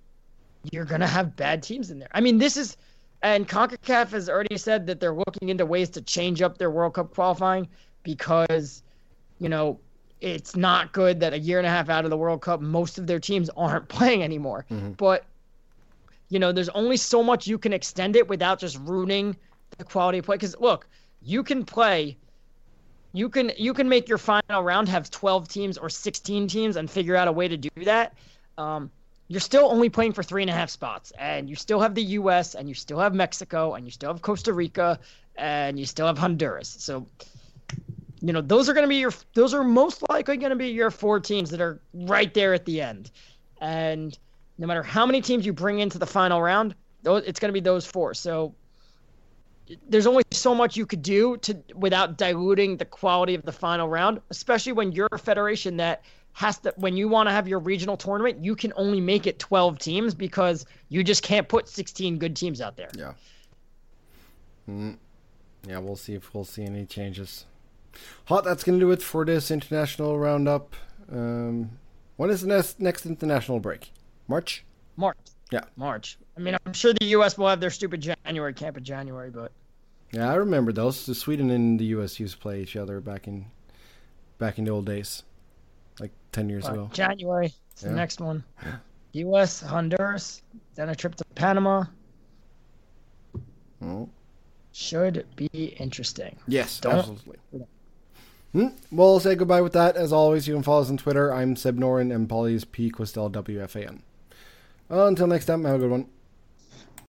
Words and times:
you're 0.72 0.84
gonna 0.84 1.06
have 1.06 1.34
bad 1.36 1.62
teams 1.62 1.90
in 1.90 1.98
there. 1.98 2.10
I 2.12 2.20
mean, 2.20 2.36
this 2.36 2.58
is, 2.58 2.76
and 3.22 3.48
Concacaf 3.48 4.10
has 4.10 4.28
already 4.28 4.58
said 4.58 4.86
that 4.88 5.00
they're 5.00 5.14
looking 5.14 5.48
into 5.48 5.64
ways 5.64 5.88
to 5.90 6.02
change 6.02 6.42
up 6.42 6.58
their 6.58 6.70
World 6.70 6.92
Cup 6.92 7.14
qualifying 7.14 7.66
because, 8.02 8.82
you 9.38 9.48
know, 9.48 9.80
it's 10.20 10.54
not 10.54 10.92
good 10.92 11.20
that 11.20 11.32
a 11.32 11.38
year 11.38 11.56
and 11.56 11.66
a 11.66 11.70
half 11.70 11.88
out 11.88 12.04
of 12.04 12.10
the 12.10 12.18
World 12.18 12.42
Cup, 12.42 12.60
most 12.60 12.98
of 12.98 13.06
their 13.06 13.18
teams 13.18 13.48
aren't 13.56 13.88
playing 13.96 14.22
anymore. 14.22 14.66
But, 14.98 15.24
you 16.30 16.38
know, 16.38 16.52
there's 16.52 16.70
only 16.70 16.96
so 16.96 17.22
much 17.22 17.46
you 17.46 17.58
can 17.58 17.72
extend 17.72 18.16
it 18.16 18.28
without 18.28 18.58
just 18.58 18.78
ruining 18.78 19.36
the 19.76 19.84
quality 19.84 20.18
of 20.18 20.24
play. 20.24 20.36
Because 20.36 20.56
look, 20.58 20.86
you 21.22 21.42
can 21.42 21.64
play 21.64 22.16
you 23.12 23.28
can 23.28 23.52
you 23.58 23.74
can 23.74 23.88
make 23.88 24.08
your 24.08 24.18
final 24.18 24.62
round 24.62 24.88
have 24.88 25.10
12 25.10 25.48
teams 25.48 25.76
or 25.76 25.90
16 25.90 26.46
teams 26.46 26.76
and 26.76 26.88
figure 26.88 27.16
out 27.16 27.26
a 27.26 27.32
way 27.32 27.48
to 27.48 27.56
do 27.56 27.68
that 27.84 28.14
um, 28.56 28.90
you're 29.30 29.40
still 29.40 29.70
only 29.70 29.88
playing 29.88 30.12
for 30.12 30.24
three 30.24 30.42
and 30.42 30.50
a 30.50 30.52
half 30.52 30.70
spots, 30.70 31.12
and 31.16 31.48
you 31.48 31.54
still 31.54 31.78
have 31.78 31.94
the 31.94 32.02
U.S. 32.02 32.56
and 32.56 32.68
you 32.68 32.74
still 32.74 32.98
have 32.98 33.14
Mexico 33.14 33.74
and 33.74 33.84
you 33.86 33.92
still 33.92 34.12
have 34.12 34.20
Costa 34.22 34.52
Rica 34.52 34.98
and 35.36 35.78
you 35.78 35.86
still 35.86 36.08
have 36.08 36.18
Honduras. 36.18 36.74
So, 36.80 37.06
you 38.20 38.32
know, 38.32 38.40
those 38.40 38.68
are 38.68 38.74
going 38.74 38.82
to 38.82 38.88
be 38.88 38.96
your 38.96 39.12
those 39.34 39.54
are 39.54 39.62
most 39.62 40.02
likely 40.10 40.36
going 40.36 40.50
to 40.50 40.56
be 40.56 40.70
your 40.70 40.90
four 40.90 41.20
teams 41.20 41.50
that 41.50 41.60
are 41.60 41.80
right 41.94 42.34
there 42.34 42.54
at 42.54 42.64
the 42.64 42.80
end, 42.80 43.12
and 43.60 44.18
no 44.60 44.66
matter 44.66 44.82
how 44.82 45.06
many 45.06 45.22
teams 45.22 45.46
you 45.46 45.54
bring 45.54 45.80
into 45.80 45.98
the 45.98 46.06
final 46.06 46.40
round, 46.42 46.74
it's 47.02 47.40
going 47.40 47.48
to 47.48 47.52
be 47.52 47.60
those 47.60 47.86
four. 47.86 48.12
So 48.12 48.54
there's 49.88 50.06
only 50.06 50.22
so 50.30 50.54
much 50.54 50.76
you 50.76 50.84
could 50.84 51.02
do 51.02 51.38
to 51.38 51.56
without 51.74 52.18
diluting 52.18 52.76
the 52.76 52.84
quality 52.84 53.34
of 53.34 53.42
the 53.42 53.52
final 53.52 53.88
round, 53.88 54.20
especially 54.28 54.72
when 54.72 54.92
you're 54.92 55.08
a 55.12 55.18
federation 55.18 55.78
that 55.78 56.04
has 56.34 56.58
to 56.58 56.74
when 56.76 56.94
you 56.94 57.08
want 57.08 57.26
to 57.26 57.32
have 57.32 57.48
your 57.48 57.58
regional 57.58 57.96
tournament, 57.96 58.44
you 58.44 58.54
can 58.54 58.74
only 58.76 59.00
make 59.00 59.26
it 59.26 59.38
12 59.38 59.78
teams 59.78 60.14
because 60.14 60.66
you 60.90 61.02
just 61.02 61.22
can't 61.22 61.48
put 61.48 61.66
16 61.66 62.18
good 62.18 62.36
teams 62.36 62.60
out 62.60 62.76
there. 62.76 62.90
Yeah. 62.96 63.14
Mm. 64.68 64.98
Yeah, 65.66 65.78
we'll 65.78 65.96
see 65.96 66.12
if 66.12 66.34
we'll 66.34 66.44
see 66.44 66.64
any 66.64 66.84
changes. 66.84 67.46
Hot, 68.26 68.44
that's 68.44 68.62
going 68.62 68.78
to 68.78 68.84
do 68.84 68.92
it 68.92 69.02
for 69.02 69.24
this 69.24 69.50
international 69.50 70.18
roundup. 70.18 70.76
Um, 71.10 71.70
when 72.16 72.28
is 72.28 72.42
the 72.42 72.48
next, 72.48 72.78
next 72.78 73.06
international 73.06 73.58
break? 73.58 73.90
March? 74.30 74.64
March. 74.96 75.18
Yeah. 75.50 75.64
March. 75.76 76.16
I 76.36 76.40
mean, 76.40 76.56
I'm 76.64 76.72
sure 76.72 76.94
the 76.94 77.04
U.S. 77.06 77.36
will 77.36 77.48
have 77.48 77.60
their 77.60 77.70
stupid 77.70 78.00
January 78.00 78.54
camp 78.54 78.76
in 78.78 78.84
January, 78.84 79.28
but. 79.30 79.50
Yeah, 80.12 80.30
I 80.30 80.34
remember 80.36 80.72
those. 80.72 81.04
The 81.04 81.14
Sweden 81.14 81.50
and 81.50 81.78
the 81.78 81.84
U.S. 81.96 82.18
used 82.20 82.34
to 82.34 82.40
play 82.40 82.62
each 82.62 82.76
other 82.76 83.00
back 83.00 83.26
in 83.26 83.46
back 84.38 84.58
in 84.58 84.64
the 84.64 84.70
old 84.70 84.86
days, 84.86 85.24
like 85.98 86.12
ten 86.32 86.48
years 86.48 86.64
Well, 86.64 86.72
ago. 86.74 86.90
January. 86.92 87.52
It's 87.72 87.82
Yeah. 87.82 87.88
the 87.90 87.94
next 87.96 88.20
one. 88.20 88.42
Yeah. 88.62 88.76
U.S., 89.12 89.60
Honduras, 89.60 90.42
then 90.76 90.88
a 90.88 90.94
trip 90.94 91.16
to 91.16 91.24
Panama. 91.34 91.84
Oh. 93.82 94.08
Should 94.72 95.26
be 95.34 95.46
interesting. 95.78 96.36
Yes, 96.46 96.78
Don't- 96.78 96.94
absolutely. 96.98 97.38
Hmm? 98.52 98.66
We'll 98.92 99.18
say 99.20 99.34
goodbye 99.34 99.60
with 99.62 99.72
that. 99.74 99.96
As 99.96 100.12
always, 100.12 100.46
you 100.48 100.54
can 100.54 100.62
follow 100.62 100.82
us 100.82 100.90
on 100.90 100.96
Twitter. 100.96 101.32
I'm 101.32 101.54
Seb 101.56 101.76
Norin 101.78 102.14
and 102.14 102.28
Pauly's 102.28 102.64
P 102.64 102.90
Questel 102.90 103.30
WFAN. 103.30 104.00
Until 104.90 105.28
next 105.28 105.44
time, 105.44 105.64
have 105.64 105.76
a 105.76 105.78
good 105.78 105.90
one. 105.90 106.06